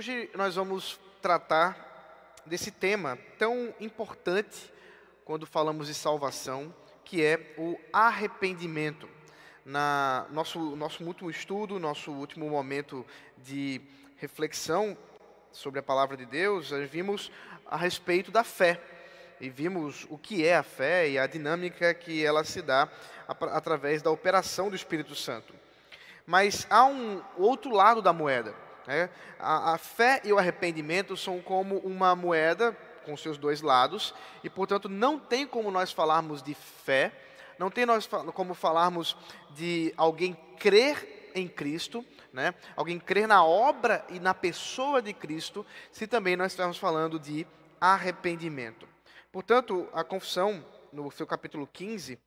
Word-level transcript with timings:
Hoje 0.00 0.30
nós 0.34 0.54
vamos 0.54 0.98
tratar 1.20 2.40
desse 2.46 2.70
tema 2.70 3.18
tão 3.38 3.74
importante 3.78 4.72
quando 5.26 5.44
falamos 5.44 5.88
de 5.88 5.92
salvação, 5.94 6.74
que 7.04 7.22
é 7.22 7.54
o 7.58 7.78
arrependimento. 7.92 9.06
Na 9.62 10.26
nosso 10.30 10.74
nosso 10.74 11.04
último 11.04 11.28
estudo, 11.28 11.78
nosso 11.78 12.12
último 12.12 12.48
momento 12.48 13.04
de 13.36 13.82
reflexão 14.16 14.96
sobre 15.52 15.80
a 15.80 15.82
palavra 15.82 16.16
de 16.16 16.24
Deus, 16.24 16.70
nós 16.70 16.88
vimos 16.88 17.30
a 17.66 17.76
respeito 17.76 18.30
da 18.30 18.42
fé 18.42 18.80
e 19.38 19.50
vimos 19.50 20.06
o 20.08 20.16
que 20.16 20.46
é 20.46 20.56
a 20.56 20.62
fé 20.62 21.10
e 21.10 21.18
a 21.18 21.26
dinâmica 21.26 21.92
que 21.92 22.24
ela 22.24 22.42
se 22.42 22.62
dá 22.62 22.88
através 23.28 24.00
da 24.00 24.10
operação 24.10 24.70
do 24.70 24.76
Espírito 24.76 25.14
Santo. 25.14 25.52
Mas 26.24 26.66
há 26.70 26.86
um 26.86 27.22
outro 27.36 27.74
lado 27.74 28.00
da 28.00 28.14
moeda 28.14 28.69
né? 28.90 29.08
A, 29.38 29.74
a 29.74 29.78
fé 29.78 30.20
e 30.24 30.32
o 30.32 30.38
arrependimento 30.38 31.16
são 31.16 31.40
como 31.40 31.76
uma 31.78 32.16
moeda 32.16 32.76
com 33.04 33.16
seus 33.16 33.38
dois 33.38 33.62
lados, 33.62 34.12
e 34.42 34.50
portanto 34.50 34.88
não 34.88 35.16
tem 35.16 35.46
como 35.46 35.70
nós 35.70 35.92
falarmos 35.92 36.42
de 36.42 36.54
fé, 36.54 37.12
não 37.56 37.70
tem 37.70 37.86
nós 37.86 38.08
como 38.34 38.52
falarmos 38.52 39.16
de 39.50 39.94
alguém 39.96 40.36
crer 40.58 41.30
em 41.36 41.46
Cristo, 41.46 42.04
né? 42.32 42.52
alguém 42.74 42.98
crer 42.98 43.28
na 43.28 43.44
obra 43.44 44.04
e 44.08 44.18
na 44.18 44.34
pessoa 44.34 45.00
de 45.00 45.12
Cristo, 45.12 45.64
se 45.92 46.08
também 46.08 46.36
nós 46.36 46.48
estivermos 46.48 46.76
falando 46.76 47.16
de 47.16 47.46
arrependimento. 47.80 48.88
Portanto, 49.30 49.88
a 49.92 50.02
confissão, 50.02 50.64
no 50.92 51.12
seu 51.12 51.28
capítulo 51.28 51.68
15, 51.72 52.18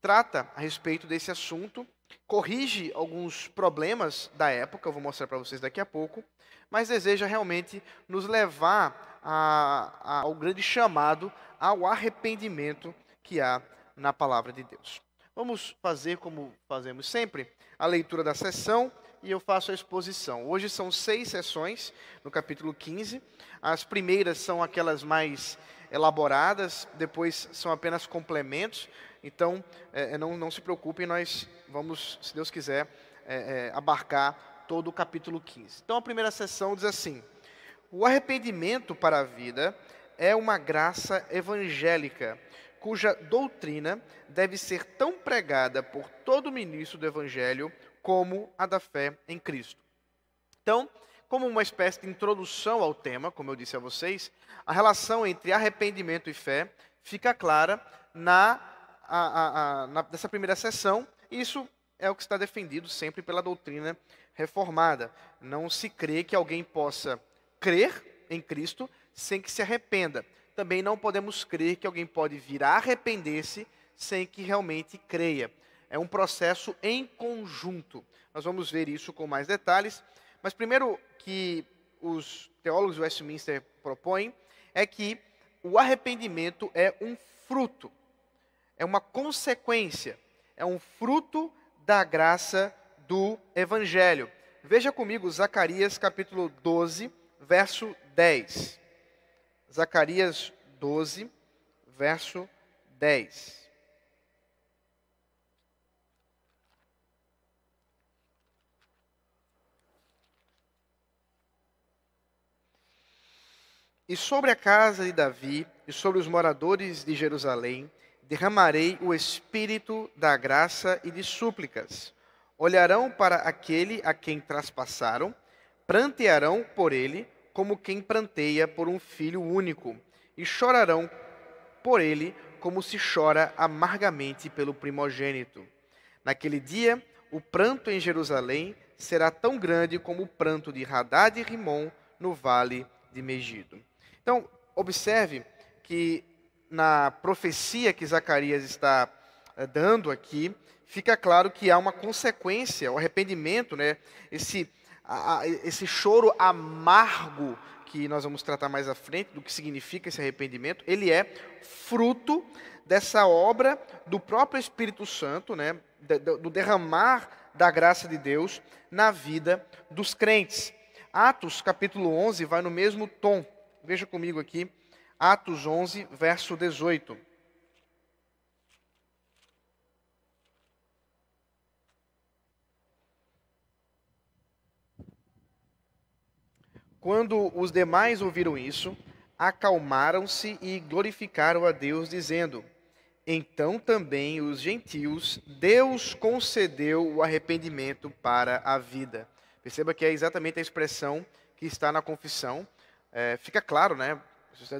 trata 0.00 0.50
a 0.56 0.60
respeito 0.60 1.06
desse 1.06 1.30
assunto 1.30 1.86
corrige 2.26 2.92
alguns 2.94 3.48
problemas 3.48 4.30
da 4.34 4.50
época, 4.50 4.88
eu 4.88 4.92
vou 4.92 5.02
mostrar 5.02 5.26
para 5.26 5.38
vocês 5.38 5.60
daqui 5.60 5.80
a 5.80 5.86
pouco, 5.86 6.22
mas 6.70 6.88
deseja 6.88 7.26
realmente 7.26 7.82
nos 8.08 8.26
levar 8.26 9.20
a, 9.22 9.92
a, 10.00 10.20
ao 10.20 10.34
grande 10.34 10.62
chamado, 10.62 11.32
ao 11.58 11.86
arrependimento 11.86 12.94
que 13.22 13.40
há 13.40 13.62
na 13.96 14.12
palavra 14.12 14.52
de 14.52 14.62
Deus. 14.62 15.02
Vamos 15.34 15.76
fazer 15.82 16.18
como 16.18 16.52
fazemos 16.68 17.08
sempre, 17.08 17.50
a 17.78 17.86
leitura 17.86 18.24
da 18.24 18.34
sessão 18.34 18.90
e 19.22 19.30
eu 19.30 19.40
faço 19.40 19.70
a 19.70 19.74
exposição. 19.74 20.48
Hoje 20.48 20.68
são 20.68 20.90
seis 20.90 21.28
sessões 21.28 21.92
no 22.24 22.30
capítulo 22.30 22.72
15. 22.74 23.22
As 23.60 23.84
primeiras 23.84 24.38
são 24.38 24.62
aquelas 24.62 25.02
mais 25.02 25.58
elaboradas, 25.90 26.88
depois 26.94 27.48
são 27.52 27.72
apenas 27.72 28.06
complementos. 28.06 28.88
Então, 29.28 29.62
é, 29.92 30.14
é, 30.14 30.18
não, 30.18 30.38
não 30.38 30.50
se 30.50 30.60
preocupem, 30.60 31.06
nós 31.06 31.46
vamos, 31.68 32.18
se 32.22 32.34
Deus 32.34 32.50
quiser, 32.50 32.88
é, 33.26 33.66
é, 33.66 33.72
abarcar 33.74 34.64
todo 34.66 34.88
o 34.88 34.92
capítulo 34.92 35.38
15. 35.38 35.82
Então, 35.84 35.98
a 35.98 36.02
primeira 36.02 36.30
sessão 36.30 36.74
diz 36.74 36.84
assim: 36.84 37.22
O 37.92 38.06
arrependimento 38.06 38.94
para 38.94 39.18
a 39.18 39.24
vida 39.24 39.76
é 40.16 40.34
uma 40.34 40.56
graça 40.56 41.26
evangélica, 41.30 42.38
cuja 42.80 43.12
doutrina 43.12 44.00
deve 44.30 44.56
ser 44.56 44.82
tão 44.82 45.12
pregada 45.12 45.82
por 45.82 46.08
todo 46.08 46.50
ministro 46.50 46.96
do 46.96 47.06
evangelho 47.06 47.70
como 48.02 48.50
a 48.56 48.64
da 48.64 48.80
fé 48.80 49.18
em 49.28 49.38
Cristo. 49.38 49.78
Então, 50.62 50.88
como 51.28 51.46
uma 51.46 51.60
espécie 51.60 52.00
de 52.00 52.08
introdução 52.08 52.82
ao 52.82 52.94
tema, 52.94 53.30
como 53.30 53.50
eu 53.50 53.56
disse 53.56 53.76
a 53.76 53.80
vocês, 53.80 54.32
a 54.64 54.72
relação 54.72 55.26
entre 55.26 55.52
arrependimento 55.52 56.30
e 56.30 56.34
fé 56.34 56.72
fica 57.02 57.34
clara 57.34 57.78
na, 58.14 58.60
a, 59.08 59.18
a, 59.18 59.82
a, 59.84 59.86
nessa 59.86 60.28
primeira 60.28 60.54
sessão. 60.54 61.08
Isso 61.30 61.66
é 61.98 62.10
o 62.10 62.14
que 62.14 62.22
está 62.22 62.36
defendido 62.36 62.88
sempre 62.88 63.22
pela 63.22 63.42
doutrina 63.42 63.96
reformada. 64.34 65.12
Não 65.40 65.68
se 65.68 65.88
crê 65.88 66.22
que 66.22 66.36
alguém 66.36 66.62
possa 66.62 67.20
crer 67.58 68.26
em 68.30 68.40
Cristo 68.40 68.88
sem 69.12 69.40
que 69.40 69.50
se 69.50 69.62
arrependa. 69.62 70.24
Também 70.54 70.82
não 70.82 70.96
podemos 70.96 71.42
crer 71.42 71.76
que 71.76 71.86
alguém 71.86 72.06
pode 72.06 72.38
vir 72.38 72.62
a 72.62 72.76
arrepender-se 72.76 73.66
sem 73.96 74.26
que 74.26 74.42
realmente 74.42 74.98
creia. 74.98 75.50
É 75.90 75.98
um 75.98 76.06
processo 76.06 76.76
em 76.82 77.06
conjunto. 77.06 78.04
Nós 78.32 78.44
vamos 78.44 78.70
ver 78.70 78.88
isso 78.88 79.12
com 79.12 79.26
mais 79.26 79.46
detalhes. 79.46 80.02
Mas 80.42 80.52
primeiro 80.52 80.98
que 81.18 81.64
os 82.00 82.50
teólogos 82.62 82.96
do 82.96 83.02
Westminster 83.02 83.62
propõem 83.82 84.32
é 84.72 84.86
que 84.86 85.18
o 85.62 85.78
arrependimento 85.78 86.70
é 86.74 86.94
um 87.00 87.16
fruto, 87.48 87.90
é 88.78 88.84
uma 88.84 89.00
consequência, 89.00 90.18
é 90.56 90.64
um 90.64 90.78
fruto 90.78 91.52
da 91.84 92.04
graça 92.04 92.72
do 93.08 93.36
Evangelho. 93.54 94.30
Veja 94.62 94.92
comigo 94.92 95.28
Zacarias 95.28 95.98
capítulo 95.98 96.48
12, 96.62 97.12
verso 97.40 97.94
10. 98.14 98.78
Zacarias 99.72 100.52
12, 100.78 101.28
verso 101.96 102.48
10. 102.98 103.66
E 114.08 114.16
sobre 114.16 114.50
a 114.50 114.56
casa 114.56 115.04
de 115.04 115.12
Davi 115.12 115.66
e 115.86 115.92
sobre 115.92 116.18
os 116.18 116.26
moradores 116.26 117.04
de 117.04 117.14
Jerusalém 117.14 117.90
derramarei 118.28 118.98
o 119.00 119.14
espírito 119.14 120.10
da 120.14 120.36
graça 120.36 121.00
e 121.02 121.10
de 121.10 121.24
súplicas. 121.24 122.12
Olharão 122.58 123.10
para 123.10 123.36
aquele 123.36 124.02
a 124.04 124.12
quem 124.12 124.38
traspassaram, 124.38 125.34
prantearão 125.86 126.64
por 126.76 126.92
ele 126.92 127.26
como 127.54 127.76
quem 127.76 128.02
pranteia 128.02 128.68
por 128.68 128.86
um 128.86 128.98
filho 128.98 129.42
único, 129.42 129.96
e 130.36 130.44
chorarão 130.44 131.10
por 131.82 132.00
ele 132.00 132.34
como 132.60 132.82
se 132.82 132.98
chora 132.98 133.52
amargamente 133.56 134.50
pelo 134.50 134.74
primogênito. 134.74 135.66
Naquele 136.24 136.60
dia, 136.60 137.02
o 137.30 137.40
pranto 137.40 137.90
em 137.90 137.98
Jerusalém 137.98 138.76
será 138.96 139.30
tão 139.30 139.58
grande 139.58 139.98
como 139.98 140.24
o 140.24 140.26
pranto 140.26 140.72
de 140.72 140.84
Hadad 140.84 141.38
e 141.38 141.42
Rimon 141.42 141.90
no 142.20 142.34
vale 142.34 142.86
de 143.12 143.22
Megido. 143.22 143.82
Então, 144.22 144.48
observe 144.74 145.44
que 145.82 146.24
na 146.70 147.10
profecia 147.10 147.92
que 147.92 148.06
Zacarias 148.06 148.64
está 148.64 149.08
eh, 149.56 149.66
dando 149.66 150.10
aqui, 150.10 150.54
fica 150.86 151.16
claro 151.16 151.50
que 151.50 151.70
há 151.70 151.78
uma 151.78 151.92
consequência, 151.92 152.90
o 152.90 152.98
arrependimento, 152.98 153.76
né? 153.76 153.96
esse, 154.30 154.70
a, 155.04 155.46
esse 155.46 155.86
choro 155.86 156.34
amargo 156.38 157.58
que 157.86 158.06
nós 158.06 158.24
vamos 158.24 158.42
tratar 158.42 158.68
mais 158.68 158.88
à 158.88 158.94
frente, 158.94 159.30
do 159.32 159.40
que 159.40 159.52
significa 159.52 160.08
esse 160.08 160.20
arrependimento, 160.20 160.84
ele 160.86 161.10
é 161.10 161.24
fruto 161.62 162.44
dessa 162.84 163.26
obra 163.26 163.80
do 164.06 164.20
próprio 164.20 164.60
Espírito 164.60 165.06
Santo, 165.06 165.56
né? 165.56 165.78
do 166.40 166.48
derramar 166.48 167.28
da 167.54 167.70
graça 167.70 168.06
de 168.06 168.16
Deus 168.16 168.62
na 168.90 169.10
vida 169.10 169.66
dos 169.90 170.14
crentes. 170.14 170.72
Atos 171.12 171.60
capítulo 171.60 172.14
11 172.14 172.44
vai 172.44 172.62
no 172.62 172.70
mesmo 172.70 173.08
tom. 173.08 173.44
Veja 173.82 174.06
comigo 174.06 174.38
aqui, 174.38 174.70
Atos 175.18 175.66
11, 175.66 176.06
verso 176.12 176.56
18. 176.56 177.16
Quando 187.00 187.50
os 187.58 187.72
demais 187.72 188.22
ouviram 188.22 188.56
isso, 188.56 188.96
acalmaram-se 189.36 190.58
e 190.60 190.78
glorificaram 190.78 191.64
a 191.64 191.72
Deus, 191.72 192.08
dizendo: 192.08 192.64
Então 193.26 193.78
também 193.78 194.40
os 194.40 194.60
gentios, 194.60 195.40
Deus 195.46 196.14
concedeu 196.14 197.14
o 197.14 197.22
arrependimento 197.22 198.10
para 198.22 198.60
a 198.64 198.78
vida. 198.78 199.28
Perceba 199.62 199.94
que 199.94 200.04
é 200.04 200.12
exatamente 200.12 200.58
a 200.58 200.62
expressão 200.62 201.24
que 201.56 201.66
está 201.66 201.90
na 201.90 202.02
confissão 202.02 202.66
é, 203.10 203.36
fica 203.40 203.60
claro, 203.60 203.96
né? 203.96 204.20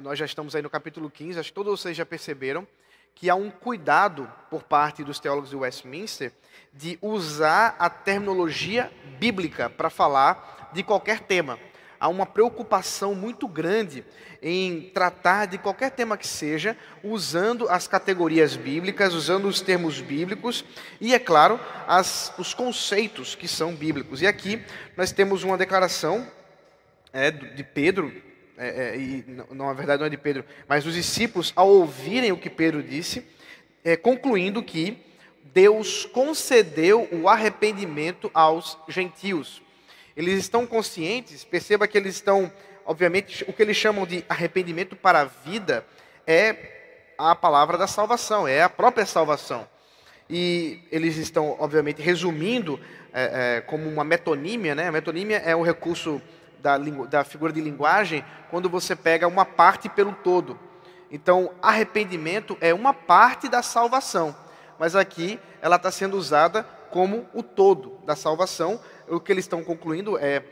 Nós 0.03 0.19
já 0.19 0.25
estamos 0.25 0.55
aí 0.55 0.61
no 0.61 0.69
capítulo 0.69 1.09
15, 1.09 1.39
acho 1.39 1.49
que 1.49 1.55
todos 1.55 1.79
vocês 1.79 1.95
já 1.95 2.05
perceberam 2.05 2.67
que 3.15 3.29
há 3.29 3.35
um 3.35 3.49
cuidado 3.49 4.31
por 4.49 4.63
parte 4.63 5.03
dos 5.03 5.19
teólogos 5.19 5.49
de 5.49 5.55
Westminster 5.55 6.31
de 6.73 6.97
usar 7.01 7.75
a 7.79 7.89
terminologia 7.89 8.91
bíblica 9.19 9.69
para 9.69 9.89
falar 9.89 10.69
de 10.73 10.83
qualquer 10.83 11.21
tema. 11.21 11.59
Há 11.99 12.07
uma 12.07 12.25
preocupação 12.25 13.13
muito 13.13 13.45
grande 13.45 14.05
em 14.41 14.89
tratar 14.93 15.47
de 15.47 15.57
qualquer 15.57 15.91
tema 15.91 16.17
que 16.17 16.27
seja, 16.27 16.77
usando 17.03 17.67
as 17.67 17.89
categorias 17.89 18.55
bíblicas, 18.55 19.13
usando 19.13 19.49
os 19.49 19.59
termos 19.59 19.99
bíblicos 19.99 20.63
e, 21.01 21.13
é 21.13 21.19
claro, 21.19 21.59
as, 21.85 22.33
os 22.37 22.53
conceitos 22.53 23.35
que 23.35 23.49
são 23.49 23.75
bíblicos. 23.75 24.21
E 24.21 24.27
aqui 24.27 24.63
nós 24.95 25.11
temos 25.11 25.43
uma 25.43 25.57
declaração 25.57 26.25
é, 27.11 27.31
de 27.31 27.63
Pedro, 27.65 28.13
é, 28.59 28.89
é, 28.89 28.97
e 28.97 29.23
não, 29.27 29.67
na 29.67 29.73
verdade 29.73 30.01
não 30.01 30.07
é 30.07 30.09
de 30.09 30.17
Pedro, 30.17 30.43
mas 30.67 30.85
os 30.85 30.93
discípulos, 30.93 31.53
ao 31.55 31.69
ouvirem 31.69 32.33
o 32.33 32.37
que 32.37 32.49
Pedro 32.49 32.83
disse, 32.83 33.25
é, 33.85 33.95
concluindo 33.95 34.61
que 34.61 34.97
Deus 35.53 36.05
concedeu 36.05 37.07
o 37.09 37.29
arrependimento 37.29 38.29
aos 38.33 38.77
gentios. 38.89 39.61
Eles 40.15 40.37
estão 40.39 40.67
conscientes, 40.67 41.45
perceba 41.45 41.87
que 41.87 41.97
eles 41.97 42.15
estão, 42.15 42.51
obviamente, 42.85 43.45
o 43.47 43.53
que 43.53 43.61
eles 43.61 43.77
chamam 43.77 44.05
de 44.05 44.25
arrependimento 44.27 44.93
para 44.93 45.21
a 45.21 45.25
vida 45.25 45.85
é 46.27 47.13
a 47.17 47.33
palavra 47.33 47.77
da 47.77 47.87
salvação, 47.87 48.45
é 48.45 48.61
a 48.61 48.69
própria 48.69 49.05
salvação. 49.05 49.65
E 50.29 50.81
eles 50.91 51.15
estão, 51.15 51.55
obviamente, 51.59 52.01
resumindo 52.01 52.77
é, 53.13 53.57
é, 53.57 53.61
como 53.61 53.89
uma 53.89 54.03
metonímia, 54.03 54.75
né? 54.75 54.87
A 54.89 54.91
metonímia 54.91 55.37
é 55.37 55.55
o 55.55 55.63
recurso 55.63 56.21
da, 56.61 56.77
da 56.77 57.23
figura 57.23 57.51
de 57.51 57.61
linguagem 57.61 58.23
quando 58.49 58.69
você 58.69 58.95
pega 58.95 59.27
uma 59.27 59.45
parte 59.45 59.89
pelo 59.89 60.13
todo. 60.13 60.59
Então, 61.11 61.51
arrependimento 61.61 62.57
é 62.61 62.73
uma 62.73 62.93
parte 62.93 63.49
da 63.49 63.63
salvação, 63.63 64.35
mas 64.77 64.95
aqui 64.95 65.39
ela 65.61 65.77
está 65.77 65.91
sendo 65.91 66.17
usada 66.17 66.63
como 66.91 67.27
o 67.33 67.41
todo 67.41 67.99
da 68.05 68.15
salvação. 68.15 68.79
O 69.07 69.19
que 69.19 69.31
eles 69.31 69.45
estão 69.45 69.63
concluindo 69.63 70.17
é: 70.17 70.43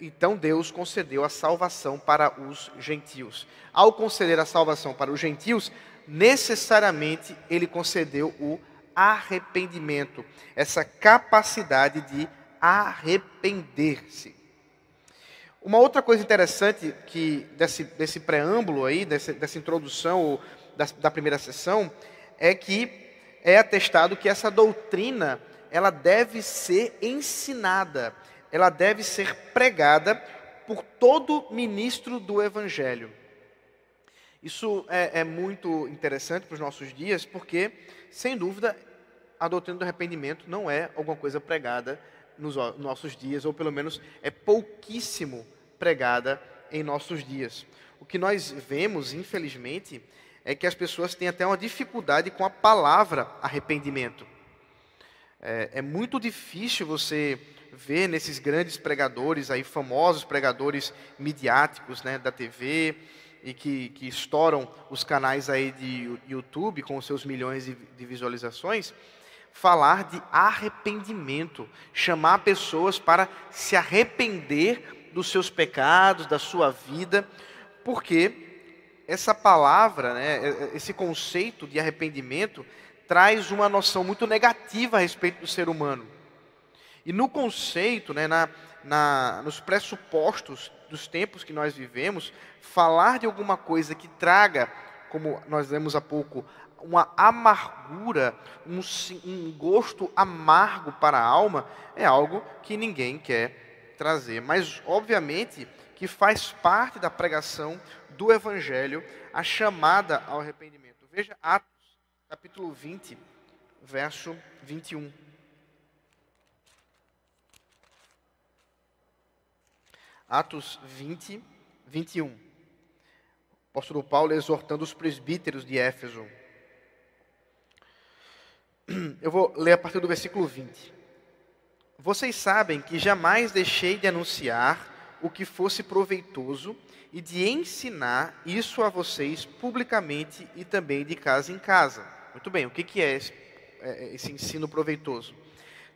então 0.00 0.36
Deus 0.36 0.70
concedeu 0.70 1.24
a 1.24 1.28
salvação 1.28 1.98
para 1.98 2.40
os 2.40 2.70
gentios. 2.78 3.46
Ao 3.72 3.92
conceder 3.92 4.38
a 4.40 4.44
salvação 4.44 4.92
para 4.92 5.12
os 5.12 5.20
gentios, 5.20 5.70
necessariamente 6.06 7.36
ele 7.48 7.66
concedeu 7.66 8.34
o 8.40 8.58
arrependimento, 8.94 10.24
essa 10.54 10.84
capacidade 10.84 12.00
de 12.02 12.28
arrepender-se. 12.60 14.41
Uma 15.64 15.78
outra 15.78 16.02
coisa 16.02 16.22
interessante 16.22 16.92
que 17.06 17.46
desse, 17.56 17.84
desse 17.84 18.18
preâmbulo 18.18 18.84
aí, 18.84 19.04
dessa, 19.04 19.58
introdução 19.58 20.40
da, 20.76 20.86
da 20.98 21.10
primeira 21.10 21.38
sessão, 21.38 21.90
é 22.36 22.52
que 22.52 22.90
é 23.44 23.56
atestado 23.56 24.16
que 24.16 24.28
essa 24.28 24.50
doutrina 24.50 25.40
ela 25.70 25.90
deve 25.90 26.42
ser 26.42 26.98
ensinada, 27.00 28.12
ela 28.50 28.70
deve 28.70 29.04
ser 29.04 29.34
pregada 29.54 30.16
por 30.66 30.82
todo 30.82 31.46
ministro 31.52 32.18
do 32.18 32.42
Evangelho. 32.42 33.10
Isso 34.42 34.84
é, 34.88 35.20
é 35.20 35.24
muito 35.24 35.86
interessante 35.86 36.44
para 36.44 36.54
os 36.54 36.60
nossos 36.60 36.92
dias, 36.92 37.24
porque, 37.24 37.70
sem 38.10 38.36
dúvida, 38.36 38.76
a 39.38 39.46
doutrina 39.46 39.78
do 39.78 39.82
arrependimento 39.82 40.44
não 40.48 40.68
é 40.68 40.90
alguma 40.96 41.16
coisa 41.16 41.40
pregada 41.40 42.00
nos 42.38 42.56
nossos 42.78 43.16
dias, 43.16 43.44
ou 43.44 43.52
pelo 43.52 43.72
menos 43.72 44.00
é 44.22 44.30
pouquíssimo 44.30 45.46
pregada 45.78 46.42
em 46.70 46.82
nossos 46.82 47.24
dias. 47.24 47.66
O 48.00 48.04
que 48.04 48.18
nós 48.18 48.50
vemos, 48.68 49.12
infelizmente, 49.12 50.02
é 50.44 50.54
que 50.54 50.66
as 50.66 50.74
pessoas 50.74 51.14
têm 51.14 51.28
até 51.28 51.46
uma 51.46 51.56
dificuldade 51.56 52.30
com 52.30 52.44
a 52.44 52.50
palavra 52.50 53.28
arrependimento. 53.40 54.26
É, 55.40 55.70
é 55.74 55.82
muito 55.82 56.18
difícil 56.18 56.86
você 56.86 57.38
ver 57.72 58.08
nesses 58.08 58.38
grandes 58.38 58.76
pregadores 58.76 59.50
aí, 59.50 59.64
famosos 59.64 60.24
pregadores 60.24 60.92
midiáticos 61.18 62.02
né, 62.02 62.18
da 62.18 62.30
TV, 62.30 62.96
e 63.42 63.52
que, 63.52 63.88
que 63.90 64.06
estouram 64.06 64.68
os 64.88 65.02
canais 65.02 65.50
aí 65.50 65.72
de 65.72 66.18
YouTube 66.28 66.82
com 66.82 67.00
seus 67.02 67.24
milhões 67.24 67.64
de, 67.64 67.74
de 67.74 68.06
visualizações, 68.06 68.94
falar 69.52 70.04
de 70.04 70.22
arrependimento, 70.32 71.68
chamar 71.92 72.38
pessoas 72.38 72.98
para 72.98 73.28
se 73.50 73.76
arrepender 73.76 75.10
dos 75.12 75.30
seus 75.30 75.50
pecados, 75.50 76.26
da 76.26 76.38
sua 76.38 76.70
vida, 76.70 77.28
porque 77.84 78.50
essa 79.06 79.34
palavra, 79.34 80.14
né, 80.14 80.70
esse 80.74 80.92
conceito 80.92 81.66
de 81.66 81.78
arrependimento, 81.78 82.64
traz 83.06 83.50
uma 83.50 83.68
noção 83.68 84.02
muito 84.02 84.26
negativa 84.26 84.96
a 84.96 85.00
respeito 85.00 85.40
do 85.40 85.46
ser 85.46 85.68
humano. 85.68 86.06
E 87.04 87.12
no 87.12 87.28
conceito, 87.28 88.14
né, 88.14 88.26
na, 88.26 88.48
na, 88.82 89.42
nos 89.44 89.60
pressupostos 89.60 90.72
dos 90.88 91.06
tempos 91.06 91.44
que 91.44 91.52
nós 91.52 91.74
vivemos, 91.74 92.32
falar 92.60 93.18
de 93.18 93.26
alguma 93.26 93.56
coisa 93.56 93.94
que 93.94 94.08
traga, 94.08 94.70
como 95.10 95.42
nós 95.48 95.68
lemos 95.68 95.94
há 95.94 96.00
pouco, 96.00 96.44
uma 96.82 97.12
amargura, 97.16 98.34
um, 98.66 98.80
um, 99.24 99.52
gosto 99.52 100.10
amargo 100.14 100.92
para 100.92 101.18
a 101.18 101.24
alma, 101.24 101.66
é 101.96 102.04
algo 102.04 102.44
que 102.62 102.76
ninguém 102.76 103.18
quer 103.18 103.94
trazer. 103.96 104.40
Mas, 104.40 104.82
obviamente, 104.86 105.66
que 105.94 106.06
faz 106.06 106.52
parte 106.52 106.98
da 106.98 107.08
pregação 107.08 107.80
do 108.10 108.32
Evangelho 108.32 109.02
a 109.32 109.42
chamada 109.42 110.22
ao 110.26 110.40
arrependimento. 110.40 111.06
Veja 111.10 111.36
Atos, 111.42 111.98
capítulo 112.28 112.72
20, 112.72 113.16
verso 113.82 114.36
21. 114.62 115.12
Atos 120.28 120.80
20, 120.84 121.44
21. 121.86 122.28
O 122.28 122.36
apóstolo 123.70 124.02
Paulo 124.02 124.32
exortando 124.32 124.82
os 124.82 124.94
presbíteros 124.94 125.64
de 125.64 125.78
Éfeso. 125.78 126.26
Eu 129.20 129.30
vou 129.30 129.52
ler 129.56 129.72
a 129.72 129.78
partir 129.78 130.00
do 130.00 130.08
versículo 130.08 130.46
20. 130.46 130.92
Vocês 131.98 132.34
sabem 132.34 132.80
que 132.80 132.98
jamais 132.98 133.52
deixei 133.52 133.96
de 133.96 134.06
anunciar 134.06 135.18
o 135.22 135.30
que 135.30 135.44
fosse 135.44 135.82
proveitoso 135.82 136.76
e 137.12 137.20
de 137.20 137.48
ensinar 137.48 138.42
isso 138.44 138.82
a 138.82 138.88
vocês 138.88 139.44
publicamente 139.44 140.48
e 140.56 140.64
também 140.64 141.04
de 141.04 141.14
casa 141.14 141.52
em 141.52 141.58
casa. 141.58 142.04
Muito 142.32 142.50
bem, 142.50 142.66
o 142.66 142.70
que 142.70 143.00
é 143.00 143.16
esse, 143.16 143.32
é, 143.80 144.14
esse 144.14 144.32
ensino 144.32 144.66
proveitoso? 144.66 145.34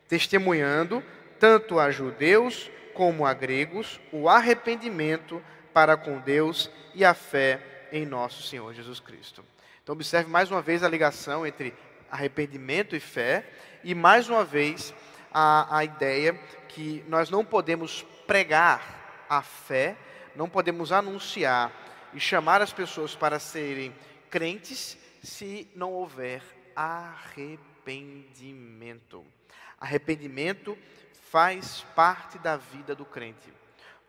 Testemunhando 0.07 1.03
tanto 1.39 1.79
a 1.79 1.91
judeus 1.91 2.71
como 2.93 3.25
a 3.25 3.33
gregos, 3.33 3.99
o 4.11 4.29
arrependimento 4.29 5.41
para 5.73 5.97
com 5.97 6.19
Deus 6.19 6.69
e 6.95 7.03
a 7.03 7.13
fé 7.13 7.89
em 7.91 8.05
nosso 8.05 8.43
Senhor 8.43 8.73
Jesus 8.73 8.99
Cristo. 8.99 9.43
Então, 9.83 9.93
observe 9.93 10.29
mais 10.29 10.49
uma 10.51 10.61
vez 10.61 10.83
a 10.83 10.89
ligação 10.89 11.45
entre 11.45 11.73
arrependimento 12.11 12.95
e 12.95 12.99
fé, 12.99 13.49
e 13.83 13.95
mais 13.95 14.29
uma 14.29 14.43
vez 14.43 14.93
a, 15.33 15.77
a 15.77 15.83
ideia 15.83 16.33
que 16.67 17.03
nós 17.07 17.29
não 17.29 17.45
podemos 17.45 18.03
pregar 18.25 19.25
a 19.29 19.41
fé, 19.41 19.95
não 20.35 20.49
podemos 20.49 20.91
anunciar 20.91 21.71
e 22.13 22.19
chamar 22.19 22.61
as 22.61 22.73
pessoas 22.73 23.15
para 23.15 23.39
serem 23.39 23.95
crentes 24.29 24.97
se 25.23 25.69
não 25.75 25.93
houver 25.93 26.43
arrependimento. 26.75 29.25
Arrependimento 29.79 30.77
faz 31.29 31.85
parte 31.95 32.39
da 32.39 32.57
vida 32.57 32.95
do 32.95 33.05
crente. 33.05 33.53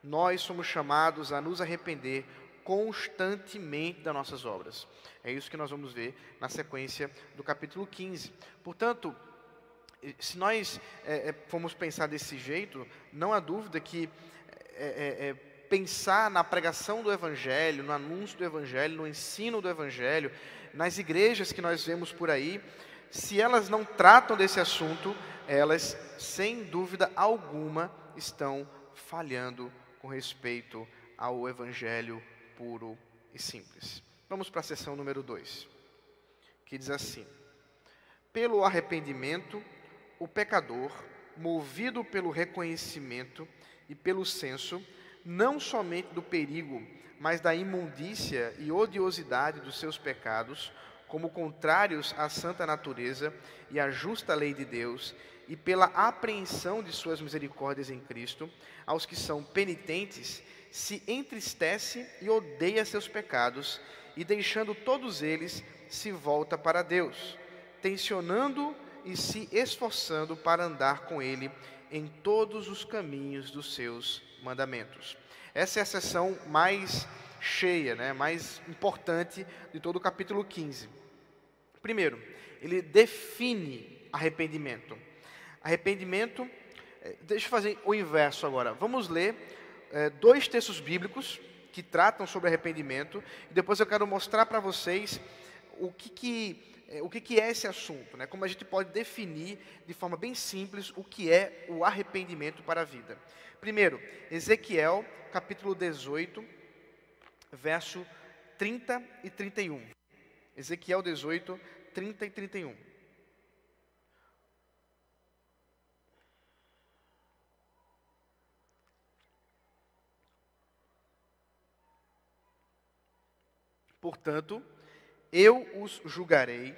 Nós 0.02 0.40
somos 0.40 0.66
chamados 0.66 1.32
a 1.32 1.40
nos 1.40 1.60
arrepender 1.60 2.24
constantemente 2.62 4.00
das 4.00 4.14
nossas 4.14 4.44
obras. 4.44 4.86
É 5.28 5.32
isso 5.32 5.50
que 5.50 5.58
nós 5.58 5.70
vamos 5.70 5.92
ver 5.92 6.14
na 6.40 6.48
sequência 6.48 7.10
do 7.36 7.44
capítulo 7.44 7.86
15. 7.86 8.32
Portanto, 8.64 9.14
se 10.18 10.38
nós 10.38 10.80
é, 11.04 11.34
formos 11.48 11.74
pensar 11.74 12.06
desse 12.06 12.38
jeito, 12.38 12.86
não 13.12 13.34
há 13.34 13.38
dúvida 13.38 13.78
que 13.78 14.08
é, 14.74 15.28
é, 15.28 15.34
pensar 15.68 16.30
na 16.30 16.42
pregação 16.42 17.02
do 17.02 17.12
Evangelho, 17.12 17.84
no 17.84 17.92
anúncio 17.92 18.38
do 18.38 18.44
Evangelho, 18.44 18.96
no 18.96 19.06
ensino 19.06 19.60
do 19.60 19.68
Evangelho, 19.68 20.32
nas 20.72 20.96
igrejas 20.96 21.52
que 21.52 21.60
nós 21.60 21.84
vemos 21.84 22.10
por 22.10 22.30
aí, 22.30 22.58
se 23.10 23.38
elas 23.38 23.68
não 23.68 23.84
tratam 23.84 24.34
desse 24.34 24.58
assunto, 24.58 25.14
elas, 25.46 25.94
sem 26.18 26.64
dúvida 26.64 27.12
alguma, 27.14 27.94
estão 28.16 28.66
falhando 28.94 29.70
com 29.98 30.08
respeito 30.08 30.88
ao 31.18 31.46
Evangelho 31.46 32.22
puro 32.56 32.96
e 33.34 33.38
simples. 33.38 34.07
Vamos 34.28 34.50
para 34.50 34.60
a 34.60 34.62
sessão 34.62 34.94
número 34.94 35.22
2, 35.22 35.66
que 36.66 36.76
diz 36.76 36.90
assim: 36.90 37.26
Pelo 38.30 38.62
arrependimento, 38.62 39.64
o 40.18 40.28
pecador, 40.28 40.92
movido 41.34 42.04
pelo 42.04 42.28
reconhecimento 42.28 43.48
e 43.88 43.94
pelo 43.94 44.26
senso, 44.26 44.84
não 45.24 45.58
somente 45.58 46.12
do 46.12 46.20
perigo, 46.20 46.86
mas 47.18 47.40
da 47.40 47.54
imundícia 47.54 48.54
e 48.58 48.70
odiosidade 48.70 49.62
dos 49.62 49.80
seus 49.80 49.96
pecados, 49.96 50.70
como 51.06 51.30
contrários 51.30 52.14
à 52.18 52.28
santa 52.28 52.66
natureza 52.66 53.32
e 53.70 53.80
à 53.80 53.90
justa 53.90 54.34
lei 54.34 54.52
de 54.52 54.66
Deus, 54.66 55.14
e 55.48 55.56
pela 55.56 55.86
apreensão 55.86 56.82
de 56.82 56.92
suas 56.92 57.22
misericórdias 57.22 57.88
em 57.88 57.98
Cristo, 57.98 58.50
aos 58.84 59.06
que 59.06 59.16
são 59.16 59.42
penitentes, 59.42 60.42
se 60.70 61.02
entristece 61.08 62.06
e 62.20 62.28
odeia 62.28 62.84
seus 62.84 63.08
pecados, 63.08 63.80
e 64.18 64.24
deixando 64.24 64.74
todos 64.74 65.22
eles, 65.22 65.62
se 65.88 66.10
volta 66.10 66.58
para 66.58 66.82
Deus, 66.82 67.38
tensionando 67.80 68.74
e 69.04 69.16
se 69.16 69.48
esforçando 69.52 70.36
para 70.36 70.64
andar 70.64 71.02
com 71.02 71.22
Ele 71.22 71.48
em 71.88 72.08
todos 72.08 72.66
os 72.66 72.84
caminhos 72.84 73.52
dos 73.52 73.76
seus 73.76 74.20
mandamentos. 74.42 75.16
Essa 75.54 75.78
é 75.78 75.82
a 75.82 75.86
sessão 75.86 76.36
mais 76.48 77.06
cheia, 77.40 77.94
né, 77.94 78.12
mais 78.12 78.60
importante 78.68 79.46
de 79.72 79.78
todo 79.78 79.94
o 79.94 80.00
capítulo 80.00 80.44
15. 80.44 80.88
Primeiro, 81.80 82.20
ele 82.60 82.82
define 82.82 84.04
arrependimento. 84.12 84.98
Arrependimento 85.62 86.50
É, 87.00 87.14
deixa 87.22 87.46
eu 87.46 87.50
fazer 87.50 87.78
o 87.84 87.94
inverso 87.94 88.44
agora. 88.44 88.74
Vamos 88.74 89.08
ler 89.08 89.36
é, 89.92 90.10
dois 90.10 90.48
textos 90.48 90.80
bíblicos 90.80 91.40
que 91.78 91.82
tratam 91.84 92.26
sobre 92.26 92.48
arrependimento 92.48 93.22
e 93.48 93.54
depois 93.54 93.78
eu 93.78 93.86
quero 93.86 94.04
mostrar 94.04 94.46
para 94.46 94.58
vocês 94.58 95.20
o 95.78 95.92
que, 95.92 96.08
que, 96.08 96.82
é, 96.88 97.00
o 97.00 97.08
que, 97.08 97.20
que 97.20 97.38
é 97.38 97.48
esse 97.48 97.68
assunto, 97.68 98.16
né? 98.16 98.26
como 98.26 98.44
a 98.44 98.48
gente 98.48 98.64
pode 98.64 98.90
definir 98.90 99.60
de 99.86 99.94
forma 99.94 100.16
bem 100.16 100.34
simples 100.34 100.92
o 100.96 101.04
que 101.04 101.30
é 101.30 101.66
o 101.68 101.84
arrependimento 101.84 102.64
para 102.64 102.80
a 102.80 102.84
vida. 102.84 103.16
Primeiro, 103.60 104.02
Ezequiel 104.28 105.04
capítulo 105.30 105.72
18, 105.72 106.44
verso 107.52 108.04
30 108.58 109.00
e 109.22 109.30
31. 109.30 109.80
Ezequiel 110.56 111.00
18, 111.00 111.60
30 111.94 112.26
e 112.26 112.30
31. 112.30 112.87
Portanto, 124.08 124.62
eu 125.30 125.68
os 125.82 126.00
julgarei, 126.06 126.74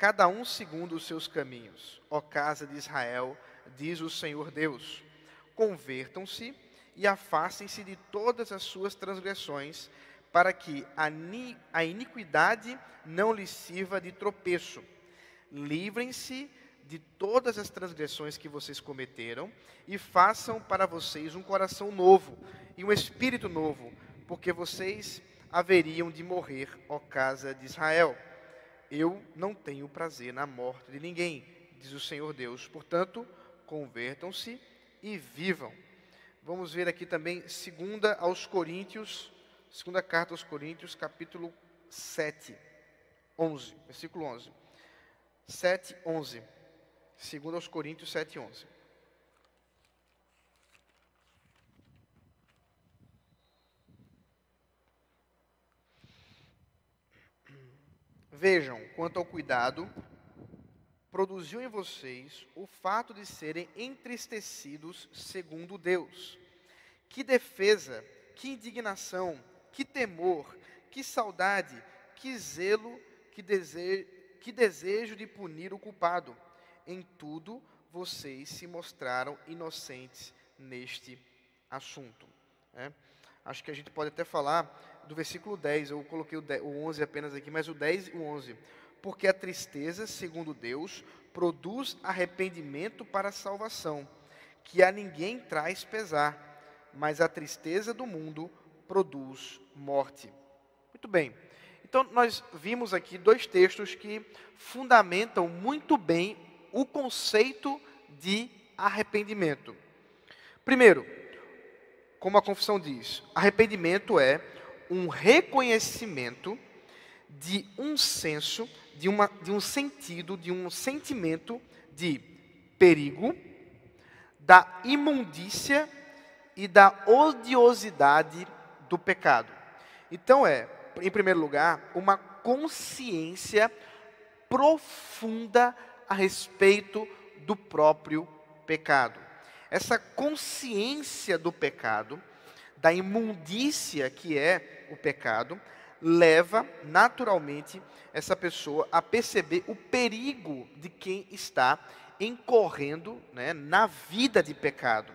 cada 0.00 0.26
um 0.26 0.44
segundo 0.44 0.96
os 0.96 1.06
seus 1.06 1.28
caminhos. 1.28 2.02
Ó 2.10 2.20
casa 2.20 2.66
de 2.66 2.76
Israel, 2.76 3.38
diz 3.76 4.00
o 4.00 4.10
Senhor 4.10 4.50
Deus: 4.50 5.00
convertam-se 5.54 6.52
e 6.96 7.06
afastem-se 7.06 7.84
de 7.84 7.94
todas 8.10 8.50
as 8.50 8.64
suas 8.64 8.96
transgressões, 8.96 9.88
para 10.32 10.52
que 10.52 10.84
a 11.72 11.84
iniquidade 11.84 12.76
não 13.06 13.32
lhes 13.32 13.50
sirva 13.50 14.00
de 14.00 14.10
tropeço. 14.10 14.82
Livrem-se 15.52 16.50
de 16.88 16.98
todas 16.98 17.58
as 17.58 17.70
transgressões 17.70 18.36
que 18.36 18.48
vocês 18.48 18.80
cometeram 18.80 19.52
e 19.86 19.96
façam 19.98 20.60
para 20.60 20.84
vocês 20.84 21.36
um 21.36 21.44
coração 21.44 21.92
novo 21.92 22.36
e 22.76 22.84
um 22.84 22.90
espírito 22.90 23.48
novo, 23.48 23.92
porque 24.26 24.52
vocês 24.52 25.22
haveriam 25.52 26.10
de 26.10 26.24
morrer, 26.24 26.68
ó 26.88 26.98
casa 26.98 27.54
de 27.54 27.66
Israel. 27.66 28.16
Eu 28.90 29.22
não 29.36 29.54
tenho 29.54 29.88
prazer 29.88 30.32
na 30.32 30.46
morte 30.46 30.90
de 30.90 30.98
ninguém, 30.98 31.44
diz 31.78 31.92
o 31.92 32.00
Senhor 32.00 32.32
Deus. 32.32 32.66
Portanto, 32.66 33.26
convertam-se 33.66 34.58
e 35.02 35.18
vivam. 35.18 35.72
Vamos 36.42 36.72
ver 36.72 36.88
aqui 36.88 37.04
também, 37.04 37.46
segunda 37.46 38.14
aos 38.14 38.46
Coríntios, 38.46 39.30
segunda 39.70 40.02
carta 40.02 40.32
aos 40.32 40.42
Coríntios, 40.42 40.94
capítulo 40.94 41.52
7, 41.88 42.56
11, 43.38 43.76
versículo 43.86 44.24
11. 44.24 44.50
7, 45.46 45.96
11. 46.04 46.42
Segunda 47.16 47.56
aos 47.56 47.68
Coríntios 47.68 48.10
7, 48.10 48.38
11. 48.38 48.71
Vejam, 58.42 58.80
quanto 58.96 59.20
ao 59.20 59.24
cuidado, 59.24 59.88
produziu 61.12 61.62
em 61.62 61.68
vocês 61.68 62.44
o 62.56 62.66
fato 62.66 63.14
de 63.14 63.24
serem 63.24 63.68
entristecidos 63.76 65.08
segundo 65.12 65.78
Deus. 65.78 66.36
Que 67.08 67.22
defesa, 67.22 68.04
que 68.34 68.48
indignação, 68.48 69.40
que 69.70 69.84
temor, 69.84 70.58
que 70.90 71.04
saudade, 71.04 71.80
que 72.16 72.36
zelo, 72.36 73.00
que 73.30 73.42
desejo, 73.42 74.08
que 74.40 74.50
desejo 74.50 75.14
de 75.14 75.24
punir 75.24 75.72
o 75.72 75.78
culpado. 75.78 76.36
Em 76.84 77.02
tudo 77.16 77.62
vocês 77.92 78.48
se 78.48 78.66
mostraram 78.66 79.38
inocentes 79.46 80.34
neste 80.58 81.16
assunto. 81.70 82.26
É? 82.74 82.90
Acho 83.44 83.62
que 83.62 83.70
a 83.70 83.74
gente 83.74 83.92
pode 83.92 84.08
até 84.08 84.24
falar 84.24 84.91
do 85.08 85.14
versículo 85.14 85.56
10, 85.56 85.90
eu 85.90 86.02
coloquei 86.04 86.38
o, 86.38 86.42
10, 86.42 86.62
o 86.62 86.84
11 86.84 87.02
apenas 87.02 87.34
aqui, 87.34 87.50
mas 87.50 87.68
o 87.68 87.74
10 87.74 88.08
e 88.08 88.12
o 88.12 88.22
11. 88.22 88.56
Porque 89.00 89.26
a 89.26 89.32
tristeza, 89.32 90.06
segundo 90.06 90.54
Deus, 90.54 91.04
produz 91.32 91.96
arrependimento 92.02 93.04
para 93.04 93.28
a 93.28 93.32
salvação, 93.32 94.08
que 94.64 94.82
a 94.82 94.92
ninguém 94.92 95.38
traz 95.38 95.84
pesar, 95.84 96.90
mas 96.94 97.20
a 97.20 97.28
tristeza 97.28 97.92
do 97.92 98.06
mundo 98.06 98.50
produz 98.86 99.60
morte. 99.74 100.32
Muito 100.92 101.08
bem. 101.08 101.34
Então, 101.84 102.04
nós 102.04 102.42
vimos 102.54 102.94
aqui 102.94 103.18
dois 103.18 103.46
textos 103.46 103.94
que 103.94 104.24
fundamentam 104.56 105.48
muito 105.48 105.96
bem 105.96 106.36
o 106.70 106.86
conceito 106.86 107.80
de 108.20 108.48
arrependimento. 108.76 109.76
Primeiro, 110.64 111.04
como 112.18 112.38
a 112.38 112.42
confissão 112.42 112.78
diz, 112.78 113.22
arrependimento 113.34 114.18
é 114.18 114.40
um 114.90 115.08
reconhecimento 115.08 116.58
de 117.28 117.66
um 117.78 117.96
senso, 117.96 118.68
de, 118.96 119.08
uma, 119.08 119.30
de 119.42 119.50
um 119.50 119.60
sentido, 119.60 120.36
de 120.36 120.52
um 120.52 120.68
sentimento 120.70 121.60
de 121.94 122.20
perigo, 122.78 123.34
da 124.40 124.80
imundícia 124.84 125.88
e 126.56 126.66
da 126.68 127.04
odiosidade 127.06 128.46
do 128.88 128.98
pecado. 128.98 129.52
Então 130.10 130.46
é, 130.46 130.68
em 131.00 131.10
primeiro 131.10 131.40
lugar, 131.40 131.90
uma 131.94 132.16
consciência 132.16 133.70
profunda 134.48 135.74
a 136.08 136.14
respeito 136.14 137.08
do 137.38 137.56
próprio 137.56 138.28
pecado. 138.66 139.18
Essa 139.70 139.98
consciência 139.98 141.38
do 141.38 141.50
pecado 141.50 142.22
da 142.82 142.92
imundícia 142.92 144.10
que 144.10 144.36
é 144.36 144.88
o 144.90 144.96
pecado, 144.96 145.58
leva 146.00 146.66
naturalmente 146.82 147.80
essa 148.12 148.34
pessoa 148.34 148.88
a 148.90 149.00
perceber 149.00 149.62
o 149.68 149.76
perigo 149.76 150.68
de 150.76 150.88
quem 150.88 151.24
está 151.30 151.78
incorrendo 152.18 153.22
né, 153.32 153.52
na 153.52 153.86
vida 153.86 154.42
de 154.42 154.52
pecado. 154.52 155.12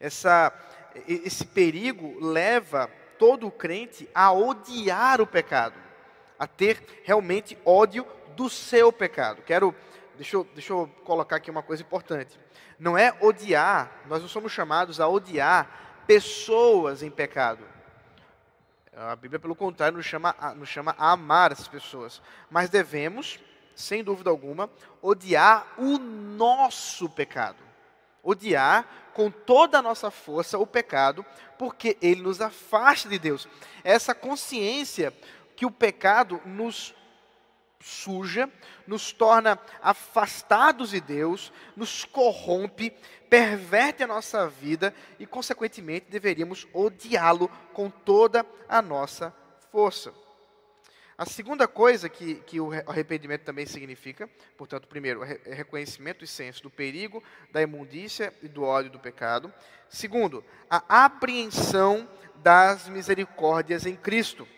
Essa, 0.00 0.52
esse 1.06 1.46
perigo 1.46 2.18
leva 2.20 2.90
todo 3.16 3.48
crente 3.48 4.10
a 4.12 4.32
odiar 4.32 5.20
o 5.20 5.26
pecado, 5.28 5.78
a 6.36 6.48
ter 6.48 7.00
realmente 7.04 7.56
ódio 7.64 8.04
do 8.34 8.50
seu 8.50 8.92
pecado. 8.92 9.40
Quero, 9.42 9.72
deixa 10.16 10.36
eu, 10.36 10.44
deixa 10.52 10.72
eu 10.72 10.90
colocar 11.04 11.36
aqui 11.36 11.48
uma 11.48 11.62
coisa 11.62 11.84
importante. 11.84 12.36
Não 12.76 12.98
é 12.98 13.16
odiar, 13.20 14.02
nós 14.06 14.20
não 14.20 14.28
somos 14.28 14.50
chamados 14.50 15.00
a 15.00 15.06
odiar 15.06 15.93
pessoas 16.06 17.02
em 17.02 17.10
pecado. 17.10 17.64
A 18.96 19.16
Bíblia, 19.16 19.40
pelo 19.40 19.56
contrário, 19.56 19.96
nos 19.96 20.06
chama, 20.06 20.34
nos 20.56 20.68
chama 20.68 20.94
a 20.98 21.12
amar 21.12 21.52
as 21.52 21.66
pessoas. 21.66 22.22
Mas 22.50 22.70
devemos, 22.70 23.40
sem 23.74 24.04
dúvida 24.04 24.30
alguma, 24.30 24.70
odiar 25.02 25.66
o 25.76 25.98
nosso 25.98 27.08
pecado. 27.08 27.58
Odiar 28.22 28.86
com 29.12 29.30
toda 29.30 29.78
a 29.78 29.82
nossa 29.82 30.10
força 30.10 30.58
o 30.58 30.66
pecado, 30.66 31.24
porque 31.58 31.96
ele 32.00 32.22
nos 32.22 32.40
afasta 32.40 33.08
de 33.08 33.18
Deus. 33.18 33.48
Essa 33.82 34.14
consciência 34.14 35.12
que 35.56 35.66
o 35.66 35.70
pecado 35.70 36.40
nos 36.44 36.94
suja, 37.84 38.50
nos 38.86 39.12
torna 39.12 39.58
afastados 39.82 40.90
de 40.90 41.02
Deus, 41.02 41.52
nos 41.76 42.02
corrompe, 42.02 42.90
perverte 43.28 44.02
a 44.02 44.06
nossa 44.06 44.48
vida 44.48 44.94
e, 45.18 45.26
consequentemente, 45.26 46.06
deveríamos 46.08 46.66
odiá-lo 46.72 47.48
com 47.74 47.90
toda 47.90 48.46
a 48.66 48.80
nossa 48.80 49.34
força. 49.70 50.14
A 51.16 51.26
segunda 51.26 51.68
coisa 51.68 52.08
que, 52.08 52.36
que 52.36 52.58
o 52.58 52.72
arrependimento 52.72 53.42
também 53.42 53.66
significa, 53.66 54.28
portanto, 54.56 54.88
primeiro, 54.88 55.22
é 55.22 55.54
reconhecimento 55.54 56.24
e 56.24 56.26
senso 56.26 56.62
do 56.62 56.70
perigo, 56.70 57.22
da 57.52 57.60
imundícia 57.60 58.32
e 58.42 58.48
do 58.48 58.62
ódio 58.64 58.90
do 58.90 58.98
pecado. 58.98 59.52
Segundo, 59.90 60.42
a 60.70 61.04
apreensão 61.04 62.08
das 62.36 62.88
misericórdias 62.88 63.84
em 63.84 63.94
Cristo. 63.94 64.48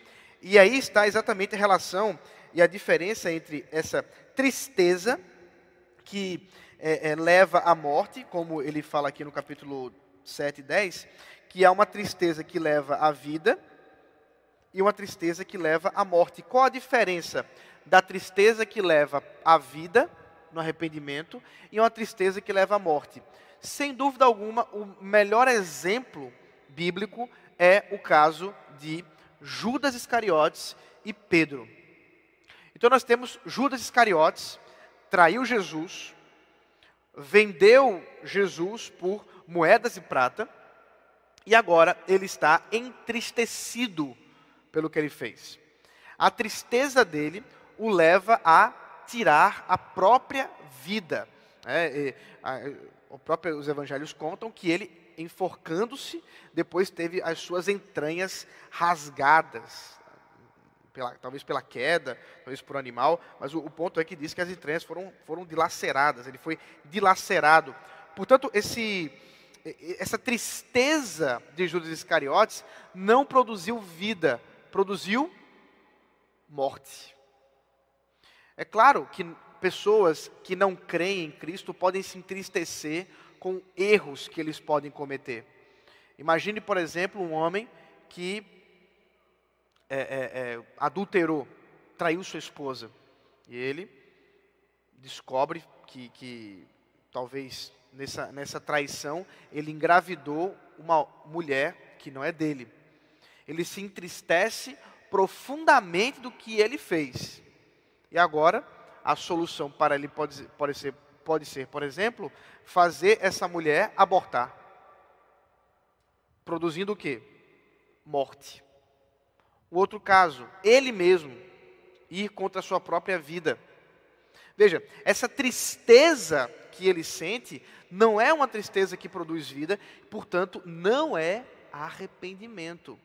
E 0.41 0.57
aí 0.57 0.77
está 0.77 1.05
exatamente 1.05 1.55
a 1.55 1.57
relação 1.57 2.17
e 2.57 2.61
a 2.61 2.65
diferença 2.65 3.31
entre 3.31 3.67
essa 3.71 4.01
tristeza 4.35 5.19
que 6.03 6.49
é, 6.79 7.11
é, 7.11 7.15
leva 7.15 7.59
à 7.59 7.75
morte, 7.75 8.25
como 8.31 8.63
ele 8.63 8.81
fala 8.81 9.09
aqui 9.09 9.23
no 9.23 9.31
capítulo 9.31 9.93
7 10.25 10.61
e 10.61 10.63
10, 10.63 11.07
que 11.49 11.63
há 11.63 11.71
uma 11.71 11.85
tristeza 11.85 12.43
que 12.43 12.57
leva 12.57 12.95
à 12.95 13.11
vida 13.11 13.59
e 14.73 14.81
uma 14.81 14.91
tristeza 14.91 15.45
que 15.45 15.55
leva 15.55 15.91
à 15.93 16.03
morte. 16.03 16.41
Qual 16.41 16.63
a 16.63 16.69
diferença 16.69 17.45
da 17.85 18.01
tristeza 18.01 18.65
que 18.65 18.81
leva 18.81 19.23
à 19.45 19.59
vida, 19.59 20.09
no 20.51 20.59
arrependimento, 20.59 21.39
e 21.71 21.79
uma 21.79 21.91
tristeza 21.91 22.41
que 22.41 22.51
leva 22.51 22.77
à 22.77 22.79
morte? 22.79 23.21
Sem 23.61 23.93
dúvida 23.93 24.25
alguma, 24.25 24.63
o 24.73 24.97
melhor 24.99 25.47
exemplo 25.47 26.33
bíblico 26.69 27.29
é 27.59 27.83
o 27.91 27.99
caso 27.99 28.51
de 28.79 29.05
Judas 29.39 29.93
Iscariotes 29.93 30.75
e 31.05 31.13
Pedro. 31.13 31.77
Então 32.77 32.91
nós 32.91 33.03
temos 33.03 33.39
Judas 33.43 33.81
Iscariotes, 33.81 34.59
traiu 35.09 35.43
Jesus, 35.43 36.13
vendeu 37.17 38.05
Jesus 38.23 38.87
por 38.87 39.25
moedas 39.47 39.95
de 39.95 40.01
prata 40.01 40.47
e 41.43 41.55
agora 41.55 41.97
ele 42.07 42.27
está 42.27 42.61
entristecido 42.71 44.15
pelo 44.71 44.91
que 44.91 44.99
ele 44.99 45.09
fez. 45.09 45.57
A 46.19 46.29
tristeza 46.29 47.03
dele 47.03 47.43
o 47.79 47.89
leva 47.89 48.39
a 48.45 48.71
tirar 49.07 49.65
a 49.67 49.75
própria 49.75 50.47
vida. 50.83 51.27
É, 51.65 52.13
a, 52.43 52.59
o 53.09 53.17
próprio, 53.17 53.57
os 53.57 53.67
evangelhos 53.67 54.13
contam 54.13 54.51
que 54.51 54.69
ele, 54.69 55.15
enforcando-se, 55.17 56.23
depois 56.53 56.91
teve 56.91 57.23
as 57.23 57.39
suas 57.39 57.67
entranhas 57.67 58.45
rasgadas. 58.69 59.97
Pela, 60.97 61.11
talvez 61.11 61.43
pela 61.43 61.61
queda, 61.61 62.17
talvez 62.43 62.59
por 62.59 62.75
animal, 62.75 63.21
mas 63.39 63.53
o, 63.53 63.59
o, 63.59 63.69
ponto 63.69 63.99
é 63.99 64.03
que 64.03 64.15
diz 64.15 64.33
que 64.33 64.41
as 64.41 64.49
entranhas 64.49 64.83
foram, 64.83 65.13
foram 65.27 65.45
dilaceradas, 65.45 66.25
ele 66.25 66.39
foi 66.39 66.57
dilacerado. 66.85 67.75
Portanto, 68.15 68.49
esse, 68.51 69.11
essa 69.99 70.17
tristeza 70.17 71.39
de 71.53 71.67
Judas 71.67 71.89
Iscariotes 71.89 72.65
não 72.95 73.23
produziu 73.23 73.79
vida, 73.79 74.41
produziu 74.71 75.31
morte. 76.49 77.15
É 78.57 78.65
claro 78.65 79.07
que 79.11 79.23
pessoas 79.61 80.31
que 80.43 80.55
não 80.55 80.75
creem 80.75 81.25
em 81.25 81.31
Cristo 81.31 81.75
podem 81.75 82.01
se 82.01 82.17
entristecer 82.17 83.05
com 83.39 83.61
erros 83.77 84.27
que 84.27 84.41
eles 84.41 84.59
podem 84.59 84.89
cometer. 84.89 85.45
Imagine, 86.17 86.59
por 86.59 86.75
exemplo, 86.75 87.21
um 87.21 87.33
homem 87.33 87.69
que 88.09 88.56
é, 89.89 89.97
é, 89.97 89.99
é, 89.99 90.63
adulterou, 90.77 91.47
traiu 91.97 92.23
sua 92.23 92.39
esposa, 92.39 92.91
e 93.47 93.55
ele 93.55 93.89
descobre 94.97 95.63
que, 95.85 96.09
que 96.09 96.67
talvez 97.11 97.71
nessa, 97.93 98.31
nessa 98.31 98.59
traição 98.59 99.25
ele 99.51 99.71
engravidou 99.71 100.55
uma 100.77 101.07
mulher 101.25 101.95
que 101.97 102.11
não 102.11 102.23
é 102.23 102.31
dele. 102.31 102.67
Ele 103.47 103.63
se 103.63 103.81
entristece 103.81 104.77
profundamente 105.09 106.19
do 106.19 106.31
que 106.31 106.59
ele 106.59 106.77
fez. 106.77 107.41
E 108.11 108.17
agora, 108.17 108.65
a 109.03 109.15
solução 109.15 109.71
para 109.71 109.95
ele 109.95 110.07
pode, 110.07 110.43
pode, 110.57 110.77
ser, 110.77 110.93
pode 111.23 111.45
ser, 111.45 111.67
por 111.67 111.81
exemplo, 111.81 112.31
fazer 112.65 113.17
essa 113.21 113.47
mulher 113.47 113.93
abortar. 113.95 114.55
Produzindo 116.43 116.91
o 116.91 116.95
quê? 116.95 117.21
Morte. 118.05 118.63
O 119.69 119.77
outro 119.77 119.99
caso, 119.99 120.47
ele 120.63 120.91
mesmo 120.91 121.35
ir 122.09 122.29
contra 122.29 122.59
a 122.59 122.63
sua 122.63 122.79
própria 122.79 123.19
vida. 123.19 123.59
Veja, 124.55 124.81
essa 125.03 125.27
tristeza 125.27 126.49
que 126.71 126.87
ele 126.87 127.03
sente 127.03 127.61
não 127.91 128.19
é 128.19 128.33
uma 128.33 128.47
tristeza 128.47 128.97
que 128.97 129.09
produz 129.09 129.49
vida, 129.49 129.79
portanto, 130.09 130.61
não 130.65 131.17
é 131.17 131.45
arrependimento. 131.71 132.99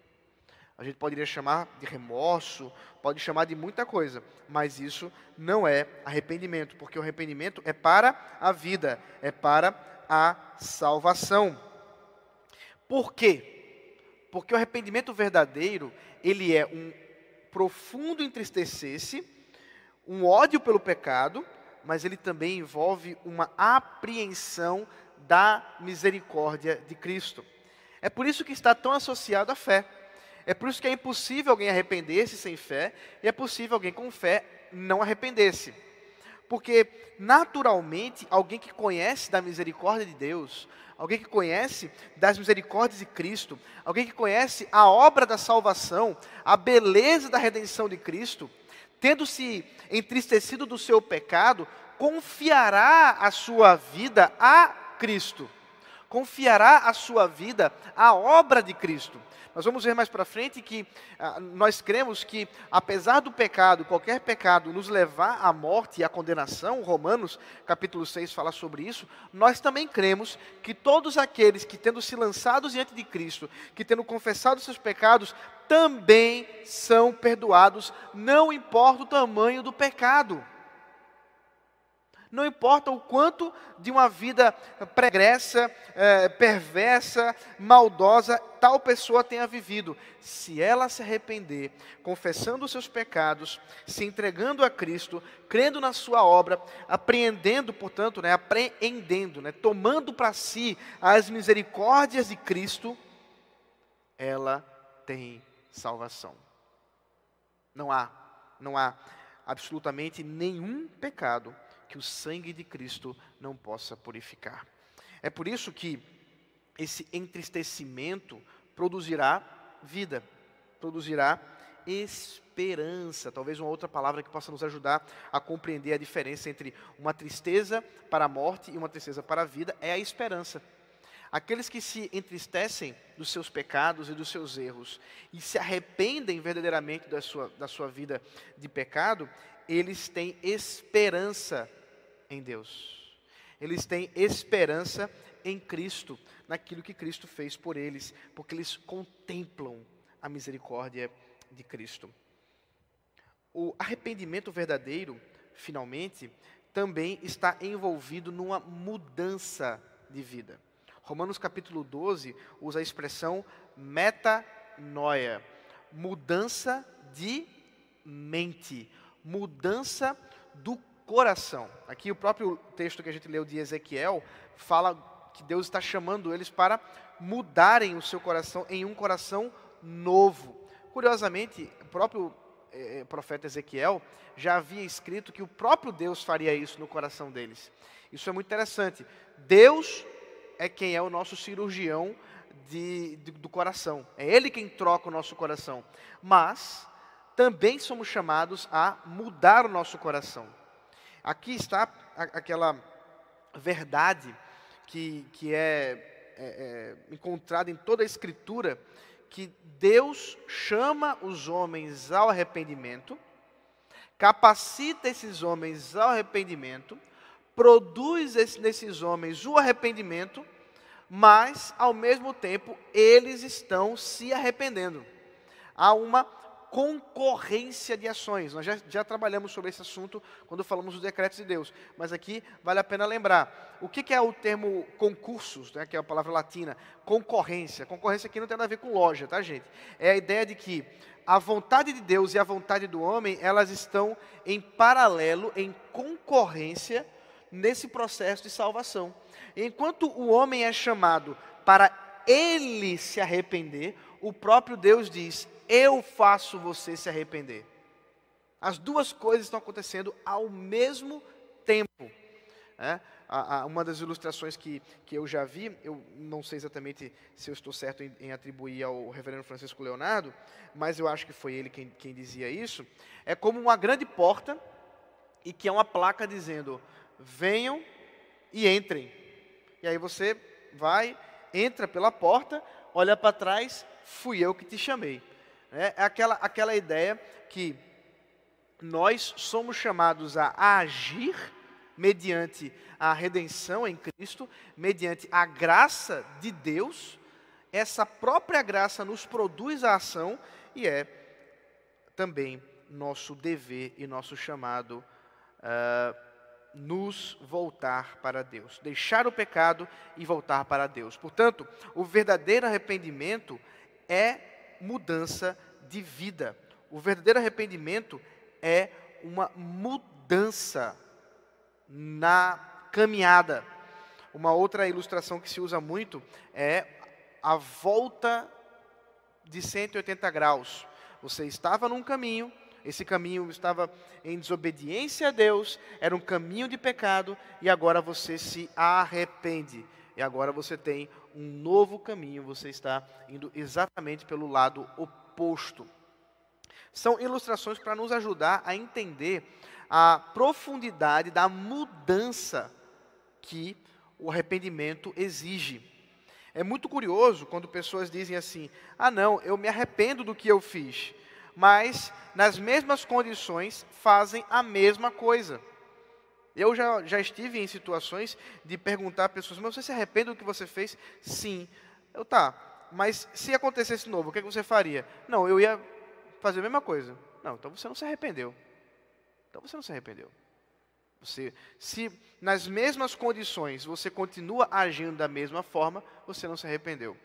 A 0.77 0.85
gente 0.85 0.97
poderia 0.97 1.27
chamar 1.27 1.69
de 1.79 1.87
remorso, 1.87 2.73
pode 3.03 3.21
chamar 3.21 3.45
de 3.45 3.55
muita 3.55 3.85
coisa, 3.85 4.23
mas 4.49 4.81
isso 4.81 5.13
não 5.37 5.67
é 5.67 5.87
arrependimento, 6.05 6.77
porque 6.77 6.99
o 6.99 7.03
arrependimento 7.03 7.63
é 7.65 7.73
para 7.73 8.39
a 8.41 8.51
vida, 8.51 9.01
é 9.21 9.31
para 9.31 9.75
a 10.09 10.37
salvação. 10.59 11.59
Por 12.89 13.13
quê? 13.13 14.27
Porque 14.31 14.55
o 14.55 14.57
arrependimento 14.57 15.13
verdadeiro, 15.13 15.93
ele 16.23 16.57
é 16.57 16.67
um 16.67 16.93
profundo 17.51 18.23
entristecer-se, 18.23 19.27
um 20.07 20.25
ódio 20.25 20.59
pelo 20.59 20.81
pecado, 20.81 21.45
mas 21.85 22.05
ele 22.05 22.17
também 22.17 22.59
envolve 22.59 23.17
uma 23.25 23.51
apreensão 23.57 24.87
da 25.19 25.77
misericórdia 25.81 26.83
de 26.89 26.95
Cristo. 26.95 27.45
É 28.01 28.09
por 28.09 28.27
isso 28.27 28.45
que 28.45 28.53
está 28.53 28.75
tão 28.75 28.93
associado 28.93 29.53
à 29.53 29.55
fé. 29.55 29.85
É 30.45 30.55
por 30.55 30.69
isso 30.69 30.83
que 30.83 30.89
é 30.89 30.93
impossível 30.93 31.53
alguém 31.53 31.69
arrepender-se 31.69 32.37
sem 32.37 32.57
fé, 32.57 32.93
e 33.23 33.29
é 33.29 33.33
possível 33.33 33.77
alguém 33.77 33.93
com 33.93 34.11
fé 34.11 34.45
não 34.73 35.01
arrepender-se. 35.01 35.73
Porque, 36.53 36.87
naturalmente, 37.19 38.27
alguém 38.29 38.59
que 38.59 38.75
conhece 38.75 39.31
da 39.31 39.41
misericórdia 39.41 40.05
de 40.05 40.13
Deus, 40.13 40.69
alguém 40.99 41.19
que 41.19 41.25
conhece 41.25 41.91
das 42.15 42.37
misericórdias 42.37 42.99
de 42.99 43.07
Cristo, 43.07 43.59
alguém 43.83 44.05
que 44.05 44.13
conhece 44.13 44.69
a 44.71 44.87
obra 44.87 45.25
da 45.25 45.39
salvação, 45.39 46.15
a 46.45 46.55
beleza 46.55 47.31
da 47.31 47.39
redenção 47.39 47.89
de 47.89 47.97
Cristo, 47.97 48.51
tendo 49.01 49.25
se 49.25 49.65
entristecido 49.91 50.67
do 50.67 50.77
seu 50.77 51.01
pecado, 51.01 51.67
confiará 51.97 53.17
a 53.19 53.31
sua 53.31 53.77
vida 53.77 54.31
a 54.39 54.69
Cristo, 54.99 55.49
confiará 56.13 56.77
a 56.91 56.93
sua 56.93 57.27
vida 57.27 57.73
à 57.97 58.13
obra 58.13 58.63
de 58.63 58.75
Cristo. 58.75 59.19
Nós 59.55 59.65
vamos 59.65 59.83
ver 59.83 59.95
mais 59.95 60.11
para 60.11 60.27
frente 60.27 60.61
que 60.61 60.87
ah, 61.19 61.41
nós 61.41 61.81
cremos 61.81 62.23
que, 62.23 62.47
apesar 62.71 63.21
do 63.21 63.33
pecado, 63.33 63.87
qualquer 63.87 64.21
pecado, 64.21 64.75
nos 64.75 64.91
levar 64.91 65.39
à 65.41 65.51
morte 65.55 66.03
e 66.03 66.05
à 66.05 66.11
condenação, 66.11 66.83
Romanos 66.83 67.39
capítulo 67.65 68.05
6 68.05 68.31
fala 68.31 68.53
sobre 68.53 68.83
isso, 68.83 69.09
nós 69.33 69.59
também 69.59 69.89
cremos 69.89 70.39
que 70.63 70.75
todos 70.75 71.17
aqueles 71.17 71.65
que, 71.65 71.79
tendo 71.79 72.03
se 72.03 72.15
lançados 72.15 72.75
diante 72.75 72.95
de 72.95 73.05
Cristo, 73.05 73.49
que 73.75 73.83
tendo 73.83 74.05
confessado 74.05 74.61
seus 74.61 74.77
pecados, 74.77 75.35
também 75.67 76.47
são 76.67 77.11
perdoados, 77.11 77.91
não 78.13 78.53
importa 78.53 79.05
o 79.05 79.07
tamanho 79.07 79.63
do 79.63 79.73
pecado. 79.73 80.45
Não 82.33 82.47
importa 82.47 82.91
o 82.91 82.99
quanto 82.99 83.53
de 83.79 83.91
uma 83.91 84.09
vida 84.09 84.53
pregressa, 84.95 85.71
é, 85.95 86.31
perversa, 86.31 87.37
maldosa 87.59 88.39
tal 88.59 88.81
pessoa 88.81 89.23
tenha 89.23 89.47
vivido, 89.47 89.95
se 90.19 90.63
ela 90.63 90.89
se 90.89 91.03
arrepender, 91.03 91.73
confessando 92.03 92.65
os 92.65 92.71
seus 92.71 92.89
pecados, 92.89 93.61
se 93.87 94.05
entregando 94.05 94.65
a 94.65 94.71
Cristo, 94.71 95.23
crendo 95.47 95.79
na 95.79 95.93
sua 95.93 96.25
obra, 96.25 96.59
apreendendo, 96.89 97.71
portanto, 97.71 98.23
né, 98.23 98.33
apreendendo, 98.33 99.43
né, 99.43 99.53
tomando 99.53 100.11
para 100.11 100.33
si 100.33 100.79
as 101.03 101.29
misericórdias 101.29 102.29
de 102.29 102.37
Cristo, 102.37 102.97
ela 104.17 104.65
tem 105.05 105.43
salvação. 105.71 106.35
Não 107.75 107.93
há, 107.93 108.11
não 108.59 108.79
há 108.79 108.95
absolutamente 109.45 110.23
nenhum 110.23 110.87
pecado 110.87 111.55
que 111.93 111.99
o 111.99 112.03
sangue 112.03 112.55
de 112.55 112.65
Cristo 112.65 113.15
não 113.39 113.55
possa 113.55 113.95
purificar. 113.95 114.67
É 115.23 115.29
por 115.29 115.47
isso 115.47 115.71
que 115.71 116.03
esse 116.79 117.07
entristecimento 117.13 118.41
produzirá 118.75 119.43
vida, 119.83 120.23
produzirá 120.81 121.39
esperança. 121.87 123.31
Talvez 123.31 123.61
uma 123.61 123.69
outra 123.69 123.87
palavra 123.87 124.23
que 124.23 124.31
possa 124.31 124.51
nos 124.51 124.65
ajudar 124.65 125.07
a 125.31 125.39
compreender 125.39 125.93
a 125.93 125.99
diferença 125.99 126.49
entre 126.49 126.73
uma 126.99 127.13
tristeza 127.13 127.83
para 128.11 128.25
a 128.25 128.29
morte 128.29 128.71
e 128.71 128.79
uma 128.79 128.89
tristeza 128.89 129.23
para 129.23 129.43
a 129.43 129.45
vida 129.45 129.77
é 129.79 129.93
a 129.93 129.99
esperança. 129.99 130.63
Aqueles 131.31 131.69
que 131.69 131.83
se 131.83 132.09
entristecem 132.11 132.97
dos 133.19 133.31
seus 133.31 133.51
pecados 133.51 134.09
e 134.09 134.15
dos 134.15 134.31
seus 134.31 134.57
erros 134.57 134.99
e 135.31 135.43
se 135.43 135.59
arrependem 135.59 136.41
verdadeiramente 136.41 137.07
da 137.11 137.21
sua, 137.21 137.51
da 137.59 137.69
sua 137.69 137.89
vida 137.89 138.23
de 138.57 138.67
pecado, 138.67 139.29
eles 139.69 140.09
têm 140.09 140.37
esperança 140.43 141.69
em 142.33 142.43
Deus. 142.43 143.01
Eles 143.61 143.87
têm 143.87 144.11
esperança 144.15 145.11
em 145.45 145.59
Cristo, 145.59 146.19
naquilo 146.49 146.83
que 146.83 146.95
Cristo 146.95 147.27
fez 147.27 147.57
por 147.57 147.77
eles, 147.77 148.15
porque 148.35 148.55
eles 148.55 148.77
contemplam 148.77 149.85
a 150.21 150.29
misericórdia 150.29 151.11
de 151.51 151.63
Cristo. 151.63 152.13
O 153.53 153.75
arrependimento 153.79 154.51
verdadeiro, 154.51 155.21
finalmente, 155.55 156.31
também 156.73 157.19
está 157.23 157.57
envolvido 157.61 158.33
numa 158.33 158.59
mudança 158.59 159.81
de 160.09 160.23
vida. 160.23 160.59
Romanos 161.03 161.37
capítulo 161.37 161.85
12 161.85 162.35
usa 162.61 162.79
a 162.79 162.83
expressão 162.83 163.45
metanoia, 163.77 165.45
mudança 165.93 166.87
de 167.13 167.47
mente, 168.05 168.91
mudança 169.23 170.17
do 170.55 170.77
coração. 171.13 171.69
Aqui 171.87 172.11
o 172.11 172.17
próprio 172.17 172.57
texto 172.75 173.03
que 173.03 173.09
a 173.11 173.13
gente 173.13 173.29
leu 173.29 173.45
de 173.45 173.59
Ezequiel 173.59 174.25
fala 174.57 174.97
que 175.35 175.43
Deus 175.43 175.67
está 175.67 175.79
chamando 175.79 176.33
eles 176.33 176.49
para 176.49 176.81
mudarem 177.21 177.95
o 177.95 178.01
seu 178.01 178.19
coração 178.19 178.65
em 178.71 178.87
um 178.87 178.95
coração 178.95 179.53
novo. 179.83 180.59
Curiosamente, 180.91 181.71
o 181.83 181.85
próprio 181.85 182.35
eh, 182.73 183.05
profeta 183.11 183.47
Ezequiel 183.47 184.01
já 184.39 184.57
havia 184.57 184.81
escrito 184.81 185.35
que 185.35 185.43
o 185.43 185.47
próprio 185.47 185.93
Deus 185.93 186.25
faria 186.25 186.55
isso 186.55 186.81
no 186.81 186.89
coração 186.89 187.31
deles. 187.31 187.71
Isso 188.11 188.31
é 188.31 188.33
muito 188.33 188.47
interessante. 188.47 189.05
Deus 189.37 190.07
é 190.59 190.67
quem 190.67 190.97
é 190.97 191.03
o 191.03 191.11
nosso 191.11 191.37
cirurgião 191.37 192.17
de, 192.71 193.17
de, 193.17 193.33
do 193.33 193.51
coração. 193.51 194.07
É 194.17 194.27
Ele 194.27 194.49
quem 194.49 194.67
troca 194.67 195.11
o 195.11 195.13
nosso 195.13 195.37
coração. 195.37 195.85
Mas 196.23 196.89
também 197.37 197.79
somos 197.79 198.09
chamados 198.09 198.67
a 198.73 198.97
mudar 199.05 199.67
o 199.67 199.69
nosso 199.69 199.99
coração. 199.99 200.62
Aqui 201.25 201.55
está 201.55 201.83
aquela, 202.17 202.77
verdade 203.55 204.35
que, 204.87 205.25
que 205.33 205.55
é, 205.55 206.35
é, 206.37 206.97
é 207.09 207.15
encontrada 207.15 207.71
em 207.71 207.77
toda 207.77 208.03
a 208.03 208.07
Escritura, 208.07 208.77
que 209.31 209.47
Deus 209.79 210.37
chama 210.49 211.17
os 211.23 211.49
homens 211.49 212.11
ao 212.11 212.29
arrependimento, 212.29 213.17
capacita 214.19 215.09
esses 215.09 215.43
homens 215.45 215.95
ao 215.95 216.11
arrependimento, 216.11 216.99
produz 217.55 218.35
esse, 218.35 218.61
nesses 218.61 219.01
homens 219.03 219.47
o 219.47 219.57
arrependimento, 219.57 220.45
mas, 221.09 221.73
ao 221.79 221.95
mesmo 221.95 222.35
tempo, 222.35 222.77
eles 222.93 223.43
estão 223.43 223.97
se 223.97 224.33
arrependendo. 224.33 225.07
Há 225.75 225.93
uma 225.93 226.25
concorrência 226.73 227.99
de 227.99 228.09
ações. 228.09 228.55
Nós 228.55 228.65
já, 228.65 228.79
já, 228.89 229.05
trabalhamos 229.05 229.53
sobre 229.53 229.69
esse 229.69 229.83
assunto 229.83 230.23
quando 230.47 230.65
falamos 230.65 230.95
dos 230.95 231.03
decretos 231.03 231.37
de 231.37 231.45
Deus, 231.45 231.71
mas 231.99 232.15
aqui 232.15 232.43
vale 232.65 232.81
a 232.81 232.85
pena 232.85 233.05
lembrar. 233.05 233.77
O 233.83 233.91
que, 233.91 234.03
que 234.03 234.15
é 234.15 234.21
o 234.21 234.33
termo 234.33 234.87
concursos, 234.97 235.71
né, 235.75 235.85
que 235.85 235.95
é 235.95 236.01
a 236.01 236.03
palavra 236.03 236.33
latina? 236.33 236.75
Concorrência. 237.05 237.85
Concorrência 237.85 238.27
aqui 238.27 238.41
não 238.41 238.47
tem 238.47 238.57
nada 238.57 238.65
a 238.65 238.69
ver 238.69 238.79
com 238.79 238.91
loja, 238.91 239.29
tá, 239.29 239.43
gente? 239.43 239.67
É 239.99 240.13
a 240.13 240.17
ideia 240.17 240.47
de 240.47 240.55
que 240.55 240.83
a 241.27 241.39
vontade 241.39 241.93
de 241.93 242.01
Deus 242.01 242.33
e 242.33 242.39
a 242.39 242.45
vontade 242.45 242.87
do 242.87 243.03
homem, 243.03 243.37
elas 243.43 243.69
estão 243.69 244.17
em 244.47 244.59
paralelo, 244.59 245.53
em 245.55 245.75
concorrência 245.93 247.07
nesse 247.51 247.87
processo 247.87 248.45
de 248.45 248.51
salvação. 248.51 249.15
Enquanto 249.55 250.07
o 250.07 250.31
homem 250.31 250.65
é 250.65 250.73
chamado 250.73 251.37
para 251.67 251.93
ele 252.27 252.97
se 252.97 253.21
arrepender, 253.21 253.95
o 254.23 254.33
próprio 254.33 254.75
Deus 254.75 255.11
diz: 255.11 255.47
Eu 255.75 256.03
faço 256.03 256.59
você 256.59 256.99
se 256.99 257.09
arrepender. 257.09 257.65
As 258.61 258.77
duas 258.77 259.11
coisas 259.11 259.47
estão 259.47 259.57
acontecendo 259.59 260.15
ao 260.23 260.51
mesmo 260.51 261.23
tempo. 261.65 262.11
É? 262.79 263.01
uma 263.65 263.83
das 263.83 264.01
ilustrações 264.01 264.55
que, 264.55 264.83
que 265.07 265.17
eu 265.17 265.27
já 265.27 265.47
vi, 265.47 265.75
eu 265.83 266.05
não 266.15 266.43
sei 266.43 266.59
exatamente 266.59 267.11
se 267.35 267.49
eu 267.49 267.55
estou 267.55 267.73
certo 267.73 268.03
em, 268.03 268.15
em, 268.21 268.33
atribuir 268.33 268.83
ao 268.83 269.09
reverendo 269.09 269.45
Francisco 269.45 269.83
Leonardo, 269.83 270.35
mas 270.75 270.99
eu 270.99 271.09
acho 271.09 271.25
que 271.25 271.33
foi 271.33 271.55
ele 271.55 271.71
quem, 271.71 271.89
quem 271.99 272.13
dizia 272.13 272.51
isso, 272.51 272.87
é 273.25 273.35
como 273.35 273.59
uma 273.59 273.77
grande 273.77 274.05
porta 274.05 274.59
e 275.43 275.55
que 275.55 275.69
é 275.69 275.73
uma 275.73 275.85
placa 275.85 276.27
dizendo: 276.27 276.83
venham 277.19 277.83
e 278.53 278.69
entrem. 278.69 279.11
E 279.83 279.89
aí 279.89 279.97
você 279.97 280.37
vai, 280.75 281.17
entra 281.55 281.89
pela 281.89 282.13
porta, 282.13 282.63
olha 282.93 283.17
para 283.17 283.33
trás, 283.33 283.87
fui 284.05 284.41
eu 284.41 284.55
que 284.55 284.67
te 284.67 284.77
chamei. 284.77 285.32
É, 285.73 285.95
é 285.97 286.03
aquela, 286.05 286.35
aquela 286.35 286.77
ideia 286.77 287.21
que 287.49 287.75
nós 288.81 289.33
somos 289.37 289.77
chamados 289.77 290.37
a 290.37 290.53
agir 290.79 291.35
mediante 291.97 292.73
a 292.99 293.13
redenção 293.13 293.87
em 293.87 293.97
Cristo, 293.97 294.49
mediante 294.77 295.29
a 295.33 295.47
graça 295.47 296.25
de 296.41 296.51
Deus, 296.53 297.19
essa 297.73 298.05
própria 298.05 298.61
graça 298.61 299.05
nos 299.05 299.25
produz 299.25 299.83
a 299.83 299.95
ação 299.95 300.39
e 300.75 300.87
é 300.87 301.07
também 302.15 302.63
nosso 302.91 303.35
dever 303.35 303.95
e 303.97 304.07
nosso 304.07 304.37
chamado 304.37 305.03
uh, 305.61 306.17
nos 306.75 307.39
voltar 307.41 308.17
para 308.17 308.43
Deus, 308.43 308.79
deixar 308.83 309.27
o 309.27 309.33
pecado 309.33 309.89
e 310.17 310.27
voltar 310.27 310.65
para 310.65 310.87
Deus. 310.87 311.17
Portanto, 311.17 311.67
o 311.95 312.05
verdadeiro 312.05 312.67
arrependimento 312.67 313.59
é 314.09 314.52
mudança 314.83 315.57
de 315.89 316.03
vida. 316.03 316.57
O 316.91 316.99
verdadeiro 316.99 317.39
arrependimento 317.39 318.21
é 318.61 318.91
uma 319.23 319.51
mudança 319.55 320.97
na 321.89 322.59
caminhada. 322.91 323.65
Uma 324.35 324.53
outra 324.53 324.89
ilustração 324.89 325.41
que 325.41 325.49
se 325.49 325.61
usa 325.61 325.81
muito 325.81 326.23
é 326.55 326.87
a 327.43 327.57
volta 327.57 328.49
de 329.45 329.61
180 329.61 330.31
graus. 330.31 330.87
Você 331.23 331.47
estava 331.47 331.89
num 331.89 332.03
caminho, 332.03 332.53
esse 332.85 333.05
caminho 333.05 333.49
estava 333.51 333.91
em 334.25 334.39
desobediência 334.39 335.29
a 335.29 335.31
Deus, 335.31 335.79
era 336.01 336.17
um 336.17 336.21
caminho 336.21 336.67
de 336.67 336.79
pecado, 336.79 337.37
e 337.61 337.69
agora 337.69 338.01
você 338.01 338.39
se 338.39 338.69
arrepende. 338.75 339.85
E 340.17 340.23
agora 340.23 340.53
você 340.53 340.77
tem 340.77 341.09
um 341.35 341.43
novo 341.43 341.99
caminho, 341.99 342.43
você 342.43 342.69
está 342.69 343.03
indo 343.29 343.51
exatamente 343.55 344.25
pelo 344.25 344.47
lado 344.47 344.89
oposto. 344.97 345.87
São 346.93 347.19
ilustrações 347.19 347.79
para 347.79 347.97
nos 347.97 348.13
ajudar 348.13 348.63
a 348.67 348.77
entender 348.77 349.43
a 349.89 350.19
profundidade 350.35 351.31
da 351.31 351.49
mudança 351.49 352.71
que 353.41 353.77
o 354.19 354.31
arrependimento 354.31 355.13
exige. 355.17 355.91
É 356.55 356.63
muito 356.63 356.89
curioso 356.89 357.47
quando 357.47 357.67
pessoas 357.67 358.11
dizem 358.11 358.37
assim: 358.37 358.71
ah, 358.99 359.11
não, 359.11 359.41
eu 359.41 359.57
me 359.57 359.69
arrependo 359.69 360.23
do 360.23 360.35
que 360.35 360.49
eu 360.49 360.61
fiz, 360.61 361.15
mas 361.57 362.13
nas 362.35 362.59
mesmas 362.59 363.05
condições 363.05 363.87
fazem 363.91 364.45
a 364.51 364.63
mesma 364.63 365.11
coisa. 365.11 365.61
Eu 366.55 366.75
já, 366.75 367.03
já 367.05 367.19
estive 367.19 367.59
em 367.59 367.67
situações 367.67 368.37
de 368.65 368.77
perguntar 368.77 369.27
a 369.27 369.29
pessoas: 369.29 369.59
mas 369.59 369.75
você 369.75 369.83
se 369.83 369.93
arrepende 369.93 370.31
do 370.31 370.37
que 370.37 370.45
você 370.45 370.67
fez? 370.67 370.97
Sim. 371.21 371.69
Eu, 372.13 372.25
tá, 372.25 372.55
mas 372.93 373.29
se 373.33 373.55
acontecesse 373.55 374.09
novo, 374.09 374.29
o 374.29 374.33
que, 374.33 374.39
é 374.39 374.43
que 374.43 374.51
você 374.51 374.63
faria? 374.63 375.07
Não, 375.27 375.49
eu 375.49 375.59
ia 375.59 375.81
fazer 376.41 376.61
a 376.61 376.63
mesma 376.63 376.81
coisa. 376.81 377.17
Não, 377.43 377.55
então 377.55 377.75
você 377.75 377.89
não 377.89 377.95
se 377.95 378.05
arrependeu. 378.05 378.55
Então 379.51 379.63
você 379.63 379.77
não 379.77 379.83
se 379.83 379.93
arrependeu. 379.93 380.31
Você, 381.21 381.55
se 381.79 382.11
nas 382.41 382.67
mesmas 382.67 383.15
condições 383.15 383.85
você 383.85 384.11
continua 384.11 384.67
agindo 384.71 385.17
da 385.17 385.29
mesma 385.29 385.63
forma, 385.63 386.03
você 386.27 386.49
não 386.49 386.57
se 386.57 386.67
arrependeu. 386.67 387.17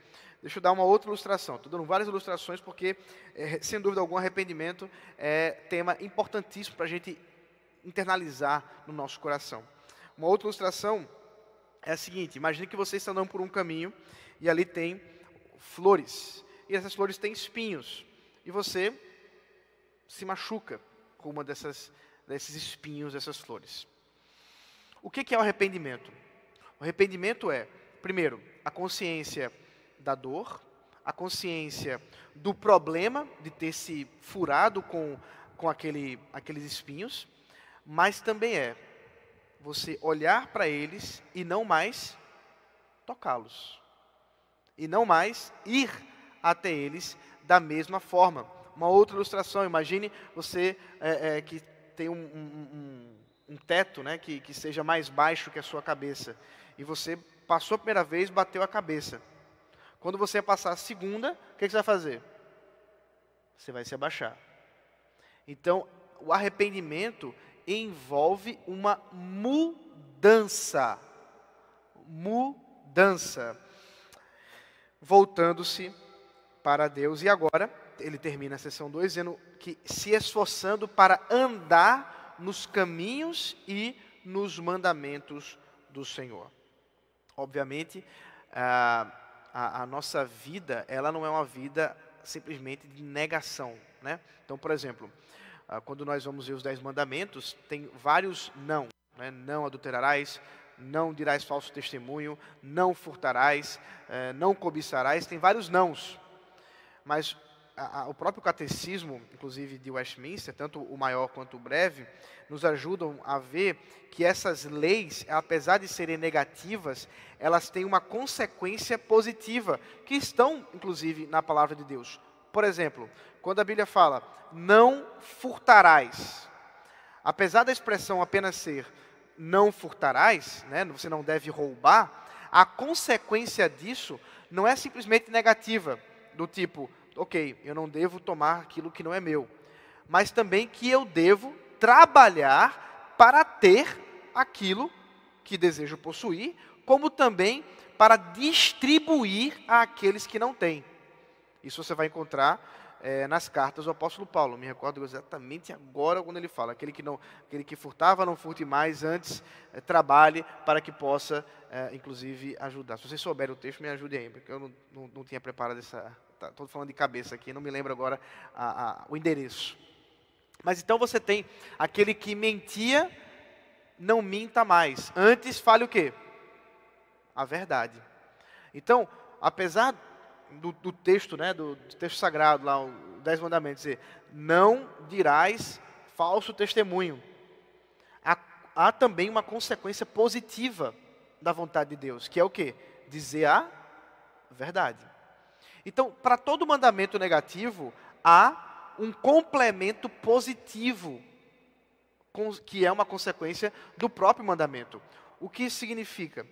Deixa 0.42 0.60
eu 0.60 0.62
dar 0.62 0.72
uma 0.72 0.84
outra 0.84 1.10
ilustração. 1.10 1.56
Estou 1.56 1.72
dando 1.72 1.84
várias 1.84 2.08
ilustrações 2.08 2.62
porque, 2.62 2.96
é, 3.34 3.60
sem 3.60 3.82
dúvida 3.82 4.00
algum, 4.00 4.18
arrependimento 4.18 4.90
é 5.18 5.52
tema 5.52 5.98
importantíssimo 6.00 6.76
para 6.76 6.86
a 6.86 6.90
gente 6.90 7.18
internalizar 7.88 8.84
no 8.86 8.94
nosso 8.94 9.20
coração. 9.20 9.68
Uma 10.16 10.28
outra 10.28 10.46
ilustração 10.46 11.08
é 11.82 11.94
a 11.94 11.98
seguinte: 11.98 12.36
imagine 12.36 12.68
que 12.68 12.76
você 12.76 12.98
está 12.98 13.12
andando 13.12 13.30
por 13.30 13.42
um 13.42 13.48
caminho 13.48 13.92
e 14.40 14.50
ali 14.50 14.66
tem 14.66 15.02
flores. 15.58 16.46
E 16.70 16.76
essas 16.76 16.94
flores 16.94 17.18
têm 17.18 17.32
espinhos. 17.32 18.06
E 18.46 18.52
você 18.52 18.94
se 20.08 20.26
machuca 20.26 20.80
com 21.18 21.30
uma 21.30 21.44
dessas 21.44 21.92
desses 22.28 22.56
espinhos, 22.56 23.14
dessas 23.14 23.38
flores. 23.38 23.88
O 25.02 25.10
que 25.10 25.34
é 25.34 25.38
o 25.38 25.42
arrependimento? 25.42 26.12
O 26.80 26.84
arrependimento 26.84 27.50
é, 27.50 27.68
primeiro, 28.02 28.42
a 28.66 28.70
consciência 28.70 29.52
da 30.00 30.14
dor, 30.14 30.62
a 31.06 31.14
consciência 31.14 32.02
do 32.36 32.54
problema 32.54 33.28
de 33.42 33.50
ter 33.50 33.72
se 33.72 34.06
furado 34.22 34.82
com, 34.82 35.18
com 35.56 35.70
aquele, 35.70 36.20
aqueles 36.34 36.64
espinhos, 36.66 37.28
mas 37.90 38.20
também 38.20 38.58
é 38.58 38.76
você 39.62 39.98
olhar 40.02 40.48
para 40.48 40.68
eles 40.68 41.24
e 41.34 41.46
não 41.46 41.64
mais 41.64 42.18
tocá-los. 43.06 43.82
E 44.78 44.90
não 44.90 45.06
mais 45.06 45.54
ir 45.66 45.90
até 46.44 46.70
eles 46.70 47.18
da 47.44 47.62
mesma 47.62 48.02
forma. 48.02 48.46
Uma 48.76 48.90
outra 48.90 49.16
ilustração, 49.16 49.64
imagine 49.64 50.12
você 50.36 50.78
é, 51.00 51.38
é, 51.38 51.42
que 51.42 51.62
tem 51.96 52.10
um, 52.10 52.14
um, 52.14 53.18
um, 53.48 53.54
um 53.54 53.58
teto 53.58 54.04
né, 54.04 54.18
que, 54.18 54.42
que 54.42 54.54
seja 54.54 54.84
mais 54.84 55.08
baixo 55.08 55.50
que 55.50 55.58
a 55.58 55.64
sua 55.64 55.82
cabeça. 55.82 56.36
E 56.78 56.84
você 56.84 57.16
passou 57.48 57.76
a 57.76 57.80
primeira 57.80 58.04
vez, 58.04 58.30
bateu 58.30 58.62
a 58.62 58.68
cabeça. 58.68 59.22
Quando 60.02 60.18
você 60.18 60.42
passar 60.42 60.72
a 60.72 60.78
segunda, 60.78 61.32
o 61.32 61.58
que, 61.58 61.66
que 61.66 61.70
você 61.70 61.78
vai 61.78 61.84
fazer? 61.84 62.22
Você 63.58 63.72
vai 63.72 63.86
se 63.86 63.96
abaixar. 63.96 64.38
Então, 65.48 65.88
o 66.20 66.34
arrependimento 66.34 67.34
envolve 67.68 68.58
uma 68.66 69.02
mudança. 69.12 70.98
Mudança. 72.08 73.60
Voltando-se 75.02 75.94
para 76.64 76.88
Deus. 76.88 77.22
E 77.22 77.30
agora, 77.30 77.72
ele 78.00 78.18
termina 78.18 78.56
a 78.56 78.60
sessão 78.60 78.90
2 78.90 79.14
dizendo 79.14 79.40
que 79.60 79.78
se 79.86 80.12
esforçando 80.12 80.88
para 80.88 81.20
andar 81.30 82.36
nos 82.40 82.66
caminhos 82.66 83.58
e 83.68 84.00
nos 84.24 84.60
mandamentos 84.60 85.58
do 85.90 86.06
Senhor. 86.06 86.52
Obviamente, 87.36 88.04
a, 88.52 89.12
a, 89.54 89.84
a 89.84 89.86
nossa 89.86 90.26
vida, 90.26 90.86
ela 90.88 91.12
não 91.12 91.26
é 91.26 91.30
uma 91.30 91.46
vida 91.46 91.96
simplesmente 92.24 92.88
de 92.88 93.02
negação, 93.02 93.76
né? 94.02 94.20
Então, 94.44 94.58
por 94.58 94.72
exemplo, 94.72 95.12
quando 95.86 96.06
nós 96.06 96.26
vamos 96.26 96.48
ver 96.48 96.54
os 96.54 96.64
dez 96.64 96.82
mandamentos, 96.82 97.56
tem 97.68 97.90
vários 98.02 98.52
não, 98.56 98.88
né? 99.18 99.32
Não 99.32 99.66
adulterarás, 99.66 100.40
não 100.78 101.14
dirás 101.14 101.44
falso 101.44 101.72
testemunho, 101.72 102.38
não 102.62 102.94
furtarás, 102.94 103.80
eh, 104.10 104.34
não 104.34 104.54
cobiçarás, 104.54 105.26
tem 105.26 105.38
vários 105.38 105.70
nãos. 105.70 106.20
Mas 107.04 107.36
o 108.08 108.14
próprio 108.14 108.42
catecismo, 108.42 109.22
inclusive 109.32 109.78
de 109.78 109.92
Westminster, 109.92 110.54
tanto 110.54 110.82
o 110.82 110.98
maior 110.98 111.28
quanto 111.28 111.58
o 111.58 111.60
breve, 111.60 112.08
nos 112.50 112.66
ajudam 112.66 113.20
a 113.24 113.38
ver 113.38 113.76
que 114.12 114.26
essas 114.26 114.66
leis, 114.66 115.24
apesar 115.30 115.78
de 115.78 115.88
serem 115.88 116.18
negativas, 116.18 117.08
elas 117.38 117.70
têm 117.70 117.86
uma 117.86 118.02
consequência 118.02 118.98
positiva, 118.98 119.80
que 120.06 120.16
estão, 120.16 120.68
inclusive, 120.74 121.28
na 121.28 121.44
palavra 121.44 121.76
de 121.76 121.84
Deus. 121.84 122.20
Por 122.52 122.64
exemplo, 122.64 123.08
quando 123.48 123.62
a 123.62 123.64
Bíblia 123.64 123.86
fala, 123.86 124.22
não 124.52 125.08
furtarás, 125.22 126.50
apesar 127.24 127.64
da 127.64 127.72
expressão 127.72 128.22
apenas 128.22 128.58
ser 128.58 128.86
não 129.38 129.72
furtarás, 129.72 130.66
né, 130.70 130.84
você 130.84 131.08
não 131.08 131.24
deve 131.24 131.50
roubar, 131.50 132.28
a 132.52 132.66
consequência 132.66 133.70
disso 133.70 134.20
não 134.52 134.68
é 134.68 134.76
simplesmente 134.76 135.32
negativa, 135.32 135.98
do 136.34 136.46
tipo, 136.46 136.92
ok, 137.16 137.58
eu 137.64 137.74
não 137.74 137.88
devo 137.88 138.20
tomar 138.20 138.64
aquilo 138.64 138.92
que 138.92 139.02
não 139.02 139.14
é 139.14 139.22
meu, 139.22 139.50
mas 140.10 140.30
também 140.30 140.68
que 140.68 140.90
eu 140.90 141.06
devo 141.06 141.56
trabalhar 141.80 143.16
para 143.18 143.46
ter 143.46 143.88
aquilo 144.36 144.92
que 145.46 145.58
desejo 145.58 145.96
possuir, 145.96 146.54
como 146.86 147.10
também 147.10 147.64
para 147.98 148.18
distribuir 148.18 149.58
àqueles 149.70 150.28
que 150.28 150.38
não 150.38 150.54
têm. 150.54 150.84
Isso 151.64 151.82
você 151.82 151.96
vai 151.96 152.08
encontrar 152.08 152.60
é, 153.02 153.28
nas 153.28 153.48
cartas 153.48 153.86
do 153.86 153.92
apóstolo 153.92 154.26
Paulo. 154.26 154.58
Me 154.58 154.66
recordo 154.66 155.04
exatamente 155.04 155.72
agora 155.72 156.22
quando 156.22 156.38
ele 156.38 156.48
fala: 156.48 156.72
aquele 156.72 156.92
que, 156.92 157.04
não, 157.04 157.20
aquele 157.48 157.64
que 157.64 157.76
furtava, 157.76 158.26
não 158.26 158.36
furte 158.36 158.66
mais, 158.66 159.04
antes 159.04 159.44
é, 159.74 159.82
trabalhe 159.82 160.44
para 160.66 160.82
que 160.82 160.92
possa, 160.92 161.46
é, 161.70 161.94
inclusive, 161.94 162.56
ajudar. 162.60 162.98
Se 162.98 163.08
vocês 163.08 163.22
souberem 163.22 163.54
o 163.54 163.58
texto, 163.58 163.82
me 163.82 163.90
ajude 163.90 164.18
aí, 164.18 164.30
porque 164.30 164.52
eu 164.52 164.60
não, 164.60 164.74
não, 164.92 165.12
não 165.16 165.24
tinha 165.24 165.40
preparado 165.40 165.80
essa. 165.80 166.16
Estou 166.42 166.68
tá, 166.68 166.72
falando 166.72 166.90
de 166.90 166.94
cabeça 166.94 167.34
aqui, 167.34 167.52
não 167.52 167.62
me 167.62 167.72
lembro 167.72 167.92
agora 167.92 168.20
a, 168.56 168.90
a, 168.90 169.06
o 169.10 169.18
endereço. 169.18 169.78
Mas 170.64 170.82
então 170.82 170.98
você 170.98 171.20
tem 171.20 171.46
aquele 171.78 172.14
que 172.14 172.36
mentia, 172.36 173.12
não 173.98 174.22
minta 174.22 174.64
mais. 174.64 175.12
Antes 175.16 175.60
fale 175.60 175.84
o 175.84 175.88
quê? 175.88 176.14
A 177.36 177.46
verdade. 177.46 178.00
Então, 178.74 179.08
apesar 179.42 179.96
do, 180.52 180.72
do 180.72 180.92
texto, 180.92 181.38
né, 181.38 181.54
do, 181.54 181.76
do, 181.76 181.96
texto 181.96 182.18
sagrado, 182.18 182.66
lá, 182.66 182.84
o 182.84 182.92
Dez 183.24 183.40
Mandamentos, 183.40 183.84
dizer, 183.84 184.00
não 184.32 184.88
dirás 185.10 185.80
falso 186.16 186.54
testemunho. 186.54 187.22
Há, 188.24 188.38
há 188.76 188.92
também 188.92 189.30
uma 189.30 189.44
consequência 189.44 190.06
positiva 190.06 190.94
da 191.42 191.52
vontade 191.52 191.92
de 191.92 191.96
Deus, 191.96 192.28
que 192.28 192.40
é 192.40 192.44
o 192.44 192.50
quê? 192.50 192.76
Dizer 193.08 193.46
a 193.46 193.68
verdade. 194.52 195.06
Então, 195.86 196.12
para 196.12 196.38
todo 196.38 196.68
mandamento 196.68 197.18
negativo, 197.18 197.94
há 198.24 198.94
um 199.00 199.12
complemento 199.12 200.10
positivo, 200.10 201.22
que 202.66 202.86
é 202.86 202.92
uma 202.92 203.06
consequência 203.06 203.72
do 203.96 204.10
próprio 204.10 204.46
mandamento. 204.46 205.02
O 205.40 205.50
que 205.50 205.70
significa? 205.70 206.46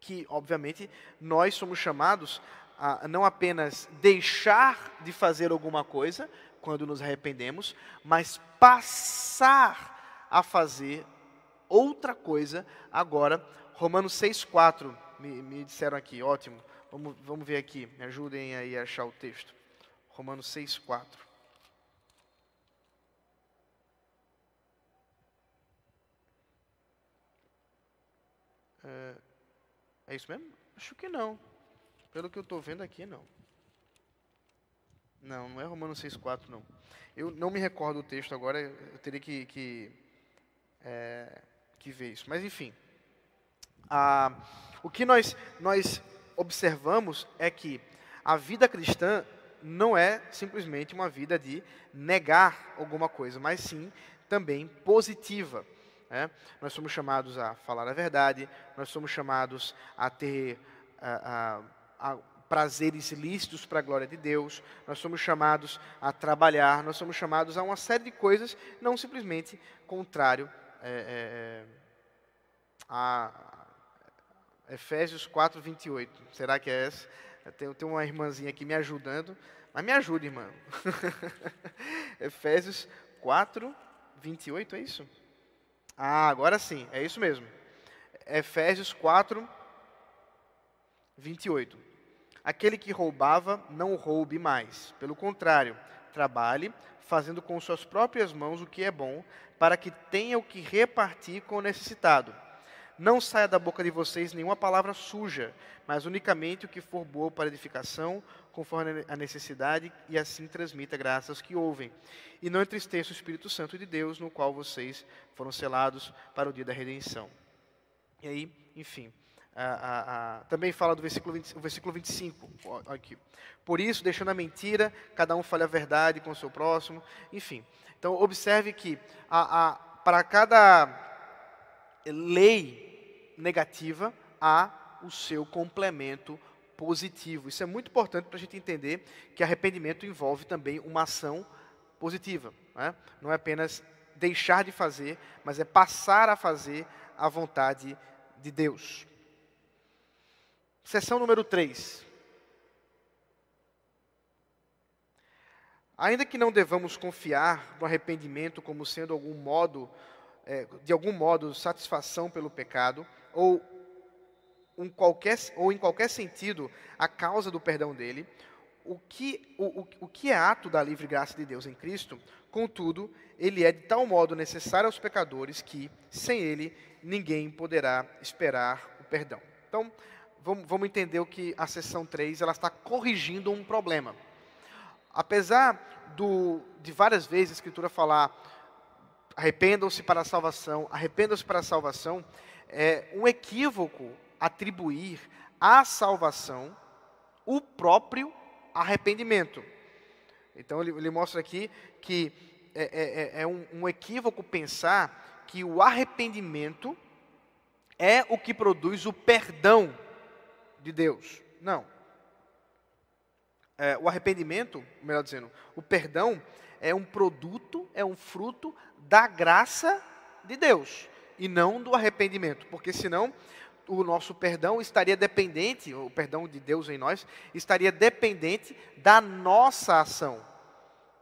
Que, 0.00 0.24
obviamente, 0.28 0.88
nós 1.20 1.54
somos 1.54 1.78
chamados 1.78 2.40
a 2.78 3.08
não 3.08 3.24
apenas 3.24 3.88
deixar 4.00 4.98
de 5.00 5.12
fazer 5.12 5.50
alguma 5.50 5.82
coisa 5.82 6.30
quando 6.60 6.86
nos 6.86 7.02
arrependemos, 7.02 7.74
mas 8.04 8.40
passar 8.58 10.26
a 10.30 10.42
fazer 10.42 11.04
outra 11.68 12.14
coisa 12.14 12.66
agora. 12.92 13.44
Romanos 13.74 14.12
6,4 14.14 14.96
me, 15.18 15.28
me 15.42 15.64
disseram 15.64 15.96
aqui, 15.96 16.22
ótimo. 16.22 16.62
Vamos, 16.90 17.16
vamos 17.22 17.46
ver 17.46 17.56
aqui, 17.56 17.86
me 17.98 18.04
ajudem 18.04 18.54
aí 18.56 18.78
a 18.78 18.82
achar 18.82 19.04
o 19.04 19.12
texto. 19.12 19.54
Romanos 20.10 20.46
6,4. 20.46 21.04
É, 28.84 29.14
é 30.06 30.16
isso 30.16 30.30
mesmo? 30.30 30.50
Acho 30.76 30.94
que 30.94 31.08
não. 31.08 31.38
Pelo 32.12 32.30
que 32.30 32.38
eu 32.38 32.42
estou 32.42 32.60
vendo 32.60 32.82
aqui, 32.82 33.04
não. 33.04 33.22
Não, 35.20 35.48
não 35.48 35.60
é 35.60 35.64
Romanos 35.64 36.02
6,4, 36.02 36.48
não. 36.48 36.62
Eu 37.16 37.30
não 37.30 37.50
me 37.50 37.60
recordo 37.60 38.00
o 38.00 38.02
texto 38.02 38.34
agora, 38.34 38.60
eu 38.60 38.98
teria 38.98 39.20
que, 39.20 39.44
que, 39.46 39.92
é, 40.82 41.42
que 41.78 41.90
ver 41.90 42.12
isso. 42.12 42.24
Mas, 42.28 42.42
enfim. 42.42 42.72
A, 43.90 44.32
o 44.82 44.90
que 44.90 45.04
nós, 45.04 45.36
nós 45.60 46.02
observamos 46.36 47.26
é 47.38 47.50
que 47.50 47.80
a 48.24 48.36
vida 48.36 48.68
cristã 48.68 49.24
não 49.62 49.96
é 49.96 50.22
simplesmente 50.30 50.94
uma 50.94 51.08
vida 51.08 51.38
de 51.38 51.62
negar 51.92 52.74
alguma 52.78 53.08
coisa, 53.08 53.40
mas 53.40 53.60
sim 53.60 53.92
também 54.28 54.68
positiva. 54.68 55.64
Né? 56.08 56.30
Nós 56.60 56.72
somos 56.72 56.92
chamados 56.92 57.36
a 57.36 57.54
falar 57.54 57.88
a 57.88 57.92
verdade, 57.92 58.48
nós 58.76 58.88
somos 58.88 59.10
chamados 59.10 59.74
a 59.96 60.08
ter. 60.08 60.58
A, 61.00 61.56
a, 61.56 61.77
a 61.98 62.16
prazeres 62.48 63.12
lícitos 63.12 63.66
para 63.66 63.78
a 63.78 63.82
glória 63.82 64.06
de 64.06 64.16
Deus, 64.16 64.62
nós 64.86 64.98
somos 64.98 65.20
chamados 65.20 65.78
a 66.00 66.12
trabalhar, 66.12 66.82
nós 66.82 66.96
somos 66.96 67.14
chamados 67.14 67.58
a 67.58 67.62
uma 67.62 67.76
série 67.76 68.04
de 68.04 68.10
coisas, 68.10 68.56
não 68.80 68.96
simplesmente 68.96 69.60
contrário 69.86 70.50
é, 70.82 70.90
é, 70.90 71.64
é 71.64 71.78
a 72.88 73.30
Efésios 74.70 75.26
4, 75.26 75.60
28. 75.60 76.22
Será 76.32 76.58
que 76.58 76.70
é 76.70 76.86
essa? 76.86 77.08
Tem, 77.56 77.72
tem 77.74 77.88
uma 77.88 78.04
irmãzinha 78.04 78.50
aqui 78.50 78.64
me 78.64 78.74
ajudando, 78.74 79.36
mas 79.72 79.84
me 79.84 79.92
ajude, 79.92 80.26
irmã. 80.26 80.48
Efésios 82.20 82.88
4, 83.20 83.74
28, 84.22 84.76
é 84.76 84.80
isso? 84.80 85.08
Ah, 85.96 86.28
agora 86.28 86.58
sim, 86.58 86.88
é 86.92 87.02
isso 87.02 87.20
mesmo. 87.20 87.46
Efésios 88.26 88.92
4, 88.92 89.40
28. 89.40 89.57
Aquele 92.44 92.78
que 92.78 92.92
roubava, 92.92 93.62
não 93.68 93.94
roube 93.94 94.38
mais. 94.38 94.94
Pelo 94.98 95.14
contrário, 95.14 95.76
trabalhe, 96.12 96.72
fazendo 97.00 97.42
com 97.42 97.60
suas 97.60 97.84
próprias 97.84 98.32
mãos 98.32 98.62
o 98.62 98.66
que 98.66 98.84
é 98.84 98.90
bom, 98.90 99.24
para 99.58 99.76
que 99.76 99.90
tenha 99.90 100.38
o 100.38 100.42
que 100.42 100.60
repartir 100.60 101.42
com 101.42 101.56
o 101.56 101.60
necessitado. 101.60 102.34
Não 102.98 103.20
saia 103.20 103.46
da 103.46 103.58
boca 103.58 103.84
de 103.84 103.90
vocês 103.90 104.32
nenhuma 104.32 104.56
palavra 104.56 104.94
suja, 104.94 105.54
mas 105.86 106.06
unicamente 106.06 106.66
o 106.66 106.68
que 106.68 106.80
for 106.80 107.04
boa 107.04 107.30
para 107.30 107.48
edificação, 107.48 108.22
conforme 108.50 109.04
a 109.06 109.16
necessidade, 109.16 109.92
e 110.08 110.18
assim 110.18 110.48
transmita 110.48 110.96
graças 110.96 111.40
que 111.42 111.54
ouvem. 111.54 111.92
E 112.42 112.50
não 112.50 112.62
entristeça 112.62 113.10
o 113.10 113.12
Espírito 113.12 113.48
Santo 113.48 113.78
de 113.78 113.86
Deus, 113.86 114.18
no 114.18 114.30
qual 114.30 114.52
vocês 114.52 115.04
foram 115.34 115.52
selados 115.52 116.12
para 116.34 116.48
o 116.48 116.52
dia 116.52 116.64
da 116.64 116.72
redenção. 116.72 117.30
E 118.22 118.28
aí, 118.28 118.52
enfim 118.74 119.12
também 120.48 120.72
fala 120.72 120.94
do 120.94 121.02
versículo, 121.02 121.34
20, 121.34 121.56
o 121.56 121.60
versículo 121.60 121.92
25. 121.92 122.50
Aqui. 122.86 123.18
Por 123.64 123.80
isso, 123.80 124.04
deixando 124.04 124.30
a 124.30 124.34
mentira, 124.34 124.92
cada 125.14 125.34
um 125.36 125.42
fale 125.42 125.64
a 125.64 125.66
verdade 125.66 126.20
com 126.20 126.30
o 126.30 126.36
seu 126.36 126.50
próximo. 126.50 127.02
Enfim. 127.32 127.64
Então, 127.98 128.14
observe 128.14 128.72
que 128.72 128.98
a, 129.28 129.68
a, 129.68 129.74
para 129.74 130.22
cada 130.22 131.06
lei 132.06 133.34
negativa, 133.36 134.12
há 134.40 134.98
o 135.02 135.10
seu 135.10 135.46
complemento 135.46 136.38
positivo. 136.76 137.48
Isso 137.48 137.62
é 137.62 137.66
muito 137.66 137.88
importante 137.88 138.26
para 138.26 138.36
a 138.36 138.40
gente 138.40 138.56
entender 138.56 139.04
que 139.34 139.42
arrependimento 139.42 140.06
envolve 140.06 140.44
também 140.44 140.78
uma 140.80 141.02
ação 141.02 141.46
positiva. 141.98 142.52
Né? 142.74 142.94
Não 143.20 143.30
é 143.30 143.34
apenas 143.34 143.82
deixar 144.16 144.64
de 144.64 144.72
fazer, 144.72 145.18
mas 145.44 145.58
é 145.58 145.64
passar 145.64 146.28
a 146.28 146.36
fazer 146.36 146.86
a 147.16 147.28
vontade 147.28 147.96
de 148.38 148.50
Deus. 148.50 149.06
Sessão 150.88 151.18
número 151.18 151.44
3. 151.44 152.02
Ainda 155.98 156.24
que 156.24 156.38
não 156.38 156.50
devamos 156.50 156.96
confiar 156.96 157.76
no 157.78 157.84
arrependimento 157.84 158.62
como 158.62 158.86
sendo 158.86 159.12
algum 159.12 159.34
modo, 159.34 159.90
é, 160.46 160.66
de 160.82 160.90
algum 160.90 161.12
modo, 161.12 161.52
satisfação 161.52 162.30
pelo 162.30 162.48
pecado, 162.48 163.06
ou, 163.34 163.60
um 164.78 164.88
qualquer, 164.88 165.36
ou 165.56 165.70
em 165.70 165.76
qualquer 165.76 166.08
sentido 166.08 166.70
a 166.98 167.06
causa 167.06 167.50
do 167.50 167.60
perdão 167.60 167.94
dele, 167.94 168.26
o 168.82 168.98
que, 168.98 169.54
o, 169.58 169.82
o, 169.82 169.88
o 170.00 170.08
que 170.08 170.30
é 170.30 170.38
ato 170.38 170.70
da 170.70 170.82
livre 170.82 171.06
graça 171.06 171.36
de 171.36 171.44
Deus 171.44 171.66
em 171.66 171.74
Cristo, 171.74 172.18
contudo, 172.50 173.14
ele 173.38 173.62
é 173.62 173.72
de 173.72 173.82
tal 173.82 174.06
modo 174.06 174.34
necessário 174.34 174.86
aos 174.86 174.98
pecadores 174.98 175.60
que, 175.60 175.90
sem 176.08 176.40
ele, 176.40 176.74
ninguém 177.02 177.50
poderá 177.50 178.06
esperar 178.22 178.96
o 179.02 179.04
perdão. 179.04 179.42
Então, 179.68 179.92
vamos, 180.66 180.86
entender 180.86 181.20
o 181.20 181.26
que 181.26 181.54
a 181.58 181.66
seção 181.66 182.06
3 182.06 182.40
ela 182.40 182.52
está 182.52 182.70
corrigindo 182.70 183.52
um 183.52 183.62
problema. 183.62 184.16
Apesar 185.12 186.08
do, 186.16 186.62
de 186.80 186.90
várias 186.90 187.26
vezes 187.26 187.50
a 187.50 187.52
Escritura 187.54 187.88
falar 187.90 188.34
arrependam-se 189.36 190.02
para 190.02 190.22
a 190.22 190.24
salvação, 190.24 190.88
arrependam-se 190.90 191.44
para 191.44 191.58
a 191.58 191.62
salvação, 191.62 192.24
é 192.68 193.08
um 193.14 193.28
equívoco 193.28 194.10
atribuir 194.40 195.20
à 195.60 195.84
salvação 195.84 196.74
o 197.44 197.60
próprio 197.60 198.32
arrependimento. 198.74 199.62
Então 200.56 200.80
ele, 200.80 200.90
ele 200.92 201.10
mostra 201.10 201.40
aqui 201.40 201.70
que 202.00 202.32
é, 202.74 202.82
é, 202.82 203.40
é, 203.40 203.42
é 203.42 203.46
um, 203.46 203.64
um 203.72 203.88
equívoco 203.88 204.42
pensar 204.42 205.44
que 205.46 205.62
o 205.62 205.82
arrependimento 205.82 206.96
é 207.98 208.24
o 208.28 208.38
que 208.38 208.54
produz 208.54 209.04
o 209.06 209.12
perdão 209.12 209.94
de 210.88 210.92
Deus. 210.92 211.42
Não. 211.60 211.84
É, 213.76 213.96
o 213.98 214.08
arrependimento, 214.08 214.82
melhor 215.02 215.22
dizendo, 215.22 215.50
o 215.76 215.82
perdão 215.82 216.42
é 216.80 216.94
um 216.94 217.04
produto, 217.04 217.88
é 217.92 218.04
um 218.04 218.16
fruto 218.16 218.74
da 219.00 219.26
graça 219.26 220.02
de 220.44 220.56
Deus 220.56 221.08
e 221.38 221.46
não 221.46 221.82
do 221.82 221.94
arrependimento, 221.94 222.66
porque 222.66 222.92
senão 222.92 223.32
o 223.86 224.02
nosso 224.02 224.34
perdão 224.34 224.80
estaria 224.80 225.16
dependente, 225.16 225.94
o 225.94 226.10
perdão 226.10 226.48
de 226.48 226.58
Deus 226.58 226.88
em 226.88 226.98
nós, 226.98 227.26
estaria 227.54 227.92
dependente 227.92 228.76
da 228.96 229.20
nossa 229.20 230.00
ação, 230.00 230.44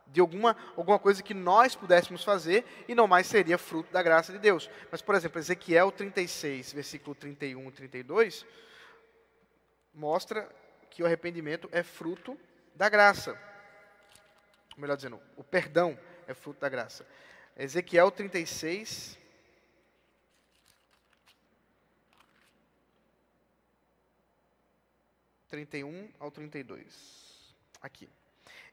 de 0.06 0.20
alguma, 0.20 0.56
alguma 0.76 0.98
coisa 0.98 1.22
que 1.22 1.34
nós 1.34 1.74
pudéssemos 1.74 2.22
fazer 2.22 2.64
e 2.88 2.94
não 2.94 3.08
mais 3.08 3.26
seria 3.26 3.58
fruto 3.58 3.92
da 3.92 4.02
graça 4.02 4.32
de 4.32 4.38
Deus. 4.38 4.70
Mas, 4.90 5.02
por 5.02 5.14
exemplo, 5.14 5.38
Ezequiel 5.38 5.90
36, 5.90 6.72
versículo 6.72 7.14
31 7.14 7.68
e 7.68 7.72
32, 7.72 8.46
mostra 9.96 10.46
que 10.90 11.02
o 11.02 11.06
arrependimento 11.06 11.68
é 11.72 11.82
fruto 11.82 12.38
da 12.74 12.88
graça. 12.88 13.36
Melhor 14.76 14.96
dizendo, 14.96 15.20
o 15.36 15.42
perdão 15.42 15.98
é 16.28 16.34
fruto 16.34 16.60
da 16.60 16.68
graça. 16.68 17.06
Ezequiel 17.56 18.10
36, 18.10 19.18
31 25.48 26.10
ao 26.20 26.30
32. 26.30 27.56
Aqui. 27.80 28.08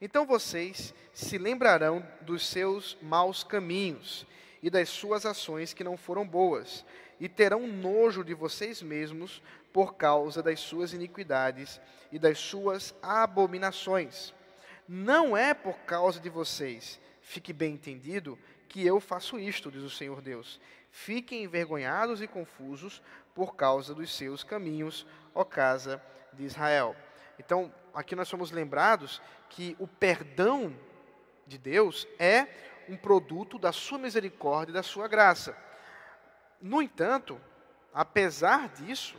Então 0.01 0.25
vocês 0.25 0.93
se 1.13 1.37
lembrarão 1.37 2.05
dos 2.21 2.45
seus 2.45 2.97
maus 3.01 3.41
caminhos 3.43 4.27
e 4.61 4.69
das 4.69 4.89
suas 4.89 5.25
ações 5.25 5.73
que 5.73 5.83
não 5.83 5.95
foram 5.95 6.27
boas, 6.27 6.85
e 7.19 7.29
terão 7.29 7.67
nojo 7.67 8.23
de 8.23 8.33
vocês 8.33 8.81
mesmos 8.81 9.41
por 9.73 9.95
causa 9.95 10.43
das 10.43 10.59
suas 10.59 10.93
iniquidades 10.93 11.81
e 12.11 12.19
das 12.19 12.37
suas 12.37 12.93
abominações. 13.01 14.33
Não 14.87 15.35
é 15.35 15.53
por 15.53 15.79
causa 15.79 16.19
de 16.19 16.29
vocês, 16.29 16.99
fique 17.21 17.51
bem 17.51 17.73
entendido, 17.73 18.37
que 18.69 18.85
eu 18.85 18.99
faço 18.99 19.39
isto, 19.39 19.71
diz 19.71 19.81
o 19.81 19.89
Senhor 19.89 20.21
Deus. 20.21 20.61
Fiquem 20.91 21.43
envergonhados 21.43 22.21
e 22.21 22.27
confusos 22.27 23.01
por 23.33 23.55
causa 23.55 23.95
dos 23.95 24.15
seus 24.15 24.43
caminhos, 24.43 25.07
ó 25.33 25.43
casa 25.43 26.01
de 26.31 26.43
Israel. 26.43 26.95
Então, 27.39 27.73
aqui 27.93 28.15
nós 28.15 28.27
somos 28.27 28.51
lembrados 28.51 29.21
que 29.49 29.75
o 29.79 29.87
perdão 29.87 30.75
de 31.47 31.57
Deus 31.57 32.07
é 32.19 32.47
um 32.87 32.97
produto 32.97 33.57
da 33.57 33.71
sua 33.71 33.97
misericórdia 33.97 34.71
e 34.71 34.75
da 34.75 34.83
sua 34.83 35.07
graça. 35.07 35.57
No 36.61 36.81
entanto, 36.81 37.39
apesar 37.93 38.69
disso, 38.69 39.17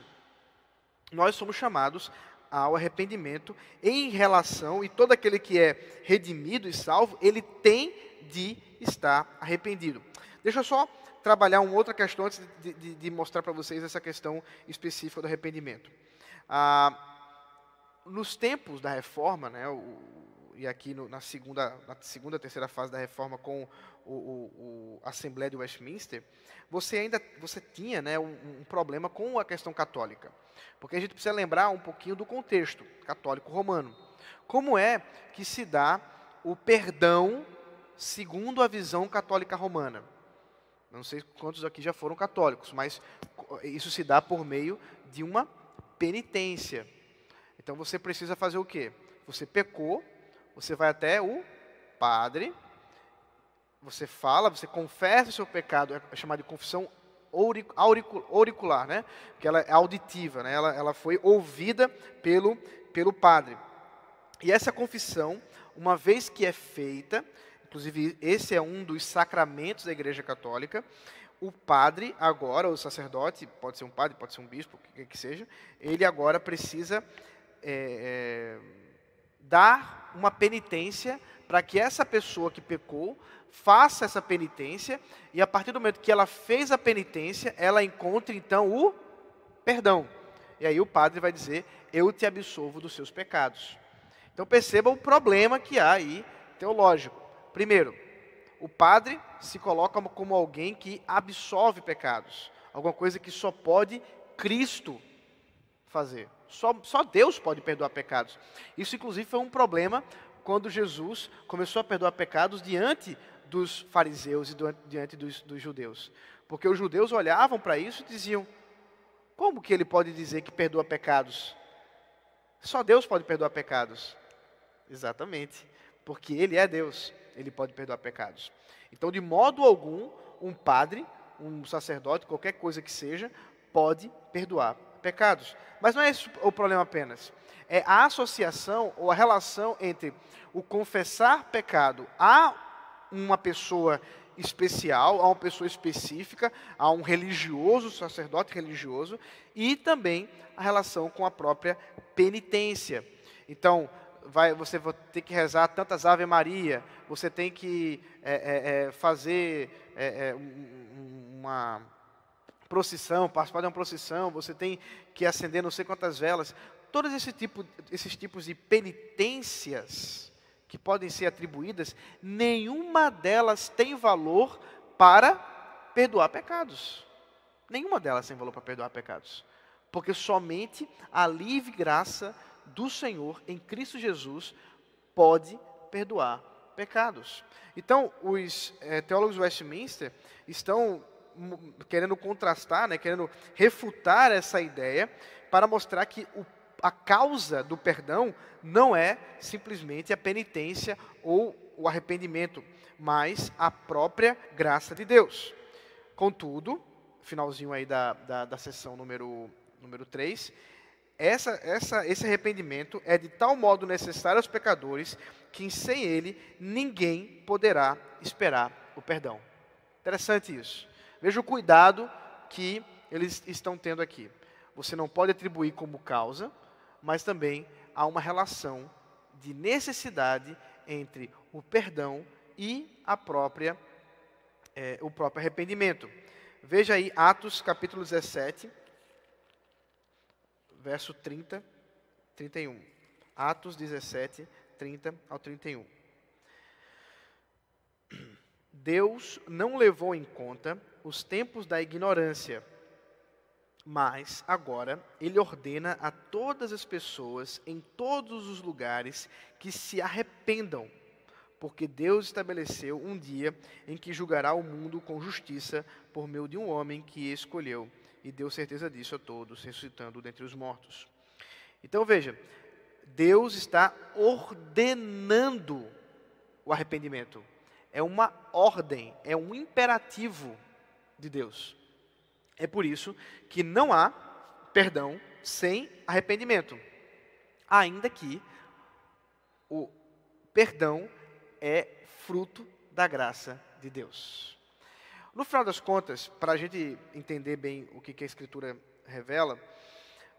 nós 1.15 1.35
somos 1.35 1.57
chamados 1.57 2.11
ao 2.51 2.77
arrependimento 2.77 3.57
em 3.83 4.11
relação, 4.11 4.85
e 4.85 4.89
todo 4.89 5.13
aquele 5.13 5.39
que 5.39 5.59
é 5.59 6.01
redimido 6.05 6.69
e 6.69 6.73
salvo, 6.73 7.19
ele 7.21 7.43
tem 7.43 7.95
de 8.31 8.57
estar 8.81 9.37
arrependido. 9.41 10.03
Deixa 10.43 10.61
eu 10.61 10.65
só 10.65 10.87
trabalhar 11.23 11.61
uma 11.61 11.75
outra 11.75 11.95
questão 11.95 12.27
antes 12.27 12.41
de, 12.61 12.75
de, 12.75 12.95
de 12.95 13.11
mostrar 13.11 13.43
para 13.43 13.53
vocês 13.53 13.83
essa 13.83 14.01
questão 14.01 14.43
específica 14.69 15.23
do 15.23 15.27
arrependimento. 15.27 15.91
Ah, 16.49 16.93
nos 18.05 18.37
tempos 18.37 18.81
da 18.81 18.91
reforma, 18.91 19.49
né, 19.49 19.67
o, 19.67 19.99
e 20.57 20.67
aqui 20.67 20.95
no, 20.95 21.09
na 21.09 21.21
segunda, 21.21 21.77
na 21.87 21.97
segunda, 22.01 22.39
terceira 22.39 22.69
fase 22.69 22.93
da 22.93 22.99
reforma 22.99 23.39
com 23.39 23.67
o, 24.05 24.13
o, 24.13 25.01
a 25.05 25.11
Assembleia 25.11 25.51
de 25.51 25.57
Westminster, 25.57 26.23
você 26.71 26.99
ainda 26.99 27.21
você 27.39 27.61
tinha 27.61 28.01
né, 28.01 28.19
um, 28.19 28.61
um, 28.61 28.65
problema 28.65 29.09
com 29.09 29.39
a 29.39 29.45
questão 29.45 29.73
católica, 29.73 30.33
porque 30.79 30.97
a 30.97 31.01
gente 31.01 31.15
precisa 31.15 31.35
lembrar 31.35 31.69
um 31.71 31.79
pouquinho 31.79 32.17
do 32.17 32.25
contexto 32.25 32.85
católico 33.07 33.51
romano. 33.51 33.95
Como 34.47 34.77
é 34.79 35.01
que 35.33 35.45
se 35.45 35.65
dá 35.65 36.01
o 36.43 36.55
perdão 36.55 37.45
segundo 37.97 38.63
a 38.63 38.69
visão 38.69 39.09
católica 39.09 39.57
romana? 39.57 40.03
Não 40.91 41.03
sei 41.03 41.23
quantos 41.39 41.65
aqui 41.65 41.83
já 41.83 41.93
foram 41.93 42.15
católicos, 42.15 42.73
mas 42.73 43.03
isso 43.63 43.91
se 43.91 44.05
dá 44.05 44.23
por 44.23 44.45
meio 44.45 44.79
de 45.11 45.25
uma 45.25 45.47
penitência. 45.99 46.87
Então 47.59 47.75
você 47.75 47.99
precisa 47.99 48.37
fazer 48.37 48.59
o 48.59 48.65
quê? 48.65 48.93
Você 49.27 49.47
pecou, 49.47 50.05
você 50.55 50.75
vai 50.75 50.89
até 50.89 51.21
o 51.21 51.45
padre, 51.99 52.55
você 53.83 54.07
fala, 54.07 54.49
você 54.49 54.67
confessa 54.67 55.31
o 55.31 55.33
seu 55.33 55.47
pecado, 55.47 55.95
é 55.95 56.17
chamado 56.17 56.39
de 56.39 56.45
confissão 56.45 56.89
auricular, 58.31 58.87
né? 58.87 59.05
Que 59.41 59.49
ela 59.49 59.61
é 59.61 59.73
auditiva, 59.73 60.43
né? 60.43 60.55
Ela, 60.55 60.75
ela 60.75 60.95
foi 60.95 61.19
ouvida 61.23 61.89
pelo, 61.89 62.57
pelo 62.93 63.13
padre. 63.13 63.57
E 64.43 64.53
essa 64.53 64.73
confissão, 64.73 65.43
uma 65.77 65.97
vez 65.97 66.29
que 66.29 66.47
é 66.47 66.53
feita, 66.53 67.25
inclusive 67.67 68.17
esse 68.23 68.55
é 68.55 68.61
um 68.61 68.85
dos 68.85 69.05
sacramentos 69.05 69.85
da 69.85 69.93
Igreja 69.93 70.23
Católica, 70.23 70.85
o 71.41 71.51
padre 71.51 72.15
agora, 72.19 72.69
o 72.69 72.77
sacerdote, 72.77 73.47
pode 73.61 73.77
ser 73.77 73.85
um 73.85 73.91
padre, 73.91 74.17
pode 74.17 74.33
ser 74.33 74.41
um 74.41 74.47
bispo, 74.47 74.77
o 74.77 74.95
que, 74.95 75.05
que 75.05 75.19
seja, 75.19 75.47
ele 75.81 76.05
agora 76.05 76.39
precisa 76.39 77.05
é, 77.63 78.59
é, 78.59 78.59
dar 79.49 80.13
uma 80.15 80.31
penitência 80.31 81.21
para 81.47 81.63
que 81.63 81.79
essa 81.79 82.05
pessoa 82.05 82.51
que 82.51 82.61
pecou 82.61 83.19
faça 83.51 84.05
essa 84.05 84.21
penitência 84.21 85.01
e 85.33 85.41
a 85.41 85.47
partir 85.47 85.73
do 85.73 85.81
momento 85.81 86.01
que 86.01 86.11
ela 86.11 86.27
fez 86.27 86.73
a 86.73 86.79
penitência, 86.79 87.55
ela 87.57 87.83
encontre 87.83 88.37
então 88.37 88.73
o 88.73 88.95
perdão. 89.65 90.09
E 90.59 90.67
aí 90.67 90.81
o 90.81 90.87
padre 90.87 91.21
vai 91.21 91.33
dizer: 91.33 91.65
Eu 91.93 92.13
te 92.13 92.27
absolvo 92.27 92.81
dos 92.81 92.95
seus 92.95 93.11
pecados. 93.11 93.79
Então 94.33 94.45
perceba 94.45 94.91
o 94.91 94.97
problema 94.97 95.61
que 95.61 95.79
há 95.79 95.93
aí 95.93 96.25
teológico. 96.59 97.23
Primeiro, 97.53 97.95
o 98.59 98.69
padre 98.69 99.21
se 99.41 99.59
coloca 99.59 100.01
como 100.03 100.35
alguém 100.35 100.75
que 100.75 101.03
absolve 101.07 101.81
pecados, 101.81 102.51
alguma 102.73 102.93
coisa 102.93 103.19
que 103.19 103.31
só 103.31 103.53
pode 103.53 104.03
Cristo 104.37 105.01
fazer. 105.95 106.29
Só, 106.49 106.75
só 106.83 107.05
Deus 107.05 107.39
pode 107.39 107.61
perdoar 107.61 107.89
pecados. 107.89 108.37
Isso, 108.77 108.97
inclusive, 108.97 109.31
foi 109.31 109.39
um 109.39 109.49
problema 109.49 110.03
quando 110.43 110.69
Jesus 110.69 111.31
começou 111.47 111.79
a 111.79 111.85
perdoar 111.85 112.11
pecados 112.11 112.61
diante 112.61 113.17
dos 113.47 113.83
fariseus 113.93 114.51
e 114.51 114.57
diante 114.89 115.17
dos, 115.17 115.41
dos 115.43 115.63
judeus. 115.63 116.11
Porque 116.49 116.69
os 116.69 116.77
judeus 116.77 117.13
olhavam 117.13 117.61
para 117.61 117.79
isso 117.79 118.03
e 118.03 118.07
diziam: 118.07 118.45
como 119.37 119.63
que 119.63 119.73
ele 119.73 119.85
pode 119.85 120.13
dizer 120.13 120.43
que 120.43 120.51
perdoa 120.51 120.83
pecados? 120.83 121.55
Só 122.61 122.83
Deus 122.83 123.07
pode 123.07 123.23
perdoar 123.23 123.51
pecados. 123.51 124.17
Exatamente. 124.91 125.65
Porque 126.05 126.35
Ele 126.35 126.57
é 126.57 126.67
Deus, 126.67 127.13
Ele 127.37 127.51
pode 127.51 127.73
perdoar 127.73 127.99
pecados. 127.99 128.51
Então, 128.93 129.13
de 129.13 129.21
modo 129.21 129.63
algum, 129.63 130.11
um 130.41 130.53
padre, 130.53 131.07
um 131.39 131.65
sacerdote, 131.65 132.27
qualquer 132.27 132.53
coisa 132.53 132.83
que 132.83 132.91
seja, 132.91 133.31
pode 133.73 134.11
perdoar 134.33 134.77
pecados. 135.05 135.55
Mas 135.83 135.95
não 135.95 136.01
é 136.01 136.09
esse 136.09 136.31
o 136.41 136.51
problema 136.51 136.81
apenas. 136.81 137.31
É 137.69 137.85
a 137.87 138.07
associação 138.07 138.95
ou 138.97 139.11
a 139.11 139.15
relação 139.15 139.77
entre 139.79 140.15
o 140.55 140.63
confessar 140.63 141.45
pecado 141.45 142.07
a 142.19 142.55
uma 143.13 143.37
pessoa 143.37 144.01
especial, 144.39 145.21
a 145.21 145.27
uma 145.27 145.37
pessoa 145.37 145.67
específica, 145.67 146.51
a 146.79 146.91
um 146.91 147.03
religioso, 147.03 147.91
sacerdote 147.91 148.55
religioso, 148.55 149.21
e 149.55 149.77
também 149.77 150.29
a 150.57 150.63
relação 150.63 151.11
com 151.11 151.27
a 151.27 151.31
própria 151.31 151.77
penitência. 152.15 153.05
Então, 153.47 153.89
vai, 154.25 154.55
você 154.55 154.79
vai 154.79 154.95
ter 155.13 155.21
que 155.21 155.35
rezar 155.35 155.69
tantas 155.69 156.07
Ave 156.07 156.25
Maria, 156.25 156.83
você 157.07 157.29
tem 157.29 157.51
que 157.51 158.03
é, 158.23 158.35
é, 158.35 158.87
é 158.87 158.93
fazer 158.93 159.71
é, 159.95 160.31
é, 160.31 160.35
uma 160.35 161.83
procissão, 162.75 163.29
participar 163.29 163.61
de 163.61 163.67
uma 163.69 163.73
procissão, 163.73 164.33
você 164.33 164.53
tem 164.53 164.81
que 165.15 165.25
acender 165.25 165.63
não 165.63 165.71
sei 165.71 165.85
quantas 165.85 166.19
velas. 166.19 166.53
Todos 166.91 167.13
esse 167.13 167.33
tipo, 167.33 167.65
esses 167.93 168.17
tipos 168.17 168.47
de 168.47 168.55
penitências 168.55 170.33
que 170.67 170.77
podem 170.77 171.09
ser 171.09 171.27
atribuídas, 171.27 171.95
nenhuma 172.21 173.11
delas 173.11 173.69
tem 173.69 173.95
valor 173.95 174.59
para 174.99 175.37
perdoar 175.95 176.29
pecados. 176.31 177.07
Nenhuma 177.71 178.01
delas 178.01 178.27
tem 178.27 178.37
valor 178.37 178.51
para 178.51 178.61
perdoar 178.61 178.91
pecados. 178.91 179.45
Porque 179.93 180.13
somente 180.13 180.89
a 181.13 181.29
livre 181.29 181.71
graça 181.71 182.35
do 182.67 182.91
Senhor 182.91 183.41
em 183.47 183.57
Cristo 183.57 184.01
Jesus 184.01 184.53
pode 185.15 185.57
perdoar 185.93 186.43
pecados. 186.75 187.45
Então, 187.77 188.13
os 188.21 188.75
é, 188.81 189.01
teólogos 189.01 189.39
Westminster 189.39 190.13
estão 190.49 191.05
querendo 191.89 192.17
contrastar, 192.17 192.89
né, 192.89 192.99
querendo 192.99 193.31
refutar 193.55 194.33
essa 194.33 194.61
ideia, 194.61 195.11
para 195.51 195.67
mostrar 195.67 196.05
que 196.07 196.27
o, 196.35 196.45
a 196.83 196.91
causa 196.91 197.63
do 197.63 197.77
perdão 197.77 198.35
não 198.63 198.95
é 198.95 199.19
simplesmente 199.39 200.13
a 200.13 200.17
penitência 200.17 200.99
ou 201.23 201.55
o 201.77 201.89
arrependimento, 201.89 202.63
mas 202.99 203.53
a 203.59 203.71
própria 203.71 204.37
graça 204.57 204.95
de 204.95 205.05
Deus. 205.05 205.55
Contudo, 206.17 206.83
finalzinho 207.23 207.73
aí 207.73 207.85
da, 207.85 208.13
da, 208.13 208.45
da 208.45 208.59
sessão 208.59 208.97
número, 208.97 209.51
número 209.81 210.05
3, 210.07 210.53
essa, 211.19 211.61
essa, 211.63 212.07
esse 212.07 212.27
arrependimento 212.27 213.01
é 213.05 213.17
de 213.17 213.29
tal 213.29 213.55
modo 213.55 213.87
necessário 213.87 214.39
aos 214.39 214.47
pecadores 214.47 215.17
que 215.53 215.71
sem 215.71 216.03
ele 216.03 216.41
ninguém 216.59 217.43
poderá 217.47 217.97
esperar 218.21 218.93
o 218.97 219.03
perdão. 219.03 219.41
Interessante 220.01 220.55
isso. 220.55 220.89
Veja 221.25 221.41
o 221.41 221.43
cuidado 221.43 222.11
que 222.51 222.85
eles 223.11 223.43
estão 223.47 223.79
tendo 223.79 224.03
aqui. 224.03 224.31
Você 224.77 224.95
não 224.95 225.09
pode 225.09 225.33
atribuir 225.33 225.73
como 225.73 225.99
causa, 225.99 226.53
mas 227.03 227.23
também 227.23 227.67
há 227.95 228.05
uma 228.05 228.21
relação 228.21 228.91
de 229.41 229.55
necessidade 229.55 230.55
entre 230.87 231.33
o 231.51 231.63
perdão 231.63 232.27
e 232.59 233.01
a 233.07 233.17
própria, 233.17 233.75
é, 234.77 234.99
o 235.01 235.11
próprio 235.11 235.41
arrependimento. 235.41 236.11
Veja 236.63 236.93
aí 236.93 237.11
Atos 237.17 237.63
capítulo 237.63 238.03
17, 238.03 238.71
verso 240.83 241.15
30, 241.15 241.65
31. 242.37 242.79
Atos 243.35 243.77
17, 243.77 244.47
30 244.77 245.15
ao 245.31 245.39
31. 245.39 245.87
Deus 248.85 249.41
não 249.49 249.79
levou 249.79 250.15
em 250.15 250.25
conta 250.25 250.79
os 251.03 251.25
tempos 251.25 251.65
da 251.65 251.81
ignorância, 251.81 252.63
mas 253.83 254.45
agora 254.47 255.03
ele 255.19 255.39
ordena 255.39 255.97
a 256.03 256.11
todas 256.11 256.71
as 256.71 256.85
pessoas 256.85 257.63
em 257.67 257.81
todos 257.97 258.47
os 258.47 258.61
lugares 258.61 259.27
que 259.59 259.73
se 259.73 260.03
arrependam, 260.03 260.91
porque 261.59 261.89
Deus 261.89 262.27
estabeleceu 262.27 263.03
um 263.03 263.19
dia 263.19 263.57
em 263.89 263.97
que 263.97 264.13
julgará 264.13 264.53
o 264.53 264.63
mundo 264.63 265.01
com 265.01 265.19
justiça 265.19 265.83
por 266.13 266.29
meio 266.29 266.47
de 266.47 266.59
um 266.59 266.69
homem 266.69 267.01
que 267.01 267.33
escolheu 267.33 267.91
e 268.23 268.31
deu 268.31 268.51
certeza 268.51 268.91
disso 268.91 269.15
a 269.15 269.19
todos, 269.19 269.65
ressuscitando 269.65 270.21
dentre 270.21 270.45
os 270.45 270.55
mortos. 270.55 271.09
Então 271.83 272.05
veja, 272.05 272.39
Deus 273.07 273.55
está 273.55 273.95
ordenando 274.15 275.91
o 276.67 276.73
arrependimento 276.73 277.43
é 277.95 278.03
uma 278.03 278.35
ordem, 278.53 279.15
é 279.23 279.37
um 279.37 279.55
imperativo 279.55 280.57
de 281.17 281.31
Deus. 281.31 281.77
É 282.59 282.67
por 282.67 282.85
isso 282.85 283.15
que 283.49 283.63
não 283.63 283.93
há 283.93 284.11
perdão 284.73 285.21
sem 285.45 285.89
arrependimento, 286.05 286.77
ainda 287.69 288.11
que 288.11 288.43
o 289.71 289.89
perdão 290.53 291.09
é 291.61 291.87
fruto 292.27 292.67
da 292.91 293.07
graça 293.07 293.63
de 293.81 293.89
Deus. 293.89 294.59
No 295.33 295.45
final 295.45 295.65
das 295.65 295.79
contas, 295.79 296.27
para 296.27 296.53
a 296.53 296.57
gente 296.57 296.99
entender 297.15 297.57
bem 297.57 297.89
o 297.93 298.01
que 298.01 298.25
a 298.25 298.27
Escritura 298.27 298.77
revela, 299.07 299.57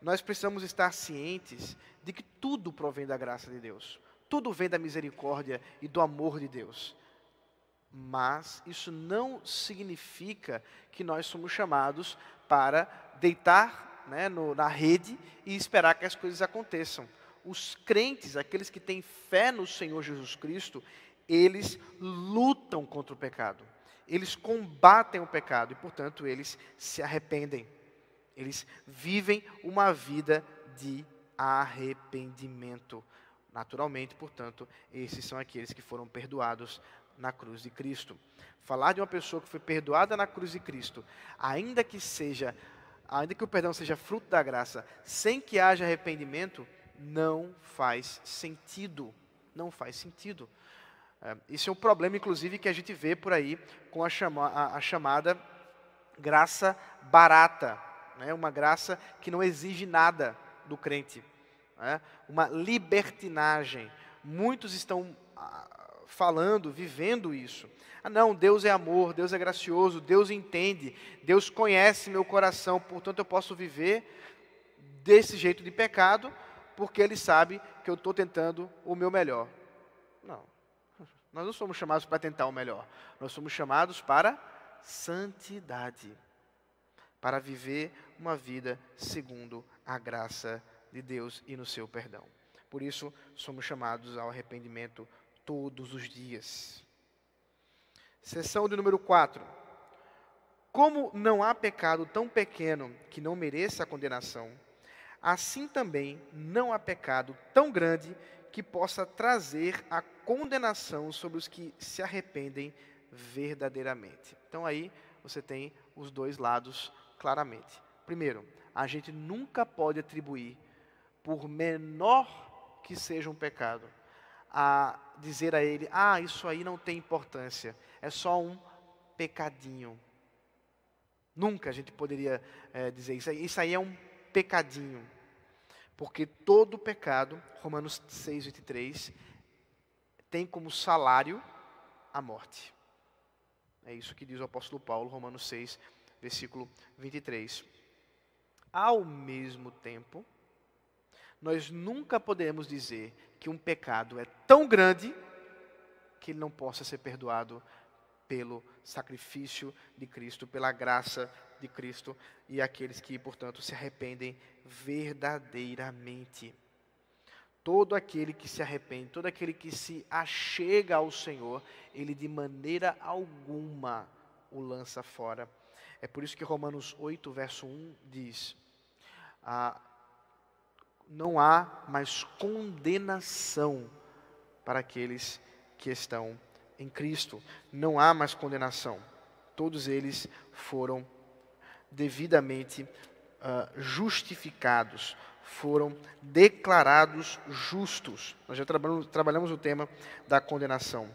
nós 0.02 0.22
precisamos 0.22 0.62
estar 0.62 0.92
cientes 0.92 1.78
de 2.04 2.12
que 2.12 2.24
tudo 2.24 2.74
provém 2.74 3.06
da 3.06 3.16
graça 3.16 3.50
de 3.50 3.60
Deus, 3.60 3.98
tudo 4.28 4.52
vem 4.52 4.68
da 4.68 4.78
misericórdia 4.78 5.62
e 5.82 5.88
do 5.88 6.02
amor 6.02 6.38
de 6.40 6.50
Deus. 6.50 6.96
Mas 7.98 8.62
isso 8.68 8.92
não 8.92 9.40
significa 9.46 10.62
que 10.92 11.02
nós 11.02 11.26
somos 11.26 11.54
chamados 11.54 12.18
para 12.46 12.84
deitar 13.22 14.04
né, 14.10 14.28
no, 14.28 14.54
na 14.54 14.68
rede 14.68 15.18
e 15.46 15.56
esperar 15.56 15.96
que 15.96 16.06
as 16.06 16.14
coisas 16.14 16.42
aconteçam. 16.42 17.08
Os 17.46 17.76
crentes, 17.86 18.36
aqueles 18.36 18.70
que 18.70 18.82
têm 18.82 19.02
fé 19.02 19.50
no 19.50 19.66
Senhor 19.66 20.02
Jesus 20.02 20.36
Cristo, 20.36 20.84
eles 21.26 21.80
lutam 21.98 22.86
contra 22.86 23.14
o 23.14 23.18
pecado. 23.18 23.64
Eles 24.06 24.36
combatem 24.36 25.22
o 25.22 25.28
pecado 25.28 25.72
e, 25.72 25.76
portanto, 25.76 26.28
eles 26.28 26.58
se 26.78 27.02
arrependem. 27.02 27.66
Eles 28.36 28.68
vivem 28.86 29.42
uma 29.64 29.94
vida 29.94 30.44
de 30.78 31.06
arrependimento. 31.38 33.02
Naturalmente, 33.54 34.14
portanto, 34.16 34.68
esses 34.94 35.24
são 35.24 35.40
aqueles 35.40 35.72
que 35.72 35.82
foram 35.82 36.06
perdoados 36.06 36.82
na 37.18 37.32
cruz 37.32 37.62
de 37.62 37.70
Cristo. 37.70 38.18
Falar 38.64 38.94
de 38.94 39.02
uma 39.02 39.08
pessoa 39.08 39.42
que 39.42 39.48
foi 39.48 39.60
perdoada 39.60 40.18
na 40.18 40.26
cruz 40.26 40.52
de 40.52 40.60
Cristo, 40.60 41.06
ainda 41.38 41.84
que 41.84 42.00
seja, 42.00 42.56
ainda 43.08 43.36
que 43.36 43.44
o 43.44 43.48
perdão 43.48 43.74
seja 43.74 43.96
fruto 43.96 44.28
da 44.30 44.42
graça, 44.42 44.86
sem 45.04 45.40
que 45.40 45.60
haja 45.60 45.86
arrependimento, 45.86 46.68
não 46.98 47.54
faz 47.62 48.22
sentido. 48.24 49.14
Não 49.54 49.72
faz 49.72 49.96
sentido. 49.96 50.50
É, 51.22 51.38
isso 51.50 51.70
é 51.70 51.74
um 51.74 51.76
problema, 51.76 52.18
inclusive, 52.18 52.58
que 52.58 52.70
a 52.70 52.74
gente 52.74 52.94
vê 52.94 53.16
por 53.16 53.34
aí 53.34 53.58
com 53.92 54.04
a, 54.04 54.10
chama, 54.10 54.48
a, 54.48 54.76
a 54.76 54.82
chamada 54.82 55.38
graça 56.20 56.78
barata, 57.04 57.80
né? 58.18 58.34
uma 58.34 58.52
graça 58.52 59.00
que 59.22 59.32
não 59.32 59.44
exige 59.44 59.86
nada 59.86 60.36
do 60.66 60.78
crente, 60.78 61.24
né? 61.78 62.02
uma 62.28 62.48
libertinagem. 62.48 63.92
Muitos 64.24 64.74
estão 64.74 65.16
falando, 66.08 66.72
vivendo 66.72 67.34
isso. 67.34 67.70
Ah, 68.04 68.10
não, 68.10 68.36
Deus 68.36 68.66
é 68.66 68.70
amor, 68.70 69.14
Deus 69.14 69.34
é 69.34 69.38
gracioso, 69.38 70.00
Deus 70.00 70.30
entende, 70.30 70.96
Deus 71.24 71.50
conhece 71.50 72.10
meu 72.10 72.24
coração, 72.24 72.80
portanto 72.80 73.20
eu 73.20 73.26
posso 73.26 73.56
viver 73.56 74.04
desse 75.04 75.38
jeito 75.38 75.64
de 75.64 75.72
pecado, 75.72 76.32
porque 76.76 77.02
Ele 77.02 77.18
sabe 77.18 77.60
que 77.84 77.90
eu 77.90 77.96
estou 77.96 78.14
tentando 78.14 78.72
o 78.84 78.96
meu 78.96 79.10
melhor. 79.10 79.48
Não, 80.24 80.44
nós 81.34 81.46
não 81.46 81.54
somos 81.54 81.78
chamados 81.78 82.06
para 82.06 82.20
tentar 82.20 82.46
o 82.46 82.52
melhor, 82.52 82.88
nós 83.20 83.32
somos 83.32 83.52
chamados 83.52 84.02
para 84.02 84.38
santidade, 84.82 86.16
para 87.20 87.40
viver 87.40 87.92
uma 88.20 88.38
vida 88.38 88.80
segundo 88.96 89.66
a 89.86 89.98
graça 89.98 90.62
de 90.92 91.02
Deus 91.02 91.44
e 91.48 91.58
no 91.58 91.66
seu 91.66 91.88
perdão. 91.88 92.24
Por 92.70 92.82
isso, 92.82 93.14
somos 93.36 93.66
chamados 93.66 94.18
ao 94.18 94.30
arrependimento 94.30 95.08
todos 95.46 95.94
os 95.94 96.10
dias. 96.10 96.84
Seção 98.22 98.68
de 98.68 98.76
número 98.76 98.98
4. 98.98 99.42
Como 100.72 101.12
não 101.14 101.44
há 101.44 101.54
pecado 101.54 102.06
tão 102.06 102.28
pequeno 102.28 102.94
que 103.10 103.22
não 103.22 103.36
mereça 103.36 103.84
a 103.84 103.86
condenação, 103.86 104.52
assim 105.22 105.68
também 105.68 106.22
não 106.34 106.74
há 106.74 106.80
pecado 106.80 107.38
tão 107.54 107.72
grande 107.72 108.18
que 108.52 108.64
possa 108.64 109.06
trazer 109.06 109.86
a 109.90 110.02
condenação 110.02 111.12
sobre 111.12 111.38
os 111.38 111.48
que 111.48 111.74
se 111.78 112.02
arrependem 112.02 112.74
verdadeiramente. 113.12 114.36
Então 114.50 114.66
aí 114.66 114.92
você 115.22 115.42
tem 115.42 115.72
os 115.96 116.12
dois 116.12 116.38
lados 116.38 116.92
claramente. 117.18 117.82
Primeiro, 118.06 118.46
a 118.74 118.88
gente 118.88 119.12
nunca 119.12 119.66
pode 119.66 120.00
atribuir, 120.00 120.58
por 121.24 121.48
menor 121.48 122.82
que 122.84 122.96
seja 122.96 123.30
um 123.30 123.36
pecado, 123.36 123.90
a 124.58 124.98
dizer 125.18 125.54
a 125.54 125.62
ele: 125.62 125.90
ah, 125.92 126.22
isso 126.22 126.48
aí 126.48 126.64
não 126.64 126.78
tem 126.78 126.98
importância, 126.98 127.76
é 128.02 128.10
só 128.10 128.42
um 128.42 128.58
pecadinho. 129.18 130.00
Nunca 131.36 131.70
a 131.70 131.74
gente 131.74 131.92
poderia 131.92 132.42
é, 132.74 132.90
dizer 132.90 133.16
isso 133.16 133.30
aí. 133.30 133.44
Isso 133.44 133.60
aí 133.60 133.74
é 133.74 133.80
um 133.80 133.94
pecadinho. 134.32 135.06
Porque 135.98 136.26
todo 136.26 136.80
pecado, 136.80 137.42
Romanos 137.62 138.02
6, 138.08 138.46
23, 138.46 139.12
tem 140.32 140.46
como 140.46 140.72
salário 140.72 141.44
a 142.14 142.22
morte. 142.22 142.74
É 143.86 143.94
isso 143.94 144.16
que 144.16 144.26
diz 144.26 144.40
o 144.40 144.44
apóstolo 144.44 144.80
Paulo, 144.80 145.10
Romanos 145.10 145.46
6, 145.48 145.78
versículo 146.22 146.70
23. 146.98 147.64
Ao 148.72 149.04
mesmo 149.04 149.72
tempo, 149.72 150.26
nós 151.42 151.70
nunca 151.70 152.20
podemos 152.20 152.68
dizer 152.68 153.14
que 153.46 153.50
um 153.52 153.58
pecado 153.60 154.20
é 154.20 154.26
tão 154.48 154.68
grande 154.68 155.14
que 156.20 156.32
ele 156.32 156.40
não 156.40 156.50
possa 156.50 156.84
ser 156.84 156.98
perdoado 156.98 157.62
pelo 158.28 158.64
sacrifício 158.84 159.72
de 159.96 160.08
Cristo, 160.08 160.48
pela 160.48 160.72
graça 160.72 161.32
de 161.62 161.68
Cristo 161.68 162.18
e 162.50 162.60
aqueles 162.60 163.00
que, 163.00 163.20
portanto, 163.20 163.62
se 163.62 163.76
arrependem 163.76 164.36
verdadeiramente. 164.66 166.56
Todo 167.64 167.94
aquele 167.94 168.34
que 168.34 168.48
se 168.48 168.64
arrepende, 168.64 169.12
todo 169.12 169.28
aquele 169.28 169.54
que 169.54 169.72
se 169.72 170.04
achega 170.10 170.96
ao 170.96 171.12
Senhor, 171.12 171.62
ele 171.94 172.16
de 172.16 172.28
maneira 172.28 172.98
alguma 173.00 174.10
o 174.50 174.60
lança 174.60 175.04
fora. 175.04 175.48
É 176.02 176.08
por 176.08 176.24
isso 176.24 176.36
que 176.36 176.44
Romanos 176.44 176.96
8, 176.98 177.32
verso 177.32 177.68
1 177.68 177.96
diz: 178.06 178.58
ah, 179.44 179.80
não 181.10 181.40
há 181.40 181.84
mais 181.88 182.24
condenação 182.40 183.90
para 184.64 184.80
aqueles 184.80 185.40
que 185.78 185.90
estão 185.90 186.40
em 186.80 186.90
Cristo. 186.90 187.42
Não 187.72 188.00
há 188.00 188.14
mais 188.14 188.34
condenação. 188.34 189.00
Todos 189.56 189.88
eles 189.88 190.28
foram 190.52 191.06
devidamente 191.90 192.84
uh, 192.84 193.82
justificados, 193.82 195.16
foram 195.44 195.96
declarados 196.22 197.40
justos. 197.48 198.36
Nós 198.48 198.58
já 198.58 198.66
trabalhamos, 198.66 199.08
trabalhamos 199.08 199.52
o 199.52 199.58
tema 199.58 199.88
da 200.28 200.42
condenação. 200.42 201.10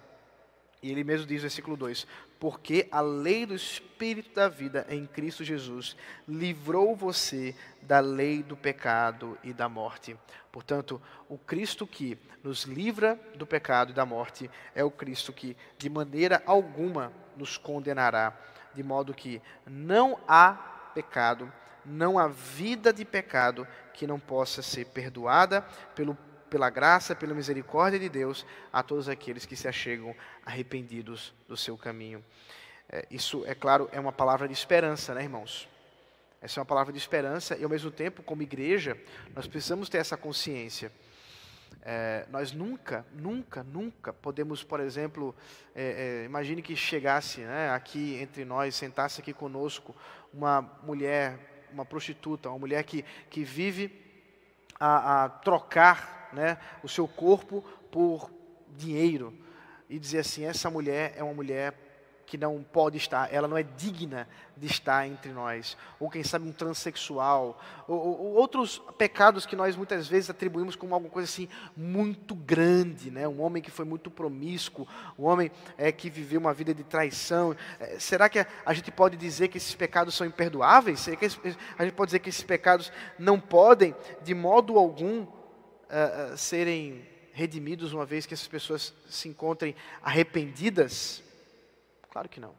E 0.83 0.91
ele 0.91 1.05
mesmo 1.05 1.26
diz, 1.26 1.43
versículo 1.43 1.76
2: 1.76 2.07
Porque 2.39 2.89
a 2.91 3.01
lei 3.01 3.45
do 3.45 3.55
Espírito 3.55 4.35
da 4.35 4.49
vida 4.49 4.87
em 4.89 5.07
Cristo 5.07 5.45
Jesus 5.45 5.97
livrou 6.26 6.97
você 6.97 7.55
da 7.83 8.01
lei 8.01 8.43
do 8.43 8.57
pecado 8.57 9.39
e 9.45 9.53
da 9.53 9.68
morte. 9.68 10.16
Portanto, 10.51 11.01
o 11.28 11.37
Cristo 11.37 11.87
que 11.87 12.18
nos 12.43 12.64
livra 12.64 13.20
do 13.37 13.47
pecado 13.47 13.91
e 13.91 13.95
da 13.95 14.07
morte 14.07 14.51
é 14.74 14.83
o 14.83 14.91
Cristo 14.91 15.33
que, 15.33 15.57
de 15.76 15.91
maneira 15.91 16.43
alguma, 16.47 17.12
nos 17.37 17.59
condenará, 17.59 18.37
de 18.74 18.83
modo 18.83 19.12
que 19.12 19.41
não 19.66 20.18
há 20.26 20.55
pecado, 20.95 21.53
não 21.85 22.18
há 22.18 22.26
vida 22.26 22.93
de 22.93 23.05
pecado 23.05 23.66
que 23.93 24.07
não 24.07 24.18
possa 24.18 24.62
ser 24.62 24.87
perdoada 24.87 25.62
pelo 25.95 26.16
pela 26.51 26.69
graça, 26.69 27.15
pela 27.15 27.33
misericórdia 27.33 27.99
de 27.99 28.09
Deus, 28.09 28.45
a 28.73 28.83
todos 28.83 29.09
aqueles 29.09 29.47
que 29.47 29.57
se 29.57 29.69
achegam 29.69 30.15
arrependidos 30.45 31.33
do 31.49 31.57
seu 31.57 31.79
caminho. 31.79 32.23
É, 32.89 33.07
isso, 33.11 33.45
é 33.47 33.55
claro, 33.55 33.89
é 33.93 34.01
uma 34.01 34.13
palavra 34.13 34.49
de 34.49 34.53
esperança, 34.53 35.15
né, 35.15 35.23
irmãos? 35.23 35.69
Essa 36.43 36.59
é 36.59 36.61
uma 36.61 36.67
palavra 36.67 36.93
de 36.93 36.99
esperança 36.99 37.57
e, 37.57 37.63
ao 37.63 37.71
mesmo 37.71 37.91
tempo, 37.91 38.23
como 38.23 38.43
igreja, 38.43 38.97
nós 39.35 39.47
precisamos 39.47 39.89
ter 39.89 39.99
essa 39.99 40.17
consciência. 40.17 40.91
É, 41.83 42.27
nós 42.31 42.53
nunca, 42.53 43.07
nunca, 43.13 43.63
nunca 43.63 44.13
podemos, 44.13 44.65
por 44.65 44.81
exemplo, 44.81 45.35
é, 45.75 46.23
é, 46.23 46.25
imagine 46.25 46.61
que 46.61 46.75
chegasse 46.75 47.41
né, 47.41 47.71
aqui 47.71 48.17
entre 48.21 48.45
nós, 48.45 48.75
sentasse 48.75 49.21
aqui 49.21 49.33
conosco 49.33 49.95
uma 50.33 50.61
mulher, 50.83 51.69
uma 51.73 51.85
prostituta, 51.85 52.51
uma 52.51 52.59
mulher 52.59 52.83
que, 52.85 53.05
que 53.31 53.45
vive 53.45 53.89
a, 54.81 55.24
a 55.24 55.28
trocar 55.28 56.31
né, 56.33 56.59
o 56.83 56.89
seu 56.89 57.07
corpo 57.07 57.62
por 57.93 58.33
dinheiro 58.70 59.37
e 59.89 59.99
dizer 59.99 60.20
assim: 60.20 60.45
essa 60.45 60.70
mulher 60.70 61.12
é 61.16 61.22
uma 61.22 61.35
mulher 61.35 61.89
que 62.31 62.39
não 62.39 62.62
pode 62.62 62.97
estar, 62.97 63.28
ela 63.35 63.49
não 63.49 63.59
é 63.59 63.64
digna 63.64 64.28
de 64.57 64.68
estar 64.68 65.05
entre 65.05 65.33
nós. 65.33 65.76
Ou 65.99 66.09
quem 66.09 66.22
sabe 66.22 66.49
um 66.49 66.53
transexual, 66.53 67.61
ou, 67.89 67.99
ou, 67.99 68.35
outros 68.35 68.81
pecados 68.97 69.45
que 69.45 69.57
nós 69.57 69.74
muitas 69.74 70.07
vezes 70.07 70.31
atribuímos 70.31 70.76
como 70.76 70.95
alguma 70.95 71.12
coisa 71.12 71.28
assim 71.28 71.49
muito 71.76 72.37
grande, 72.37 73.11
né? 73.11 73.26
Um 73.26 73.41
homem 73.41 73.61
que 73.61 73.70
foi 73.70 73.85
muito 73.85 74.12
promíscuo, 74.12 74.87
um 75.18 75.24
homem 75.24 75.51
é, 75.76 75.91
que 75.91 76.09
viveu 76.09 76.39
uma 76.39 76.55
vida 76.55 76.72
de 76.72 76.85
traição. 76.85 77.57
É, 77.81 77.99
será 77.99 78.28
que 78.28 78.39
a, 78.39 78.47
a, 78.64 78.72
gente 78.72 78.93
pode 78.93 79.16
dizer 79.16 79.49
que 79.49 79.59
esses 79.59 79.74
pecados 79.74 80.14
são 80.14 80.24
imperdoáveis? 80.24 81.01
Será 81.01 81.16
que 81.16 81.26
a 81.26 81.85
gente 81.85 81.95
pode 81.97 82.11
dizer 82.11 82.20
que 82.20 82.28
esses 82.28 82.45
pecados 82.45 82.93
não 83.18 83.41
podem, 83.41 83.93
de 84.22 84.37
modo 84.37 84.78
algum, 84.78 85.22
uh, 85.22 85.26
uh, 86.33 86.37
serem 86.37 87.05
redimidos 87.33 87.93
uma 87.93 88.07
vez 88.07 88.24
que 88.24 88.35
essas 88.35 88.47
pessoas 88.47 88.95
se 89.09 89.28
encontrem 89.28 89.74
arrependidas? 90.01 91.24
Claro 92.11 92.29
que 92.29 92.41
não. 92.41 92.55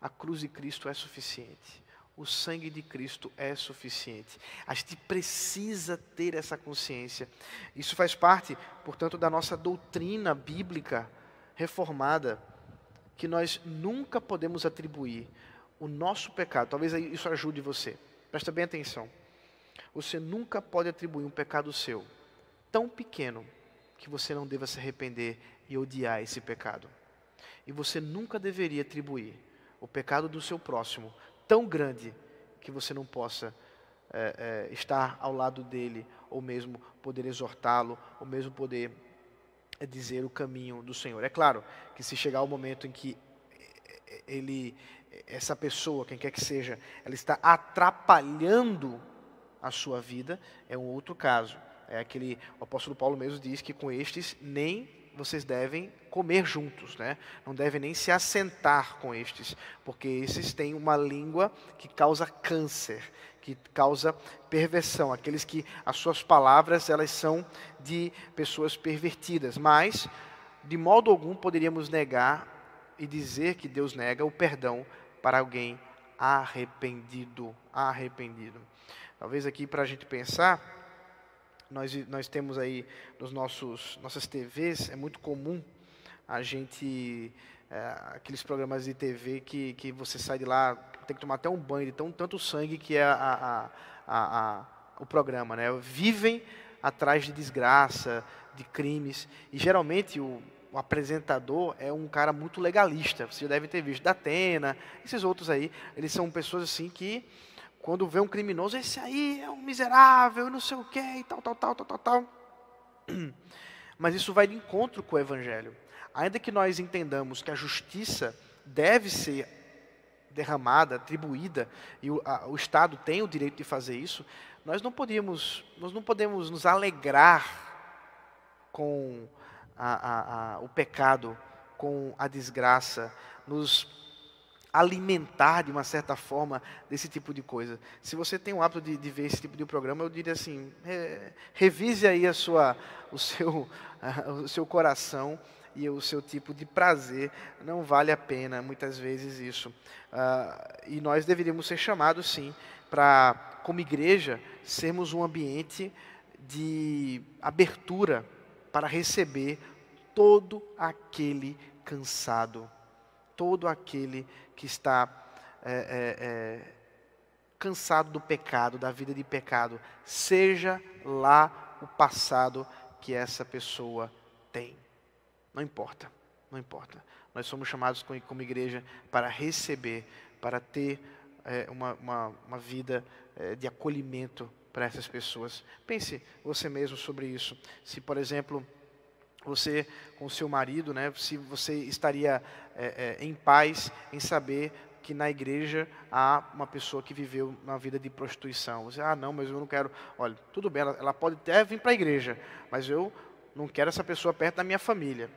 A 0.00 0.08
cruz 0.08 0.40
de 0.40 0.48
Cristo 0.48 0.88
é 0.88 0.94
suficiente. 0.94 1.82
O 2.16 2.26
sangue 2.26 2.68
de 2.68 2.82
Cristo 2.82 3.30
é 3.36 3.54
suficiente. 3.54 4.38
A 4.66 4.74
gente 4.74 4.96
precisa 4.96 5.96
ter 5.96 6.34
essa 6.34 6.56
consciência. 6.56 7.28
Isso 7.76 7.94
faz 7.94 8.14
parte, 8.14 8.58
portanto, 8.84 9.16
da 9.16 9.30
nossa 9.30 9.56
doutrina 9.56 10.34
bíblica 10.34 11.08
reformada, 11.54 12.42
que 13.16 13.28
nós 13.28 13.60
nunca 13.64 14.20
podemos 14.20 14.66
atribuir 14.66 15.28
o 15.78 15.86
nosso 15.86 16.32
pecado. 16.32 16.70
Talvez 16.70 16.92
isso 16.92 17.28
ajude 17.28 17.60
você. 17.60 17.96
Presta 18.30 18.50
bem 18.50 18.64
atenção. 18.64 19.08
Você 19.94 20.18
nunca 20.18 20.60
pode 20.60 20.88
atribuir 20.88 21.24
um 21.24 21.30
pecado 21.30 21.72
seu 21.72 22.04
tão 22.70 22.88
pequeno 22.88 23.46
que 23.96 24.10
você 24.10 24.34
não 24.34 24.46
deva 24.46 24.66
se 24.66 24.78
arrepender 24.78 25.38
e 25.68 25.78
odiar 25.78 26.22
esse 26.22 26.40
pecado. 26.40 26.88
E 27.66 27.72
você 27.72 28.00
nunca 28.00 28.38
deveria 28.38 28.82
atribuir 28.82 29.34
o 29.80 29.86
pecado 29.86 30.28
do 30.28 30.40
seu 30.40 30.58
próximo 30.58 31.12
tão 31.46 31.66
grande 31.66 32.14
que 32.60 32.70
você 32.70 32.92
não 32.92 33.04
possa 33.04 33.54
é, 34.12 34.66
é, 34.68 34.72
estar 34.72 35.18
ao 35.20 35.32
lado 35.32 35.62
dele, 35.62 36.06
ou 36.30 36.40
mesmo 36.40 36.80
poder 37.02 37.26
exortá-lo, 37.26 37.98
ou 38.20 38.26
mesmo 38.26 38.50
poder 38.50 38.90
é, 39.78 39.86
dizer 39.86 40.24
o 40.24 40.30
caminho 40.30 40.82
do 40.82 40.94
Senhor. 40.94 41.22
É 41.22 41.28
claro 41.28 41.62
que 41.94 42.02
se 42.02 42.16
chegar 42.16 42.42
o 42.42 42.46
momento 42.46 42.86
em 42.86 42.90
que 42.90 43.16
ele, 44.26 44.74
essa 45.26 45.54
pessoa, 45.54 46.04
quem 46.04 46.18
quer 46.18 46.30
que 46.30 46.40
seja, 46.40 46.78
ela 47.04 47.14
está 47.14 47.38
atrapalhando 47.42 49.00
a 49.60 49.70
sua 49.70 50.00
vida, 50.00 50.40
é 50.68 50.76
um 50.76 50.86
outro 50.86 51.14
caso. 51.14 51.56
É 51.88 51.98
aquele, 51.98 52.38
o 52.60 52.64
apóstolo 52.64 52.94
Paulo 52.94 53.16
mesmo 53.16 53.38
diz 53.38 53.62
que 53.62 53.72
com 53.72 53.90
estes 53.90 54.36
nem 54.40 54.97
vocês 55.18 55.44
devem 55.44 55.92
comer 56.10 56.46
juntos, 56.46 56.96
né? 56.96 57.18
Não 57.44 57.54
devem 57.54 57.80
nem 57.80 57.94
se 57.94 58.10
assentar 58.10 58.96
com 58.96 59.14
estes, 59.14 59.56
porque 59.84 60.08
esses 60.08 60.54
têm 60.54 60.74
uma 60.74 60.96
língua 60.96 61.52
que 61.76 61.88
causa 61.88 62.24
câncer, 62.26 63.02
que 63.42 63.56
causa 63.74 64.12
perversão, 64.48 65.12
aqueles 65.12 65.44
que 65.44 65.64
as 65.84 65.96
suas 65.96 66.22
palavras 66.22 66.88
elas 66.88 67.10
são 67.10 67.44
de 67.80 68.12
pessoas 68.34 68.76
pervertidas, 68.76 69.58
mas 69.58 70.08
de 70.64 70.76
modo 70.76 71.10
algum 71.10 71.34
poderíamos 71.34 71.88
negar 71.88 72.46
e 72.98 73.06
dizer 73.06 73.54
que 73.54 73.68
Deus 73.68 73.94
nega 73.94 74.24
o 74.24 74.30
perdão 74.30 74.86
para 75.22 75.38
alguém 75.38 75.78
arrependido, 76.18 77.54
arrependido. 77.72 78.60
Talvez 79.18 79.46
aqui 79.46 79.66
para 79.66 79.82
a 79.82 79.86
gente 79.86 80.06
pensar 80.06 80.77
nós, 81.70 81.94
nós 82.08 82.28
temos 82.28 82.58
aí 82.58 82.86
nos 83.18 83.32
nossos 83.32 83.98
nossas 84.02 84.26
TVs, 84.26 84.90
é 84.90 84.96
muito 84.96 85.18
comum 85.18 85.62
a 86.26 86.42
gente 86.42 87.32
é, 87.70 87.94
aqueles 88.14 88.42
programas 88.42 88.84
de 88.84 88.94
TV 88.94 89.40
que, 89.40 89.74
que 89.74 89.92
você 89.92 90.18
sai 90.18 90.38
de 90.38 90.44
lá, 90.44 90.74
tem 91.06 91.14
que 91.14 91.20
tomar 91.20 91.34
até 91.34 91.48
um 91.48 91.56
banho 91.56 91.86
de 91.86 91.92
tão, 91.92 92.10
tanto 92.10 92.38
sangue 92.38 92.78
que 92.78 92.96
é 92.96 93.04
a, 93.04 93.70
a, 94.06 94.60
a, 94.60 94.66
o 94.98 95.06
programa, 95.06 95.56
né? 95.56 95.70
Vivem 95.80 96.42
atrás 96.82 97.24
de 97.24 97.32
desgraça, 97.32 98.24
de 98.54 98.64
crimes, 98.64 99.28
e 99.52 99.58
geralmente 99.58 100.18
o, 100.20 100.42
o 100.72 100.78
apresentador 100.78 101.74
é 101.78 101.92
um 101.92 102.08
cara 102.08 102.32
muito 102.32 102.60
legalista. 102.60 103.26
Você 103.26 103.42
já 103.42 103.48
deve 103.48 103.68
ter 103.68 103.82
visto 103.82 104.02
da 104.02 104.12
Atena, 104.12 104.76
esses 105.04 105.24
outros 105.24 105.50
aí, 105.50 105.70
eles 105.96 106.12
são 106.12 106.30
pessoas 106.30 106.62
assim 106.62 106.88
que 106.88 107.24
quando 107.88 108.06
vê 108.06 108.20
um 108.20 108.28
criminoso, 108.28 108.76
esse 108.76 109.00
aí 109.00 109.40
é 109.40 109.48
um 109.48 109.62
miserável, 109.62 110.50
não 110.50 110.60
sei 110.60 110.76
o 110.76 110.84
quê, 110.84 111.00
e 111.00 111.24
tal, 111.24 111.40
tal, 111.40 111.54
tal, 111.54 111.74
tal, 111.74 111.86
tal, 111.86 111.98
tal. 111.98 112.24
Mas 113.98 114.14
isso 114.14 114.30
vai 114.30 114.46
de 114.46 114.54
encontro 114.54 115.02
com 115.02 115.16
o 115.16 115.18
Evangelho. 115.18 115.74
Ainda 116.14 116.38
que 116.38 116.52
nós 116.52 116.78
entendamos 116.78 117.40
que 117.40 117.50
a 117.50 117.54
justiça 117.54 118.38
deve 118.66 119.08
ser 119.08 119.48
derramada, 120.32 120.96
atribuída, 120.96 121.66
e 122.02 122.10
o, 122.10 122.20
a, 122.26 122.46
o 122.46 122.56
Estado 122.56 122.98
tem 123.06 123.22
o 123.22 123.26
direito 123.26 123.56
de 123.56 123.64
fazer 123.64 123.96
isso, 123.96 124.22
nós 124.66 124.82
não 124.82 124.92
podemos, 124.92 125.64
nós 125.78 125.90
não 125.90 126.02
podemos 126.02 126.50
nos 126.50 126.66
alegrar 126.66 127.46
com 128.70 129.26
a, 129.78 130.56
a, 130.56 130.58
o 130.58 130.68
pecado, 130.68 131.34
com 131.78 132.14
a 132.18 132.28
desgraça, 132.28 133.10
nos 133.46 134.07
alimentar 134.72 135.62
de 135.62 135.70
uma 135.70 135.84
certa 135.84 136.14
forma 136.14 136.62
desse 136.88 137.08
tipo 137.08 137.32
de 137.32 137.42
coisa. 137.42 137.78
Se 138.02 138.14
você 138.16 138.38
tem 138.38 138.54
o 138.54 138.62
hábito 138.62 138.80
de, 138.80 138.96
de 138.96 139.10
ver 139.10 139.26
esse 139.26 139.40
tipo 139.40 139.56
de 139.56 139.64
programa, 139.64 140.04
eu 140.04 140.10
diria 140.10 140.32
assim, 140.32 140.72
re, 140.84 141.32
revise 141.54 142.06
aí 142.06 142.26
a 142.26 142.34
sua, 142.34 142.76
o, 143.10 143.18
seu, 143.18 143.68
o 144.42 144.48
seu 144.48 144.66
coração 144.66 145.38
e 145.74 145.88
o 145.88 146.00
seu 146.00 146.20
tipo 146.20 146.52
de 146.52 146.66
prazer. 146.66 147.30
Não 147.64 147.82
vale 147.82 148.12
a 148.12 148.16
pena, 148.16 148.60
muitas 148.60 148.98
vezes, 148.98 149.38
isso. 149.38 149.68
Uh, 150.12 150.82
e 150.86 151.00
nós 151.00 151.24
deveríamos 151.24 151.66
ser 151.66 151.76
chamados, 151.76 152.30
sim, 152.30 152.54
para, 152.90 153.60
como 153.62 153.80
igreja, 153.80 154.40
sermos 154.64 155.12
um 155.12 155.22
ambiente 155.22 155.92
de 156.38 157.22
abertura 157.40 158.24
para 158.72 158.86
receber 158.86 159.58
todo 160.14 160.62
aquele 160.76 161.56
cansado, 161.84 162.70
todo 163.38 163.68
aquele 163.68 164.26
que 164.56 164.66
está 164.66 165.08
é, 165.62 165.72
é, 165.72 166.16
é, 166.26 166.74
cansado 167.56 168.10
do 168.10 168.20
pecado, 168.20 168.76
da 168.78 168.90
vida 168.90 169.14
de 169.14 169.22
pecado, 169.22 169.80
seja 170.04 170.82
lá 171.04 171.78
o 171.80 171.86
passado 171.86 172.66
que 173.00 173.14
essa 173.14 173.44
pessoa 173.44 174.12
tem. 174.50 174.76
Não 175.54 175.62
importa, 175.62 176.10
não 176.50 176.58
importa. 176.58 177.02
Nós 177.32 177.46
somos 177.46 177.68
chamados 177.68 178.02
como, 178.02 178.42
igreja 178.42 178.82
para 179.08 179.28
receber, 179.28 180.04
para 180.40 180.58
ter 180.58 180.98
é, 181.44 181.70
uma, 181.70 181.94
uma, 181.94 182.34
uma, 182.44 182.58
vida 182.58 183.04
é, 183.36 183.54
de 183.54 183.68
acolhimento 183.68 184.50
para 184.72 184.84
essas 184.84 185.06
pessoas. 185.06 185.62
Pense 185.86 186.20
você 186.42 186.68
mesmo 186.68 186.96
sobre 186.96 187.26
isso. 187.26 187.56
Se, 187.84 188.00
por 188.00 188.16
exemplo, 188.16 188.66
você 189.48 189.86
com 190.16 190.28
seu 190.28 190.48
marido, 190.48 190.94
né, 190.94 191.12
se 191.16 191.36
você 191.36 191.74
estaria 191.74 192.42
é, 192.76 193.16
é, 193.20 193.24
em 193.24 193.34
paz 193.34 193.90
em 194.12 194.20
saber 194.20 194.72
que 195.02 195.14
na 195.14 195.30
igreja 195.30 195.88
há 196.12 196.44
uma 196.52 196.66
pessoa 196.66 197.02
que 197.02 197.14
viveu 197.14 197.56
uma 197.64 197.78
vida 197.78 197.98
de 197.98 198.10
prostituição. 198.10 198.84
Você, 198.84 199.00
ah, 199.00 199.16
não, 199.16 199.32
mas 199.32 199.48
eu 199.48 199.58
não 199.58 199.66
quero. 199.66 199.90
Olha, 200.18 200.36
tudo 200.52 200.68
bem, 200.68 200.82
ela, 200.82 200.96
ela 200.98 201.14
pode 201.14 201.36
até 201.36 201.64
vir 201.64 201.80
para 201.80 201.92
a 201.92 201.94
igreja, 201.94 202.38
mas 202.70 202.88
eu 202.90 203.10
não 203.54 203.66
quero 203.66 203.88
essa 203.88 204.04
pessoa 204.04 204.34
perto 204.34 204.56
da 204.56 204.64
minha 204.64 204.78
família. 204.78 205.30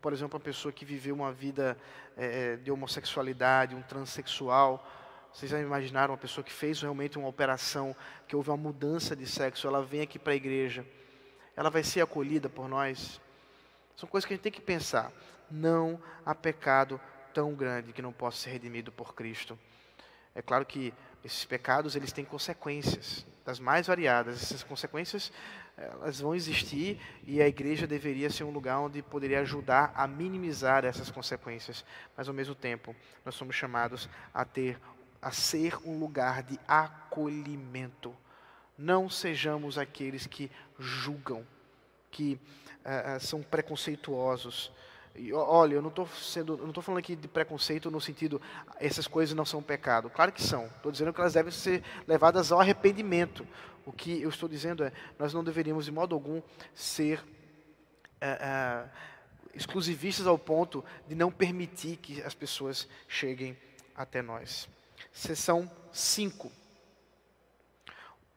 Por 0.00 0.12
exemplo, 0.12 0.36
uma 0.36 0.44
pessoa 0.44 0.72
que 0.72 0.84
viveu 0.84 1.14
uma 1.14 1.32
vida 1.32 1.78
é, 2.16 2.56
de 2.56 2.70
homossexualidade, 2.70 3.74
um 3.74 3.82
transexual. 3.82 4.86
Vocês 5.34 5.50
já 5.50 5.58
imaginaram 5.58 6.12
uma 6.12 6.18
pessoa 6.18 6.44
que 6.44 6.52
fez 6.52 6.80
realmente 6.80 7.18
uma 7.18 7.26
operação, 7.26 7.94
que 8.28 8.36
houve 8.36 8.50
uma 8.50 8.56
mudança 8.56 9.16
de 9.16 9.26
sexo, 9.26 9.66
ela 9.66 9.82
vem 9.82 10.00
aqui 10.00 10.16
para 10.16 10.32
a 10.32 10.36
igreja, 10.36 10.86
ela 11.56 11.70
vai 11.70 11.82
ser 11.82 12.00
acolhida 12.00 12.48
por 12.48 12.68
nós? 12.68 13.20
São 13.96 14.08
coisas 14.08 14.24
que 14.26 14.32
a 14.32 14.36
gente 14.36 14.44
tem 14.44 14.52
que 14.52 14.60
pensar. 14.60 15.10
Não 15.50 16.00
há 16.24 16.36
pecado 16.36 17.00
tão 17.34 17.52
grande 17.52 17.92
que 17.92 18.00
não 18.00 18.12
possa 18.12 18.38
ser 18.38 18.50
redimido 18.50 18.92
por 18.92 19.12
Cristo. 19.12 19.58
É 20.36 20.40
claro 20.40 20.64
que 20.64 20.94
esses 21.24 21.44
pecados 21.44 21.96
eles 21.96 22.12
têm 22.12 22.24
consequências 22.24 23.26
das 23.44 23.58
mais 23.58 23.88
variadas. 23.88 24.40
Essas 24.40 24.62
consequências 24.62 25.32
elas 25.76 26.20
vão 26.20 26.32
existir 26.32 27.00
e 27.26 27.42
a 27.42 27.48
igreja 27.48 27.88
deveria 27.88 28.30
ser 28.30 28.44
um 28.44 28.50
lugar 28.50 28.78
onde 28.78 29.02
poderia 29.02 29.40
ajudar 29.40 29.92
a 29.96 30.06
minimizar 30.06 30.84
essas 30.84 31.10
consequências. 31.10 31.84
Mas 32.16 32.28
ao 32.28 32.34
mesmo 32.34 32.54
tempo, 32.54 32.94
nós 33.24 33.34
somos 33.34 33.56
chamados 33.56 34.08
a 34.32 34.44
ter 34.44 34.78
a 35.24 35.30
ser 35.30 35.78
um 35.86 35.98
lugar 35.98 36.42
de 36.42 36.60
acolhimento. 36.68 38.14
Não 38.76 39.08
sejamos 39.08 39.78
aqueles 39.78 40.26
que 40.26 40.50
julgam, 40.78 41.46
que 42.10 42.38
uh, 42.84 43.18
são 43.18 43.42
preconceituosos. 43.42 44.70
E, 45.14 45.32
olha, 45.32 45.76
eu 45.76 45.82
não 45.82 45.88
estou 45.88 46.06
sendo, 46.08 46.58
não 46.58 46.68
estou 46.68 46.82
falando 46.82 46.98
aqui 46.98 47.16
de 47.16 47.26
preconceito 47.26 47.90
no 47.90 48.02
sentido 48.02 48.42
essas 48.78 49.06
coisas 49.06 49.34
não 49.34 49.46
são 49.46 49.62
pecado. 49.62 50.10
Claro 50.10 50.30
que 50.30 50.42
são. 50.42 50.66
Estou 50.66 50.92
dizendo 50.92 51.10
que 51.10 51.20
elas 51.20 51.32
devem 51.32 51.50
ser 51.52 51.82
levadas 52.06 52.52
ao 52.52 52.60
arrependimento. 52.60 53.46
O 53.86 53.92
que 53.92 54.20
eu 54.20 54.28
estou 54.28 54.46
dizendo 54.46 54.84
é, 54.84 54.92
nós 55.18 55.32
não 55.32 55.42
deveríamos 55.42 55.86
de 55.86 55.92
modo 55.92 56.14
algum 56.14 56.42
ser 56.74 57.20
uh, 57.20 58.84
uh, 58.84 58.90
exclusivistas 59.54 60.26
ao 60.26 60.38
ponto 60.38 60.84
de 61.08 61.14
não 61.14 61.32
permitir 61.32 61.96
que 61.96 62.20
as 62.22 62.34
pessoas 62.34 62.86
cheguem 63.08 63.56
até 63.96 64.20
nós. 64.20 64.68
Seção 65.14 65.70
5. 65.92 66.50